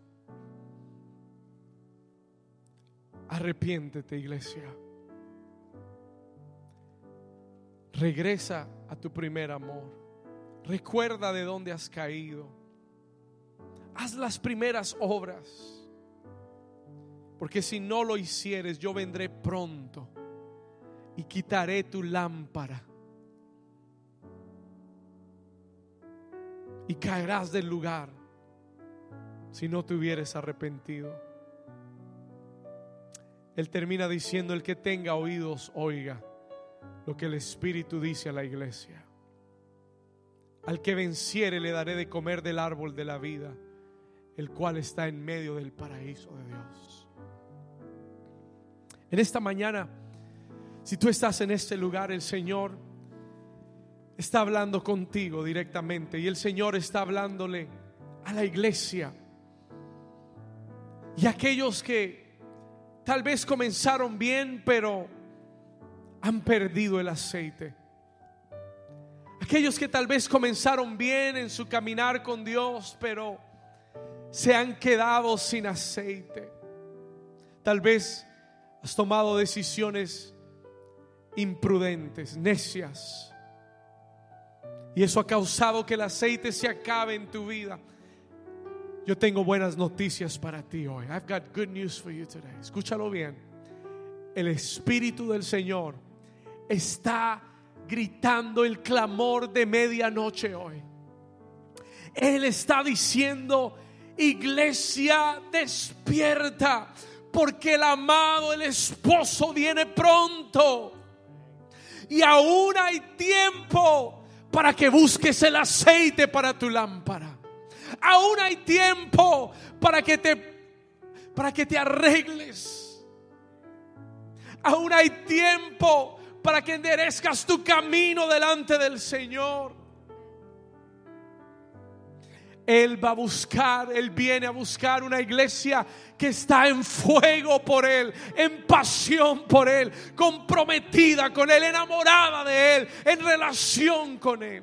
arrepiéntete 3.28 4.16
iglesia, 4.16 4.74
regresa 7.92 8.66
a 8.88 8.96
tu 8.96 9.12
primer 9.12 9.50
amor, 9.50 9.84
recuerda 10.64 11.30
de 11.34 11.42
dónde 11.42 11.72
has 11.72 11.90
caído 11.90 12.57
haz 13.98 14.14
las 14.14 14.38
primeras 14.38 14.96
obras, 15.00 15.84
porque 17.38 17.62
si 17.62 17.80
no 17.80 18.04
lo 18.04 18.16
hicieres, 18.16 18.78
yo 18.78 18.94
vendré 18.94 19.28
pronto 19.28 20.08
y 21.16 21.24
quitaré 21.24 21.82
tu 21.82 22.04
lámpara. 22.04 22.84
Y 26.86 26.94
caerás 26.94 27.50
del 27.52 27.66
lugar 27.66 28.08
si 29.50 29.68
no 29.68 29.84
te 29.84 29.94
hubieres 29.94 30.36
arrepentido. 30.36 31.12
Él 33.56 33.68
termina 33.68 34.08
diciendo, 34.08 34.54
el 34.54 34.62
que 34.62 34.76
tenga 34.76 35.14
oídos, 35.14 35.72
oiga 35.74 36.24
lo 37.04 37.16
que 37.16 37.26
el 37.26 37.34
Espíritu 37.34 38.00
dice 38.00 38.28
a 38.28 38.32
la 38.32 38.44
iglesia. 38.44 39.04
Al 40.66 40.80
que 40.80 40.94
venciere 40.94 41.58
le 41.58 41.72
daré 41.72 41.96
de 41.96 42.08
comer 42.08 42.42
del 42.42 42.58
árbol 42.58 42.94
de 42.94 43.04
la 43.04 43.18
vida, 43.18 43.54
el 44.38 44.50
cual 44.50 44.76
está 44.76 45.08
en 45.08 45.22
medio 45.22 45.56
del 45.56 45.72
paraíso 45.72 46.30
de 46.36 46.44
Dios. 46.46 47.08
En 49.10 49.18
esta 49.18 49.40
mañana, 49.40 49.88
si 50.84 50.96
tú 50.96 51.08
estás 51.08 51.40
en 51.40 51.50
este 51.50 51.76
lugar, 51.76 52.12
el 52.12 52.22
Señor 52.22 52.78
está 54.16 54.40
hablando 54.40 54.84
contigo 54.84 55.42
directamente 55.42 56.20
y 56.20 56.28
el 56.28 56.36
Señor 56.36 56.76
está 56.76 57.00
hablándole 57.00 57.68
a 58.24 58.32
la 58.32 58.44
iglesia. 58.44 59.12
Y 61.16 61.26
aquellos 61.26 61.82
que 61.82 62.38
tal 63.04 63.24
vez 63.24 63.44
comenzaron 63.44 64.20
bien, 64.20 64.62
pero 64.64 65.08
han 66.20 66.42
perdido 66.42 67.00
el 67.00 67.08
aceite. 67.08 67.74
Aquellos 69.42 69.76
que 69.76 69.88
tal 69.88 70.06
vez 70.06 70.28
comenzaron 70.28 70.96
bien 70.96 71.36
en 71.36 71.50
su 71.50 71.66
caminar 71.66 72.22
con 72.22 72.44
Dios, 72.44 72.96
pero 73.00 73.47
se 74.30 74.54
han 74.54 74.78
quedado 74.78 75.36
sin 75.38 75.66
aceite. 75.66 76.50
Tal 77.62 77.80
vez 77.80 78.26
has 78.82 78.94
tomado 78.94 79.36
decisiones 79.36 80.34
imprudentes, 81.36 82.36
necias. 82.36 83.32
Y 84.94 85.02
eso 85.02 85.20
ha 85.20 85.26
causado 85.26 85.86
que 85.86 85.94
el 85.94 86.00
aceite 86.00 86.50
se 86.52 86.68
acabe 86.68 87.14
en 87.14 87.30
tu 87.30 87.46
vida. 87.46 87.78
Yo 89.06 89.16
tengo 89.16 89.44
buenas 89.44 89.76
noticias 89.76 90.38
para 90.38 90.62
ti 90.62 90.86
hoy. 90.86 91.06
I've 91.06 91.26
got 91.26 91.54
good 91.54 91.68
news 91.68 92.00
for 92.00 92.10
you 92.10 92.26
today. 92.26 92.52
Escúchalo 92.60 93.08
bien. 93.10 93.36
El 94.34 94.48
Espíritu 94.48 95.28
del 95.28 95.42
Señor 95.42 95.94
está 96.68 97.42
gritando 97.88 98.64
el 98.64 98.82
clamor 98.82 99.50
de 99.50 99.64
medianoche 99.64 100.54
hoy. 100.54 100.82
Él 102.14 102.44
está 102.44 102.82
diciendo, 102.82 103.76
iglesia, 104.18 105.40
despierta, 105.50 106.88
porque 107.32 107.74
el 107.74 107.82
amado, 107.82 108.52
el 108.52 108.62
esposo 108.62 109.52
viene 109.52 109.86
pronto. 109.86 110.92
Y 112.08 112.22
aún 112.22 112.76
hay 112.76 113.00
tiempo 113.16 114.24
para 114.50 114.74
que 114.74 114.88
busques 114.88 115.42
el 115.42 115.56
aceite 115.56 116.28
para 116.28 116.58
tu 116.58 116.70
lámpara. 116.70 117.38
Aún 118.00 118.38
hay 118.40 118.56
tiempo 118.56 119.52
para 119.80 120.02
que 120.02 120.18
te 120.18 120.58
para 121.34 121.52
que 121.52 121.66
te 121.66 121.78
arregles. 121.78 123.00
Aún 124.64 124.92
hay 124.92 125.08
tiempo 125.24 126.18
para 126.42 126.62
que 126.62 126.74
enderezcas 126.74 127.46
tu 127.46 127.62
camino 127.62 128.26
delante 128.26 128.76
del 128.76 128.98
Señor. 128.98 129.77
Él 132.68 133.02
va 133.02 133.12
a 133.12 133.14
buscar, 133.14 133.90
Él 133.90 134.10
viene 134.10 134.46
a 134.46 134.50
buscar 134.50 135.02
una 135.02 135.22
iglesia 135.22 135.86
que 136.18 136.26
está 136.28 136.68
en 136.68 136.84
fuego 136.84 137.64
por 137.64 137.86
Él, 137.86 138.12
en 138.36 138.66
pasión 138.66 139.44
por 139.48 139.70
Él, 139.70 139.90
comprometida 140.14 141.32
con 141.32 141.50
Él, 141.50 141.62
enamorada 141.62 142.44
de 142.44 142.76
Él, 142.76 142.88
en 143.06 143.20
relación 143.20 144.18
con 144.18 144.42
Él. 144.42 144.62